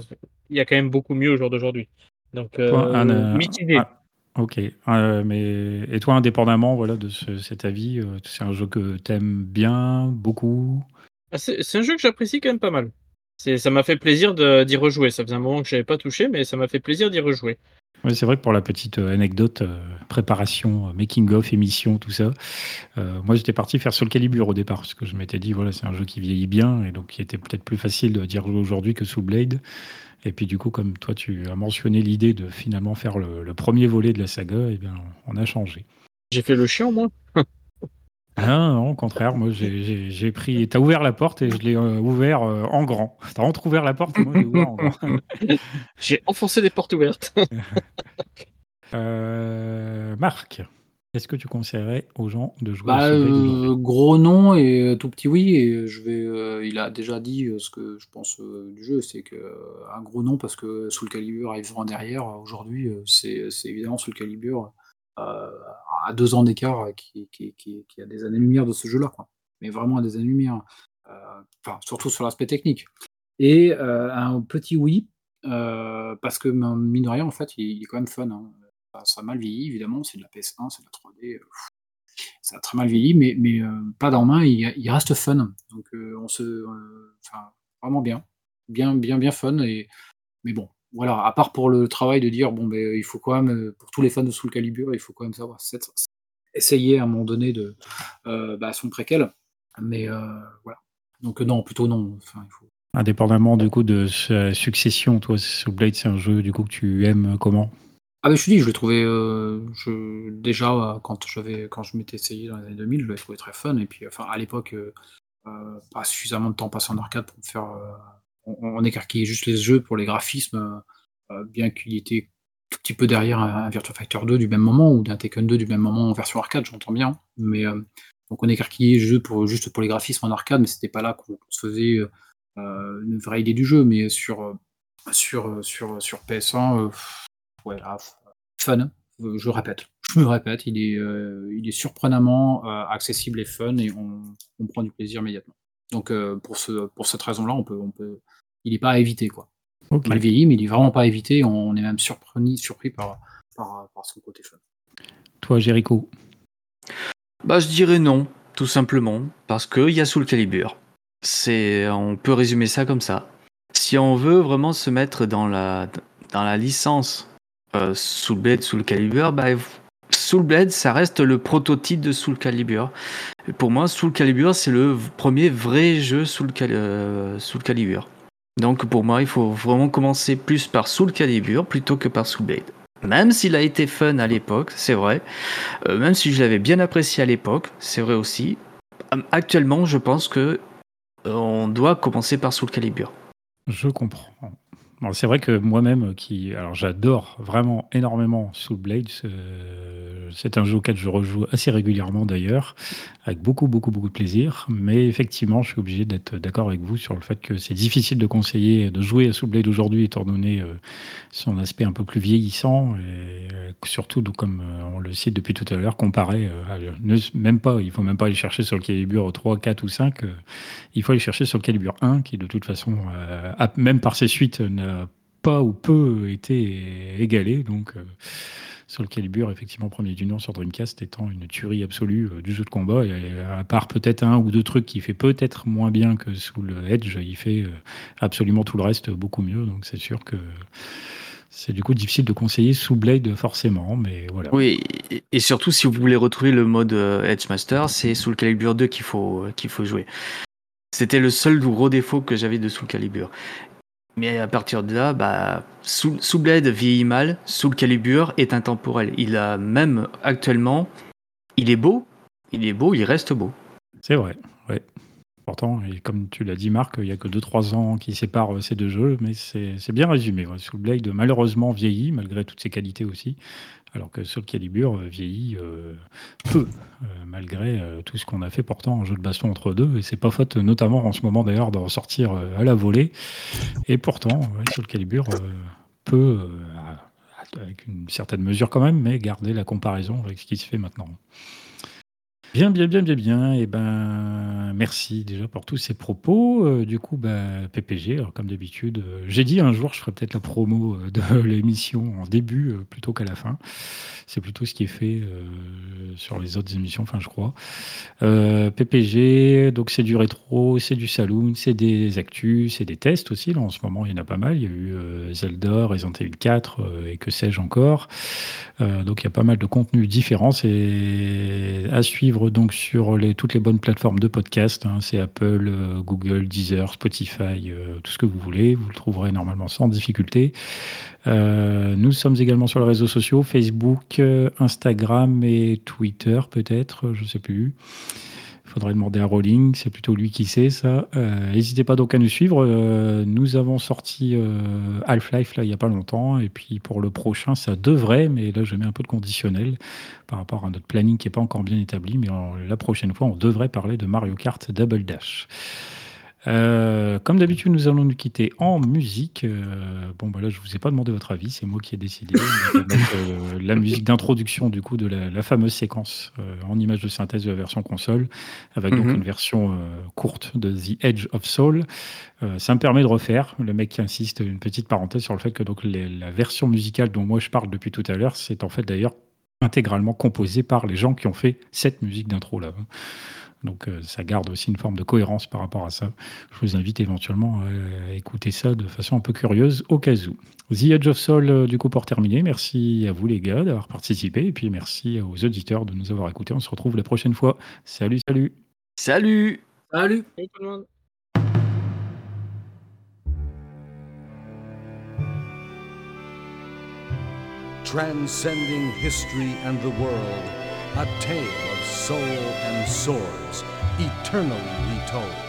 [0.50, 1.88] Il y a quand même beaucoup mieux au jour d'aujourd'hui.
[2.34, 3.78] Donc euh, un, mitigé.
[3.78, 4.04] ah,
[4.38, 4.60] ok.
[4.88, 8.98] Euh, mais et toi, indépendamment, voilà, de ce- cet avis, euh, c'est un jeu que
[8.98, 10.84] t'aimes bien, beaucoup?
[11.32, 12.92] Ah, c'est un jeu que j'apprécie quand même pas mal.
[13.38, 15.12] C'est, ça m'a fait plaisir d'y rejouer.
[15.12, 17.20] Ça faisait un moment que je n'avais pas touché, mais ça m'a fait plaisir d'y
[17.20, 17.58] rejouer.
[18.06, 19.80] Oui, c'est vrai que pour la petite euh, anecdote, euh,
[20.10, 22.30] préparation, euh, making of, émission, tout ça,
[22.98, 25.86] moi j'étais parti faire Soul Calibur au départ parce que je m'étais dit voilà c'est
[25.88, 28.94] un jeu qui vieillit bien et donc qui était peut-être plus facile de dire aujourd'hui
[28.94, 29.60] que Soul Blade.
[30.24, 33.54] Et puis du coup comme toi tu as mentionné l'idée de finalement faire le, le
[33.56, 34.94] premier volet de la saga, et bien
[35.26, 35.86] on a changé.
[36.32, 37.08] J'ai fait le chien, moi.
[38.38, 40.68] Ah non, au contraire, moi j'ai- pris.
[40.68, 43.18] T'as ouvert la porte et je l'ai euh, ouvert euh, en grand.
[43.34, 44.92] T'as entre-ouvert la porte et moi j'ai ouvert en grand.
[46.00, 47.34] J'ai enfoncé des portes ouvertes.
[48.94, 50.62] Euh, Marc,
[51.16, 55.10] est-ce que tu conseillerais aux gens de jouer Bah, à euh, gros non et tout
[55.10, 55.56] petit oui.
[55.56, 59.02] Et je vais, euh, il a déjà dit ce que je pense euh, du jeu,
[59.02, 59.36] c'est que
[59.98, 62.26] un gros non parce que Soul Calibur arrive vraiment derrière.
[62.40, 64.68] Aujourd'hui, c'est évidemment Soul Calibur euh,
[65.18, 67.28] à deux ans d'écart euh, qui,
[68.00, 69.12] a des années-lumière de ce jeu-là.
[69.62, 70.62] Mais vraiment à des années-lumière.
[71.10, 72.86] Euh, Enfin, surtout sur l'aspect technique.
[73.40, 75.08] Et euh, un petit oui
[75.44, 78.30] parce que mine de rien, en fait, il, est quand même fun.
[78.32, 78.52] hein.
[79.04, 80.04] Ça, a mal vieilli, évidemment.
[80.04, 81.36] C'est de la PS1, c'est de la 3D.
[81.36, 81.46] euh,
[82.42, 83.36] ça a très mal vieilli, mais,
[84.00, 85.54] pas dans main, il, reste fun.
[85.72, 87.16] Donc on se, euh,
[87.82, 88.24] vraiment bien,
[88.70, 89.60] bien, bien, bien fun.
[89.60, 89.88] Et
[90.44, 91.24] mais bon, voilà.
[91.26, 93.92] À part pour le travail de dire bon, ben il faut quand même euh, pour
[93.92, 95.90] tous les fans de Soul Calibur, il faut quand même savoir cette-
[96.54, 97.76] essayer à un moment donné de
[98.28, 99.32] euh, bah, son préquel.
[99.82, 100.80] Mais euh, voilà.
[101.22, 102.18] Donc non, plutôt non.
[102.18, 102.66] Enfin, il faut.
[102.94, 106.70] Indépendamment du coup de sa succession, toi Soul Blade c'est un jeu du coup que
[106.70, 107.70] tu aimes comment?
[108.24, 112.48] Ah ben je te dis, je l'ai trouvé euh, je, déjà quand je m'étais essayé
[112.48, 115.80] dans les années 2000, je l'avais trouvé très fun et puis enfin à l'époque euh,
[115.92, 117.92] pas suffisamment de temps passé en arcade pour me faire euh,
[118.46, 120.82] on, on écarquillait juste les jeux pour les graphismes
[121.32, 122.30] euh, bien qu'il était
[122.70, 125.48] tout petit peu derrière un, un Virtua Fighter 2 du même moment ou d'un Tekken
[125.48, 127.82] 2 du même moment en version arcade, j'entends bien, mais euh,
[128.30, 131.02] donc on écarquillait les jeux pour juste pour les graphismes en arcade, mais c'était pas
[131.02, 132.00] là qu'on se faisait
[132.58, 134.54] euh, une vraie idée du jeu, mais sur euh,
[135.12, 136.90] sur sur sur PS1 euh,
[137.66, 137.98] ouais, là,
[138.60, 138.92] fun.
[139.22, 143.46] Euh, Je répète, je me répète, il est, euh, il est surprenamment euh, accessible et
[143.46, 145.54] fun et on, prend du plaisir immédiatement.
[145.92, 148.20] Donc euh, pour, ce, pour cette raison-là, on peut, on peut,
[148.66, 149.30] il n'est pas à éviter.
[149.30, 149.48] Quoi.
[149.90, 150.08] Ok.
[150.08, 151.44] Mal vieilli, mais il est vraiment pas à éviter.
[151.44, 153.20] On est même surpris, surpris par,
[153.56, 154.58] par, par son côté fun.
[155.42, 156.10] Toi Jericho
[157.44, 160.78] Bah, je dirais non, tout simplement, parce qu'il y a Soul Calibur.
[161.24, 163.30] C'est, on peut résumer ça comme ça.
[163.74, 165.88] Si on veut vraiment se mettre dans la,
[166.32, 167.30] dans la licence
[167.76, 169.46] euh, Soul Blade, Soul Calibur, bah,
[170.12, 172.92] Soul Blade, ça reste le prototype de Soul Calibur.
[173.48, 177.62] Et pour moi, Soul Calibur, c'est le v- premier vrai jeu Soul, Cal- euh, Soul
[177.64, 178.08] Calibur.
[178.60, 182.46] Donc pour moi, il faut vraiment commencer plus par Soul Calibur plutôt que par Soul
[182.46, 182.72] Blade.
[183.04, 185.22] Même s'il a été fun à l'époque, c'est vrai.
[185.88, 188.58] Euh, même si je l'avais bien apprécié à l'époque, c'est vrai aussi.
[189.14, 190.60] Euh, Actuellement, je pense que
[191.26, 193.12] euh, on doit commencer par Soul Calibur.
[193.68, 194.32] Je comprends.
[195.12, 199.10] C'est vrai que moi-même, qui, alors j'adore vraiment énormément Soul Blade.
[199.26, 202.76] euh, C'est un jeu auquel je rejoue assez régulièrement d'ailleurs,
[203.26, 204.66] avec beaucoup, beaucoup, beaucoup de plaisir.
[204.70, 208.18] Mais effectivement, je suis obligé d'être d'accord avec vous sur le fait que c'est difficile
[208.18, 210.74] de conseiller de jouer à Soul Blade aujourd'hui, étant donné euh,
[211.32, 215.54] son aspect un peu plus vieillissant et euh, surtout, comme euh, on le cite depuis
[215.54, 218.64] tout à l'heure, comparé euh, à, ne, même pas, il faut même pas aller chercher
[218.64, 220.24] sur le Calibur 3, 4 ou 5.
[220.24, 220.32] euh,
[220.96, 222.96] il faut aller chercher sur le Calibur 1, qui de toute façon,
[223.76, 224.62] même par ses suites,
[225.42, 227.64] pas ou peu été égalé.
[227.64, 228.04] Donc, euh,
[228.88, 232.54] sur le Calibur, effectivement, premier du nom sur Dreamcast étant une tuerie absolue euh, du
[232.54, 233.04] jeu de combat.
[233.58, 236.88] À part peut-être un ou deux trucs qui fait peut-être moins bien que sous le
[236.90, 237.70] Edge, il fait euh,
[238.20, 239.66] absolument tout le reste beaucoup mieux.
[239.66, 240.36] Donc, c'est sûr que
[241.50, 244.54] c'est du coup difficile de conseiller sous Blade forcément, mais voilà.
[244.54, 244.80] Oui,
[245.32, 248.88] et- surtout si vous voulez retrouver le mode euh, Edge Master, c'est Soul Calibur 2
[248.88, 250.06] qu'il faut, euh, qu'il faut jouer.
[250.94, 253.30] C'était le seul gros défaut que j'avais de Soul Calibur.
[254.18, 259.14] Mais à partir de là, bah, Soul, Blade vieillit mal, Soul Calibur est intemporel.
[259.18, 260.88] Il a même actuellement,
[261.58, 262.08] il est beau,
[262.52, 263.52] il est beau, il reste beau.
[264.02, 264.38] C'est vrai,
[264.70, 264.82] ouais.
[265.46, 268.56] Pourtant, et comme tu l'as dit, Marc, il n'y a que 2-3 ans qui séparent
[268.56, 270.48] euh, ces deux jeux, mais c'est c'est bien résumé.
[270.48, 270.58] Ouais.
[270.58, 273.36] Soul Blade, malheureusement, vieillit, malgré toutes ses qualités aussi,
[273.96, 275.58] alors que Soul Calibur vieillit
[276.52, 276.68] peu,
[277.26, 280.18] malgré tout ce qu'on a fait pourtant en jeu de baston entre deux, et c'est
[280.18, 283.12] pas faute, notamment en ce moment d'ailleurs, d'en sortir à la volée,
[283.88, 284.42] et pourtant,
[284.74, 285.26] Soul Calibur
[286.04, 286.50] peut,
[287.60, 290.78] avec une certaine mesure quand même, mais garder la comparaison avec ce qui se fait
[290.78, 291.08] maintenant.
[292.56, 293.54] Bien, bien, bien, bien, bien.
[293.54, 296.66] Et eh ben, merci déjà pour tous ces propos.
[296.66, 300.34] Euh, du coup, bah, PPG, comme d'habitude, euh, j'ai dit un jour, je ferai peut-être
[300.34, 303.58] la promo euh, de l'émission en début plutôt qu'à la fin.
[304.26, 305.22] C'est plutôt ce qui est fait
[306.16, 307.54] sur les autres émissions, enfin, je crois.
[308.22, 313.54] PPG, donc c'est du rétro, c'est du saloon, c'est des actus, c'est des tests aussi.
[313.54, 314.58] Là, en ce moment, il y en a pas mal.
[314.58, 318.08] Il y a eu Zelda, Resident Evil 4 et que sais-je encore.
[318.80, 320.52] donc, il y a pas mal de contenus différents.
[320.52, 324.86] C'est à suivre donc sur toutes les bonnes plateformes de podcast.
[324.86, 325.00] Hein.
[325.02, 328.76] c'est Apple, euh, Google, Deezer, Spotify, euh, tout ce que vous voulez.
[328.76, 330.54] Vous le trouverez normalement sans difficulté.
[331.28, 334.22] Euh, nous sommes également sur les réseaux sociaux, Facebook,
[334.60, 337.74] Instagram et Twitter peut-être, je ne sais plus
[338.66, 341.08] faudrait demander à Rolling, c'est plutôt lui qui sait ça.
[341.16, 342.66] Euh, n'hésitez pas donc à nous suivre.
[342.66, 344.60] Euh, nous avons sorti euh,
[345.06, 348.52] Half-Life là il n'y a pas longtemps, et puis pour le prochain, ça devrait, mais
[348.52, 349.78] là je mets un peu de conditionnel
[350.28, 352.28] par rapport à notre planning qui n'est pas encore bien établi, mais
[352.68, 355.48] la prochaine fois, on devrait parler de Mario Kart Double Dash.
[356.48, 359.44] Euh, comme d'habitude, nous allons nous quitter en musique.
[359.44, 361.98] Euh, bon, bah là, je vous ai pas demandé votre avis, c'est moi qui ai
[361.98, 362.36] décidé.
[363.16, 366.34] Euh, la musique d'introduction du coup de la, fameuse séquence
[366.68, 368.28] en image de synthèse de la version console,
[368.76, 369.16] avec donc mhm.
[369.16, 369.78] une version
[370.16, 371.86] courte de The Edge of Soul.
[372.58, 373.56] ça me permet de refaire.
[373.60, 377.10] Le mec qui insiste, une petite parenthèse sur le fait que donc la version musicale
[377.10, 379.14] dont moi je parle depuis tout à l'heure, c'est en fait d'ailleurs
[379.62, 382.74] intégralement composée par les gens qui ont fait cette musique d'intro là.
[383.66, 386.12] Donc euh, ça garde aussi une forme de cohérence par rapport à ça.
[386.54, 387.62] Je vous invite éventuellement
[388.10, 390.38] à écouter ça de façon un peu curieuse au cas où.
[390.74, 393.88] The Edge of Soul, euh, du coup, pour terminer, merci à vous les gars d'avoir
[393.88, 396.54] participé et puis merci aux auditeurs de nous avoir écoutés.
[396.54, 397.58] On se retrouve la prochaine fois.
[397.84, 398.54] Salut, salut.
[398.96, 399.62] Salut.
[399.92, 400.24] Salut.
[400.36, 400.86] Salut tout le monde.
[407.84, 410.44] Transcending history and the world,
[410.96, 413.64] a tale soul and swords,
[414.00, 415.45] eternally retold.